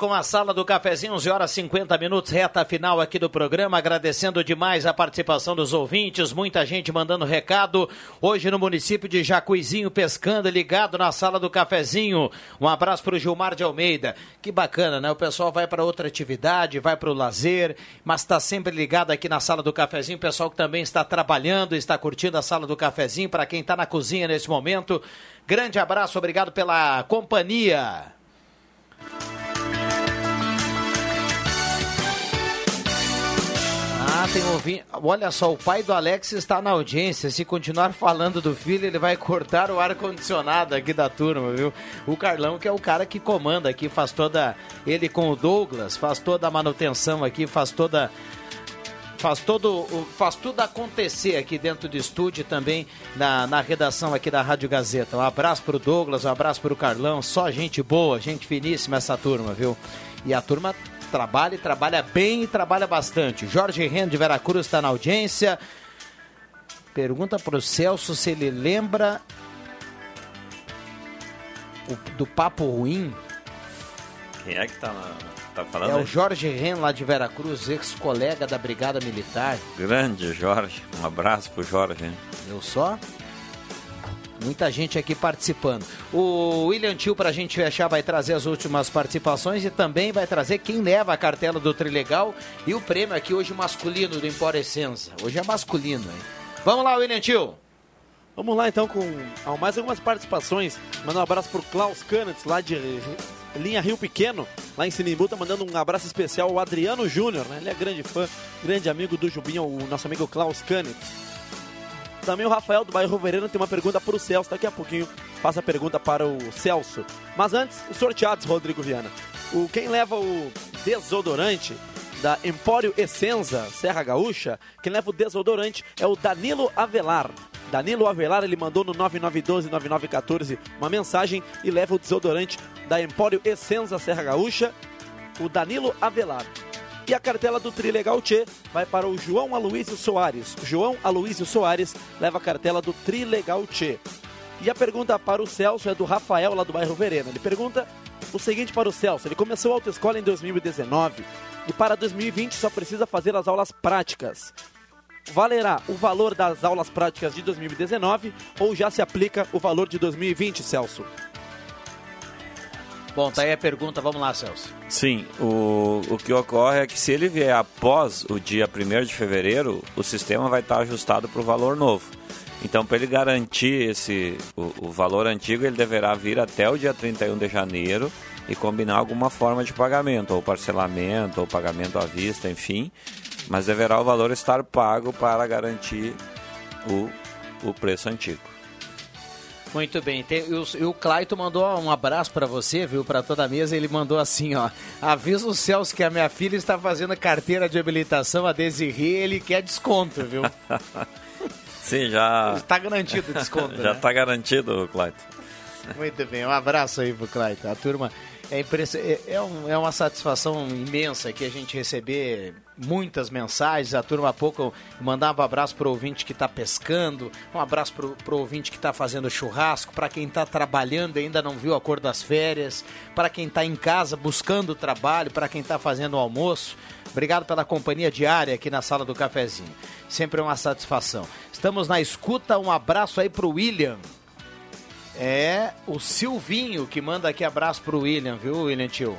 Com 0.00 0.14
a 0.14 0.22
sala 0.22 0.54
do 0.54 0.64
cafezinho, 0.64 1.12
11 1.12 1.28
horas 1.28 1.50
50 1.50 1.98
minutos, 1.98 2.32
reta 2.32 2.64
final 2.64 3.02
aqui 3.02 3.18
do 3.18 3.28
programa. 3.28 3.76
Agradecendo 3.76 4.42
demais 4.42 4.86
a 4.86 4.94
participação 4.94 5.54
dos 5.54 5.74
ouvintes, 5.74 6.32
muita 6.32 6.64
gente 6.64 6.90
mandando 6.90 7.26
recado. 7.26 7.86
Hoje 8.18 8.50
no 8.50 8.58
município 8.58 9.06
de 9.06 9.22
Jacuizinho, 9.22 9.90
pescando, 9.90 10.48
ligado 10.48 10.96
na 10.96 11.12
sala 11.12 11.38
do 11.38 11.50
cafezinho. 11.50 12.30
Um 12.58 12.66
abraço 12.66 13.02
para 13.02 13.14
o 13.14 13.18
Gilmar 13.18 13.54
de 13.54 13.62
Almeida. 13.62 14.16
Que 14.40 14.50
bacana, 14.50 15.02
né? 15.02 15.10
O 15.10 15.16
pessoal 15.16 15.52
vai 15.52 15.66
para 15.66 15.84
outra 15.84 16.08
atividade, 16.08 16.80
vai 16.80 16.96
para 16.96 17.10
o 17.10 17.14
lazer, 17.14 17.76
mas 18.02 18.22
está 18.22 18.40
sempre 18.40 18.74
ligado 18.74 19.10
aqui 19.10 19.28
na 19.28 19.38
sala 19.38 19.62
do 19.62 19.70
cafezinho. 19.70 20.16
O 20.16 20.20
pessoal 20.20 20.50
que 20.50 20.56
também 20.56 20.80
está 20.80 21.04
trabalhando, 21.04 21.76
está 21.76 21.98
curtindo 21.98 22.38
a 22.38 22.42
sala 22.42 22.66
do 22.66 22.74
cafezinho. 22.74 23.28
Para 23.28 23.44
quem 23.44 23.60
está 23.60 23.76
na 23.76 23.84
cozinha 23.84 24.26
nesse 24.26 24.48
momento, 24.48 25.02
grande 25.46 25.78
abraço, 25.78 26.16
obrigado 26.16 26.52
pela 26.52 27.02
companhia. 27.02 28.14
Tem 34.32 34.44
ouvinte. 34.44 34.84
Olha 34.92 35.28
só, 35.32 35.52
o 35.52 35.56
pai 35.56 35.82
do 35.82 35.92
Alex 35.92 36.30
está 36.30 36.62
na 36.62 36.70
audiência. 36.70 37.30
Se 37.30 37.44
continuar 37.44 37.92
falando 37.92 38.40
do 38.40 38.54
filho, 38.54 38.86
ele 38.86 38.98
vai 38.98 39.16
cortar 39.16 39.72
o 39.72 39.80
ar-condicionado 39.80 40.72
aqui 40.72 40.92
da 40.92 41.08
turma, 41.08 41.50
viu? 41.52 41.72
O 42.06 42.16
Carlão, 42.16 42.56
que 42.56 42.68
é 42.68 42.70
o 42.70 42.78
cara 42.78 43.04
que 43.04 43.18
comanda 43.18 43.68
aqui, 43.68 43.88
faz 43.88 44.12
toda. 44.12 44.54
Ele 44.86 45.08
com 45.08 45.30
o 45.30 45.36
Douglas, 45.36 45.96
faz 45.96 46.20
toda 46.20 46.46
a 46.46 46.50
manutenção 46.50 47.24
aqui, 47.24 47.44
faz 47.48 47.72
toda. 47.72 48.08
Faz 49.18 49.40
todo, 49.40 49.84
faz 50.16 50.34
tudo 50.36 50.60
acontecer 50.60 51.36
aqui 51.36 51.58
dentro 51.58 51.88
do 51.88 51.96
estúdio 51.96 52.40
e 52.40 52.44
também 52.44 52.86
na, 53.16 53.46
na 53.46 53.60
redação 53.60 54.14
aqui 54.14 54.30
da 54.30 54.40
Rádio 54.40 54.68
Gazeta. 54.68 55.16
Um 55.16 55.20
abraço 55.20 55.62
pro 55.62 55.78
Douglas, 55.78 56.24
um 56.24 56.30
abraço 56.30 56.60
pro 56.60 56.74
Carlão, 56.74 57.20
só 57.20 57.50
gente 57.50 57.82
boa, 57.82 58.18
gente 58.18 58.46
finíssima 58.46 58.96
essa 58.96 59.18
turma, 59.18 59.52
viu? 59.52 59.76
E 60.24 60.32
a 60.32 60.40
turma 60.40 60.74
trabalha 61.10 61.54
e 61.54 61.58
trabalha 61.58 62.02
bem 62.02 62.42
e 62.42 62.46
trabalha 62.46 62.86
bastante. 62.86 63.46
Jorge 63.46 63.86
Ren 63.86 64.08
de 64.08 64.16
Veracruz 64.16 64.66
está 64.66 64.80
na 64.80 64.88
audiência. 64.88 65.58
Pergunta 66.94 67.38
para 67.38 67.56
o 67.56 67.60
Celso 67.60 68.16
se 68.16 68.30
ele 68.30 68.50
lembra 68.50 69.20
o, 71.88 71.94
do 72.16 72.26
papo 72.26 72.64
ruim. 72.64 73.14
Quem 74.44 74.56
é 74.56 74.66
que 74.66 74.74
tá, 74.78 74.92
na, 74.92 75.14
tá 75.54 75.64
falando? 75.64 75.90
É 75.90 75.94
aí? 75.96 76.02
o 76.02 76.06
Jorge 76.06 76.48
Ren 76.48 76.76
lá 76.76 76.92
de 76.92 77.04
Veracruz, 77.04 77.68
ex-colega 77.68 78.46
da 78.46 78.58
Brigada 78.58 78.98
Militar. 79.00 79.58
Grande 79.76 80.32
Jorge. 80.32 80.82
Um 81.00 81.06
abraço 81.06 81.50
pro 81.50 81.62
Jorge. 81.62 82.04
hein? 82.04 82.16
Eu 82.48 82.60
só? 82.62 82.98
Muita 84.42 84.70
gente 84.70 84.98
aqui 84.98 85.14
participando. 85.14 85.84
O 86.12 86.66
William 86.66 86.94
Tio, 86.94 87.14
para 87.14 87.28
a 87.28 87.32
gente 87.32 87.56
fechar, 87.56 87.88
vai 87.88 88.02
trazer 88.02 88.32
as 88.32 88.46
últimas 88.46 88.88
participações 88.88 89.64
e 89.64 89.70
também 89.70 90.12
vai 90.12 90.26
trazer 90.26 90.58
quem 90.58 90.80
leva 90.80 91.12
a 91.12 91.16
cartela 91.16 91.60
do 91.60 91.74
Trilegal 91.74 92.34
e 92.66 92.74
o 92.74 92.80
prêmio 92.80 93.14
aqui 93.14 93.34
hoje 93.34 93.52
masculino 93.52 94.18
do 94.18 94.26
Empor 94.26 94.56
Essenza. 94.56 95.12
Hoje 95.22 95.38
é 95.38 95.42
masculino, 95.42 96.04
hein? 96.04 96.18
Vamos 96.64 96.84
lá, 96.84 96.96
William 96.96 97.20
Tio. 97.20 97.54
Vamos 98.34 98.56
lá 98.56 98.68
então 98.68 98.88
com 98.88 99.02
mais 99.60 99.76
algumas 99.76 100.00
participações. 100.00 100.78
Mandar 101.04 101.20
um 101.20 101.24
abraço 101.24 101.50
pro 101.50 101.62
Klaus 101.62 102.02
Kanitz, 102.02 102.44
lá 102.44 102.62
de 102.62 102.78
Linha 103.56 103.82
Rio 103.82 103.98
Pequeno, 103.98 104.48
lá 104.78 104.86
em 104.86 104.90
Sinimbu. 104.90 105.28
Tá 105.28 105.36
mandando 105.36 105.70
um 105.70 105.76
abraço 105.76 106.06
especial 106.06 106.48
ao 106.48 106.58
Adriano 106.58 107.06
Júnior, 107.06 107.44
né? 107.46 107.58
Ele 107.60 107.68
é 107.68 107.74
grande 107.74 108.02
fã, 108.02 108.26
grande 108.64 108.88
amigo 108.88 109.18
do 109.18 109.28
Jubinho, 109.28 109.66
o 109.66 109.86
nosso 109.86 110.06
amigo 110.06 110.26
Klaus 110.26 110.62
Kanitz. 110.62 111.29
Também 112.24 112.46
o 112.46 112.48
Rafael 112.48 112.84
do 112.84 112.92
bairro 112.92 113.18
Verena 113.18 113.48
tem 113.48 113.60
uma 113.60 113.68
pergunta 113.68 114.00
para 114.00 114.16
o 114.16 114.18
Celso. 114.18 114.50
Daqui 114.50 114.66
a 114.66 114.70
pouquinho 114.70 115.08
faça 115.42 115.60
a 115.60 115.62
pergunta 115.62 115.98
para 115.98 116.26
o 116.26 116.52
Celso. 116.52 117.04
Mas 117.36 117.54
antes, 117.54 117.82
os 117.90 117.96
sorteados, 117.96 118.44
Rodrigo 118.44 118.82
Viana. 118.82 119.10
O, 119.52 119.68
quem 119.68 119.88
leva 119.88 120.16
o 120.16 120.52
desodorante 120.84 121.74
da 122.22 122.38
Empório 122.44 122.92
Essenza, 122.96 123.66
Serra 123.70 124.02
Gaúcha, 124.02 124.60
quem 124.82 124.92
leva 124.92 125.10
o 125.10 125.12
desodorante 125.12 125.84
é 125.98 126.06
o 126.06 126.14
Danilo 126.14 126.70
Avelar. 126.76 127.30
Danilo 127.70 128.06
Avelar, 128.06 128.44
ele 128.44 128.56
mandou 128.56 128.84
no 128.84 128.92
9912-9914 128.94 130.58
uma 130.78 130.90
mensagem 130.90 131.42
e 131.64 131.70
leva 131.70 131.94
o 131.94 131.98
desodorante 131.98 132.58
da 132.88 133.00
Empório 133.00 133.40
Essenza, 133.44 133.98
Serra 133.98 134.24
Gaúcha, 134.24 134.74
o 135.40 135.48
Danilo 135.48 135.94
Avelar. 136.00 136.44
E 137.06 137.14
a 137.14 137.18
cartela 137.18 137.58
do 137.58 137.72
Trilegal 137.72 138.20
Tchê 138.22 138.44
vai 138.72 138.86
para 138.86 139.08
o 139.08 139.18
João 139.18 139.54
Aloísio 139.54 139.96
Soares. 139.96 140.54
João 140.62 140.96
Aloísio 141.02 141.44
Soares 141.44 141.94
leva 142.20 142.38
a 142.38 142.40
cartela 142.40 142.80
do 142.80 142.92
Trilegal 142.92 143.66
Tchê. 143.66 143.98
E 144.62 144.68
a 144.68 144.74
pergunta 144.74 145.18
para 145.18 145.42
o 145.42 145.46
Celso 145.46 145.88
é 145.88 145.94
do 145.94 146.04
Rafael, 146.04 146.54
lá 146.54 146.62
do 146.62 146.72
bairro 146.72 146.94
Verena. 146.94 147.30
Ele 147.30 147.38
pergunta 147.38 147.88
o 148.32 148.38
seguinte 148.38 148.72
para 148.72 148.88
o 148.88 148.92
Celso: 148.92 149.26
ele 149.26 149.34
começou 149.34 149.72
a 149.72 149.76
autoescola 149.76 150.18
em 150.18 150.22
2019 150.22 151.24
e 151.66 151.72
para 151.72 151.96
2020 151.96 152.54
só 152.54 152.68
precisa 152.68 153.06
fazer 153.06 153.34
as 153.34 153.48
aulas 153.48 153.72
práticas. 153.72 154.52
Valerá 155.32 155.80
o 155.88 155.94
valor 155.94 156.34
das 156.34 156.64
aulas 156.64 156.90
práticas 156.90 157.34
de 157.34 157.42
2019 157.42 158.32
ou 158.58 158.74
já 158.74 158.90
se 158.90 159.00
aplica 159.00 159.46
o 159.52 159.58
valor 159.58 159.88
de 159.88 159.98
2020, 159.98 160.62
Celso? 160.62 161.04
Bom, 163.14 163.30
tá 163.30 163.42
aí 163.42 163.52
a 163.52 163.56
pergunta. 163.56 164.00
Vamos 164.00 164.20
lá, 164.20 164.32
Celso. 164.32 164.74
Sim, 164.88 165.26
o, 165.40 166.00
o 166.08 166.16
que 166.16 166.32
ocorre 166.32 166.80
é 166.80 166.86
que 166.86 166.98
se 166.98 167.12
ele 167.12 167.28
vier 167.28 167.54
após 167.54 168.24
o 168.28 168.38
dia 168.38 168.68
1 168.68 169.04
de 169.04 169.14
fevereiro, 169.14 169.82
o 169.96 170.02
sistema 170.02 170.48
vai 170.48 170.60
estar 170.60 170.78
ajustado 170.78 171.28
para 171.28 171.40
o 171.40 171.44
valor 171.44 171.76
novo. 171.76 172.10
Então, 172.64 172.84
para 172.84 172.98
ele 172.98 173.06
garantir 173.06 173.90
esse, 173.90 174.36
o, 174.56 174.88
o 174.88 174.90
valor 174.90 175.26
antigo, 175.26 175.64
ele 175.64 175.76
deverá 175.76 176.14
vir 176.14 176.38
até 176.38 176.68
o 176.68 176.76
dia 176.76 176.92
31 176.92 177.38
de 177.38 177.48
janeiro 177.48 178.12
e 178.48 178.54
combinar 178.54 178.96
alguma 178.96 179.30
forma 179.30 179.64
de 179.64 179.72
pagamento, 179.72 180.34
ou 180.34 180.42
parcelamento, 180.42 181.40
ou 181.40 181.46
pagamento 181.46 181.98
à 181.98 182.04
vista, 182.04 182.50
enfim. 182.50 182.90
Mas 183.48 183.66
deverá 183.66 184.00
o 184.00 184.04
valor 184.04 184.30
estar 184.30 184.62
pago 184.62 185.12
para 185.12 185.46
garantir 185.46 186.14
o, 186.88 187.08
o 187.68 187.72
preço 187.72 188.08
antigo. 188.08 188.40
Muito 189.72 190.02
bem. 190.02 190.22
Tem, 190.22 190.44
e, 190.48 190.54
o, 190.54 190.88
o 190.88 190.94
Claito 190.94 191.36
mandou 191.36 191.64
um 191.80 191.90
abraço 191.90 192.30
para 192.32 192.46
você, 192.46 192.86
viu? 192.86 193.04
Para 193.04 193.22
toda 193.22 193.44
a 193.44 193.48
mesa. 193.48 193.76
Ele 193.76 193.88
mandou 193.88 194.18
assim, 194.18 194.54
ó. 194.54 194.70
Avisa 195.00 195.46
o 195.46 195.54
Celso 195.54 195.94
que 195.94 196.02
a 196.02 196.10
minha 196.10 196.28
filha 196.28 196.56
está 196.56 196.78
fazendo 196.78 197.16
carteira 197.16 197.68
de 197.68 197.78
habilitação, 197.78 198.46
a 198.46 198.52
Desirê, 198.52 199.22
ele 199.22 199.40
quer 199.40 199.62
desconto, 199.62 200.24
viu? 200.24 200.42
Sim, 201.82 202.10
já. 202.10 202.54
Está 202.56 202.78
garantido 202.78 203.30
o 203.30 203.34
desconto. 203.34 203.76
já 203.76 203.90
né? 203.90 203.92
está 203.92 204.12
garantido, 204.12 204.88
Clayton. 204.92 205.40
Muito 205.96 206.24
bem, 206.26 206.46
um 206.46 206.50
abraço 206.50 207.00
aí 207.00 207.12
pro 207.12 207.26
Claito. 207.26 207.66
A 207.66 207.74
turma 207.74 208.12
é, 208.50 208.60
impress... 208.60 208.94
é, 208.94 209.20
é, 209.26 209.40
um, 209.40 209.68
é 209.68 209.78
uma 209.78 209.92
satisfação 209.92 210.66
imensa 210.68 211.32
que 211.32 211.44
a 211.44 211.50
gente 211.50 211.76
receber 211.76 212.54
muitas 212.76 213.30
mensagens. 213.30 213.94
A 213.94 214.02
turma 214.02 214.30
há 214.30 214.32
pouco 214.32 214.72
mandava 215.00 215.42
um 215.42 215.44
abraço 215.44 215.74
pro 215.76 215.90
ouvinte 215.90 216.24
que 216.24 216.32
está 216.32 216.48
pescando, 216.48 217.30
um 217.54 217.60
abraço 217.60 217.92
pro, 217.92 218.10
pro 218.24 218.38
ouvinte 218.38 218.70
que 218.70 218.76
está 218.76 218.92
fazendo 218.92 219.30
churrasco, 219.30 219.92
para 219.94 220.08
quem 220.08 220.26
está 220.26 220.44
trabalhando 220.44 221.18
e 221.18 221.20
ainda 221.20 221.40
não 221.40 221.56
viu 221.56 221.74
a 221.74 221.80
cor 221.80 222.00
das 222.00 222.22
férias, 222.22 222.84
para 223.14 223.28
quem 223.28 223.46
está 223.46 223.64
em 223.64 223.76
casa 223.76 224.16
buscando 224.16 224.74
trabalho, 224.74 225.30
para 225.30 225.48
quem 225.48 225.60
está 225.60 225.78
fazendo 225.78 226.14
o 226.14 226.18
almoço. 226.18 226.76
Obrigado 227.10 227.44
pela 227.44 227.64
companhia 227.64 228.10
diária 228.10 228.54
aqui 228.54 228.70
na 228.70 228.82
sala 228.82 229.04
do 229.04 229.14
cafezinho. 229.14 229.74
Sempre 230.08 230.40
uma 230.40 230.56
satisfação. 230.56 231.26
Estamos 231.52 231.88
na 231.88 232.00
escuta. 232.00 232.58
Um 232.58 232.70
abraço 232.70 233.20
aí 233.20 233.28
pro 233.28 233.50
William. 233.50 233.98
É 235.22 235.74
o 235.86 236.00
Silvinho 236.00 236.86
que 236.86 236.98
manda 236.98 237.28
aqui 237.28 237.44
abraço 237.44 237.82
pro 237.82 238.00
William, 238.00 238.36
viu, 238.36 238.62
William 238.62 238.88
Tio? 238.88 239.18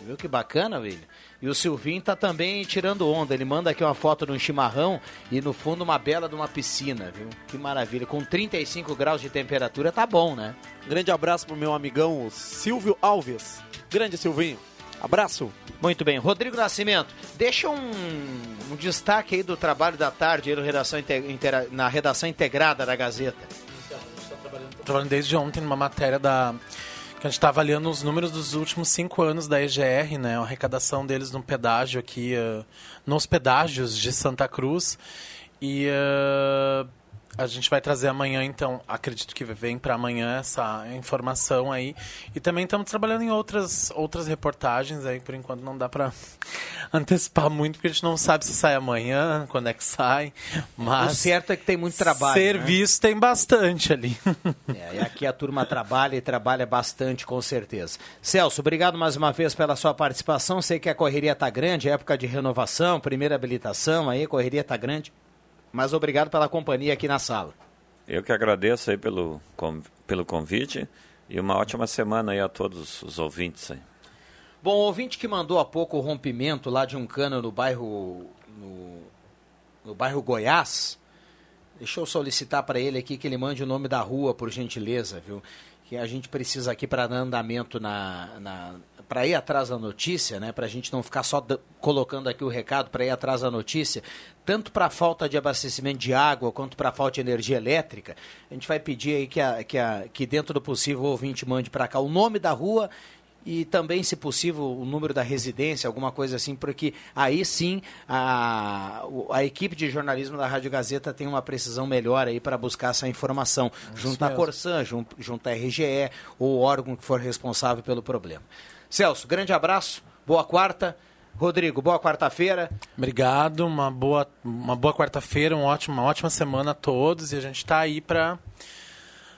Viu 0.00 0.16
que 0.16 0.26
bacana, 0.26 0.80
William? 0.80 1.06
E 1.40 1.48
o 1.48 1.54
Silvinho 1.54 2.02
tá 2.02 2.16
também 2.16 2.64
tirando 2.64 3.08
onda. 3.08 3.32
Ele 3.32 3.44
manda 3.44 3.70
aqui 3.70 3.84
uma 3.84 3.94
foto 3.94 4.26
de 4.26 4.32
um 4.32 4.38
chimarrão 4.38 5.00
e 5.30 5.40
no 5.40 5.52
fundo 5.52 5.84
uma 5.84 6.00
bela 6.00 6.28
de 6.28 6.34
uma 6.34 6.48
piscina, 6.48 7.12
viu? 7.14 7.28
Que 7.46 7.56
maravilha. 7.56 8.06
Com 8.06 8.24
35 8.24 8.96
graus 8.96 9.20
de 9.20 9.30
temperatura 9.30 9.92
tá 9.92 10.04
bom, 10.04 10.34
né? 10.34 10.56
Grande 10.88 11.12
abraço 11.12 11.46
pro 11.46 11.54
meu 11.54 11.72
amigão 11.72 12.28
Silvio 12.28 12.98
Alves. 13.00 13.62
Grande 13.88 14.18
Silvinho. 14.18 14.58
Abraço. 15.00 15.52
Muito 15.80 16.04
bem. 16.04 16.18
Rodrigo 16.18 16.56
Nascimento, 16.56 17.14
deixa 17.36 17.68
um, 17.68 17.90
um 18.72 18.74
destaque 18.74 19.36
aí 19.36 19.42
do 19.44 19.56
trabalho 19.56 19.96
da 19.96 20.10
tarde 20.10 20.50
aí 20.50 20.56
redação 20.60 20.98
na 21.70 21.86
redação 21.86 22.28
integrada 22.28 22.84
da 22.84 22.96
Gazeta. 22.96 23.46
Trabalhando 24.84 25.10
desde 25.10 25.36
ontem 25.36 25.60
numa 25.60 25.76
matéria 25.76 26.18
da 26.18 26.54
A 27.18 27.22
gente 27.24 27.32
está 27.32 27.48
avaliando 27.48 27.88
os 27.88 28.02
números 28.02 28.30
dos 28.30 28.54
últimos 28.54 28.88
cinco 28.88 29.22
anos 29.22 29.48
da 29.48 29.62
EGR, 29.62 30.18
né? 30.18 30.36
A 30.38 30.42
arrecadação 30.42 31.06
deles 31.06 31.30
no 31.30 31.42
pedágio 31.42 31.98
aqui, 31.98 32.34
uh, 32.36 32.64
nos 33.06 33.26
pedágios 33.26 33.96
de 33.96 34.12
Santa 34.12 34.46
Cruz. 34.46 34.98
E 35.60 35.88
uh, 35.88 36.88
a 37.36 37.46
gente 37.46 37.68
vai 37.68 37.80
trazer 37.80 38.08
amanhã, 38.08 38.44
então, 38.44 38.80
acredito 38.86 39.34
que 39.34 39.44
vem 39.44 39.78
para 39.78 39.94
amanhã 39.94 40.38
essa 40.38 40.86
informação 40.94 41.72
aí. 41.72 41.94
E 42.34 42.40
também 42.40 42.64
estamos 42.64 42.88
trabalhando 42.88 43.22
em 43.22 43.30
outras, 43.30 43.90
outras 43.94 44.26
reportagens 44.26 45.04
aí, 45.04 45.20
por 45.20 45.34
enquanto 45.34 45.60
não 45.62 45.76
dá 45.76 45.88
para 45.88 46.12
antecipar 46.92 47.50
muito, 47.50 47.74
porque 47.74 47.88
a 47.88 47.90
gente 47.90 48.04
não 48.04 48.16
sabe 48.16 48.44
se 48.44 48.54
sai 48.54 48.74
amanhã, 48.74 49.46
quando 49.48 49.68
é 49.68 49.72
que 49.72 49.82
sai. 49.82 50.32
Mas 50.76 51.12
o 51.12 51.16
certo 51.16 51.52
é 51.52 51.56
que 51.56 51.64
tem 51.64 51.76
muito 51.76 51.96
trabalho. 51.96 52.34
Serviço 52.34 53.00
né? 53.02 53.08
tem 53.08 53.18
bastante 53.18 53.92
ali. 53.92 54.16
É, 54.74 54.96
e 54.96 54.98
aqui 54.98 55.26
a 55.26 55.32
turma 55.32 55.64
trabalha 55.64 56.16
e 56.16 56.20
trabalha 56.20 56.66
bastante, 56.66 57.26
com 57.26 57.40
certeza. 57.40 57.98
Celso, 58.20 58.60
obrigado 58.60 58.98
mais 58.98 59.14
uma 59.16 59.32
vez 59.32 59.54
pela 59.54 59.76
sua 59.76 59.94
participação. 59.94 60.60
Sei 60.60 60.78
que 60.78 60.88
a 60.88 60.94
correria 60.94 61.32
está 61.32 61.48
grande, 61.48 61.88
época 61.88 62.16
de 62.16 62.26
renovação, 62.26 62.98
primeira 62.98 63.34
habilitação 63.34 64.10
aí, 64.10 64.24
a 64.24 64.28
correria 64.28 64.62
está 64.62 64.76
grande 64.76 65.12
mas 65.74 65.92
obrigado 65.92 66.30
pela 66.30 66.48
companhia 66.48 66.92
aqui 66.92 67.08
na 67.08 67.18
sala. 67.18 67.52
Eu 68.06 68.22
que 68.22 68.30
agradeço 68.30 68.92
aí 68.92 68.96
pelo, 68.96 69.40
pelo 70.06 70.24
convite 70.24 70.88
e 71.28 71.40
uma 71.40 71.56
ótima 71.56 71.88
semana 71.88 72.30
aí 72.30 72.38
a 72.38 72.48
todos 72.48 73.02
os 73.02 73.18
ouvintes 73.18 73.72
aí. 73.72 73.80
Bom, 74.62 74.70
o 74.70 74.84
ouvinte 74.86 75.18
que 75.18 75.26
mandou 75.26 75.58
há 75.58 75.64
pouco 75.64 75.96
o 75.96 76.00
rompimento 76.00 76.70
lá 76.70 76.86
de 76.86 76.96
um 76.96 77.04
cano 77.04 77.42
no 77.42 77.50
bairro 77.50 78.24
no, 78.56 79.02
no 79.84 79.94
bairro 79.96 80.22
Goiás, 80.22 80.96
deixa 81.76 81.98
eu 81.98 82.06
solicitar 82.06 82.62
para 82.62 82.78
ele 82.78 82.96
aqui 82.96 83.16
que 83.16 83.26
ele 83.26 83.36
mande 83.36 83.64
o 83.64 83.66
nome 83.66 83.88
da 83.88 84.00
rua, 84.00 84.32
por 84.32 84.52
gentileza, 84.52 85.20
viu? 85.26 85.42
Que 85.86 85.96
a 85.96 86.06
gente 86.06 86.28
precisa 86.28 86.70
aqui 86.70 86.86
para 86.86 87.08
dar 87.08 87.16
andamento 87.16 87.80
na, 87.80 88.38
na 88.38 88.74
para 89.08 89.26
ir 89.26 89.34
atrás 89.34 89.68
da 89.68 89.78
notícia, 89.78 90.40
né, 90.40 90.52
para 90.52 90.66
a 90.66 90.68
gente 90.68 90.92
não 90.92 91.02
ficar 91.02 91.22
só 91.22 91.44
colocando 91.80 92.28
aqui 92.28 92.42
o 92.42 92.48
recado 92.48 92.90
para 92.90 93.04
ir 93.04 93.10
atrás 93.10 93.40
da 93.42 93.50
notícia, 93.50 94.02
tanto 94.44 94.72
para 94.72 94.86
a 94.86 94.90
falta 94.90 95.28
de 95.28 95.36
abastecimento 95.36 95.98
de 95.98 96.14
água 96.14 96.50
quanto 96.52 96.76
para 96.76 96.88
a 96.88 96.92
falta 96.92 97.14
de 97.14 97.20
energia 97.20 97.56
elétrica, 97.56 98.16
a 98.50 98.54
gente 98.54 98.68
vai 98.68 98.80
pedir 98.80 99.16
aí 99.16 99.26
que, 99.26 99.40
a, 99.40 99.64
que, 99.64 99.78
a, 99.78 100.04
que 100.12 100.26
dentro 100.26 100.54
do 100.54 100.60
possível 100.60 101.02
o 101.02 101.06
ouvinte 101.06 101.48
mande 101.48 101.70
para 101.70 101.88
cá 101.88 101.98
o 101.98 102.08
nome 102.08 102.38
da 102.38 102.52
rua 102.52 102.90
e 103.46 103.64
também, 103.66 104.02
se 104.02 104.16
possível, 104.16 104.64
o 104.64 104.84
número 104.84 105.12
da 105.12 105.22
residência, 105.22 105.86
alguma 105.86 106.10
coisa 106.10 106.36
assim, 106.36 106.56
porque 106.56 106.94
aí 107.14 107.44
sim 107.44 107.82
a, 108.08 109.04
a 109.30 109.44
equipe 109.44 109.76
de 109.76 109.90
jornalismo 109.90 110.38
da 110.38 110.46
Rádio 110.46 110.70
Gazeta 110.70 111.12
tem 111.12 111.26
uma 111.26 111.42
precisão 111.42 111.86
melhor 111.86 112.26
aí 112.26 112.40
para 112.40 112.56
buscar 112.56 112.90
essa 112.90 113.06
informação, 113.06 113.70
junto 113.94 114.24
à 114.24 114.30
Corsan, 114.30 114.82
junto, 114.82 115.14
junto 115.18 115.46
à 115.46 115.52
RGE, 115.52 116.10
ou 116.38 116.58
o 116.58 116.60
órgão 116.60 116.96
que 116.96 117.04
for 117.04 117.20
responsável 117.20 117.82
pelo 117.82 118.02
problema. 118.02 118.42
Celso, 118.94 119.26
grande 119.26 119.52
abraço, 119.52 120.04
boa 120.24 120.44
quarta. 120.44 120.96
Rodrigo, 121.36 121.82
boa 121.82 121.98
quarta-feira. 121.98 122.70
Obrigado, 122.96 123.66
uma 123.66 123.90
boa, 123.90 124.24
uma 124.44 124.76
boa 124.76 124.94
quarta-feira, 124.94 125.56
um 125.56 125.64
ótimo, 125.64 125.96
uma 125.96 126.04
ótima 126.04 126.30
semana 126.30 126.70
a 126.70 126.74
todos 126.74 127.32
e 127.32 127.36
a 127.36 127.40
gente 127.40 127.56
está 127.56 127.80
aí 127.80 128.00
para 128.00 128.38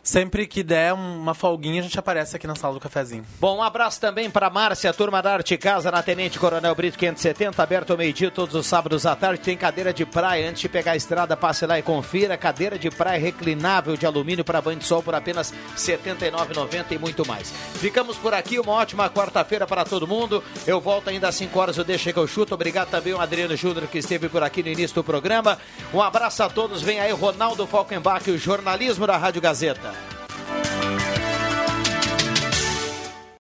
Sempre 0.07 0.47
que 0.47 0.63
der 0.63 0.95
uma 0.95 1.35
folguinha, 1.35 1.81
a 1.81 1.83
gente 1.83 1.99
aparece 1.99 2.37
aqui 2.37 2.47
na 2.47 2.55
sala 2.55 2.75
do 2.75 2.79
cafezinho. 2.79 3.25
Bom, 3.41 3.57
um 3.57 3.63
abraço 3.63 4.01
também 4.01 4.31
para 4.31 4.49
Márcia, 4.49 4.95
turma 4.95 5.21
da 5.21 5.33
Arte 5.33 5.59
Casa, 5.59 5.91
na 5.91 6.01
Tenente 6.01 6.39
Coronel 6.39 6.73
Brito 6.77 6.97
570, 6.97 7.61
aberto 7.61 7.91
ao 7.91 7.97
meio-dia 7.97 8.31
todos 8.31 8.55
os 8.55 8.69
sábados 8.69 9.05
à 9.05 9.17
tarde. 9.17 9.41
Tem 9.41 9.57
cadeira 9.57 9.93
de 9.93 10.07
praia. 10.07 10.49
Antes 10.49 10.63
de 10.63 10.69
pegar 10.69 10.93
a 10.93 10.97
estrada, 10.97 11.37
passe 11.37 11.67
lá 11.67 11.77
e 11.77 11.83
confira. 11.83 12.37
Cadeira 12.37 12.79
de 12.79 12.89
praia 12.89 13.19
reclinável 13.19 13.97
de 13.97 14.07
alumínio 14.07 14.45
para 14.45 14.63
banho 14.63 14.79
de 14.79 14.85
sol 14.85 15.03
por 15.03 15.13
apenas 15.13 15.51
R$ 15.51 15.57
79,90 15.75 16.93
e 16.93 16.99
muito 16.99 17.27
mais. 17.27 17.51
Ficamos 17.75 18.17
por 18.17 18.33
aqui. 18.33 18.61
Uma 18.61 18.75
ótima 18.75 19.11
quarta-feira 19.11 19.67
para 19.67 19.85
todo 19.85 20.07
mundo. 20.07 20.41
Eu 20.69 20.81
volto 20.81 21.11
ainda 21.11 21.27
às 21.27 21.35
5 21.35 21.59
horas. 21.59 21.79
Eu 21.79 21.85
deixo 21.85 22.13
que 22.13 22.17
eu 22.17 22.29
chuto. 22.29 22.55
Obrigado 22.55 22.91
também 22.91 23.13
ao 23.13 23.21
Adriano 23.21 23.57
Júnior 23.57 23.89
que 23.89 23.99
esteve 23.99 24.29
por 24.29 24.45
aqui 24.45 24.63
no 24.63 24.69
início 24.69 24.95
do 24.95 25.03
programa. 25.03 25.59
Um 25.93 26.01
abraço 26.01 26.45
a 26.45 26.49
todos. 26.49 26.81
Vem 26.81 27.01
aí 27.01 27.11
Ronaldo 27.11 27.67
Falkenbach, 27.67 28.31
o 28.31 28.39
jornalismo 28.39 29.05
da 29.05 29.17
Rádio 29.17 29.43
Gazeta. 29.43 29.96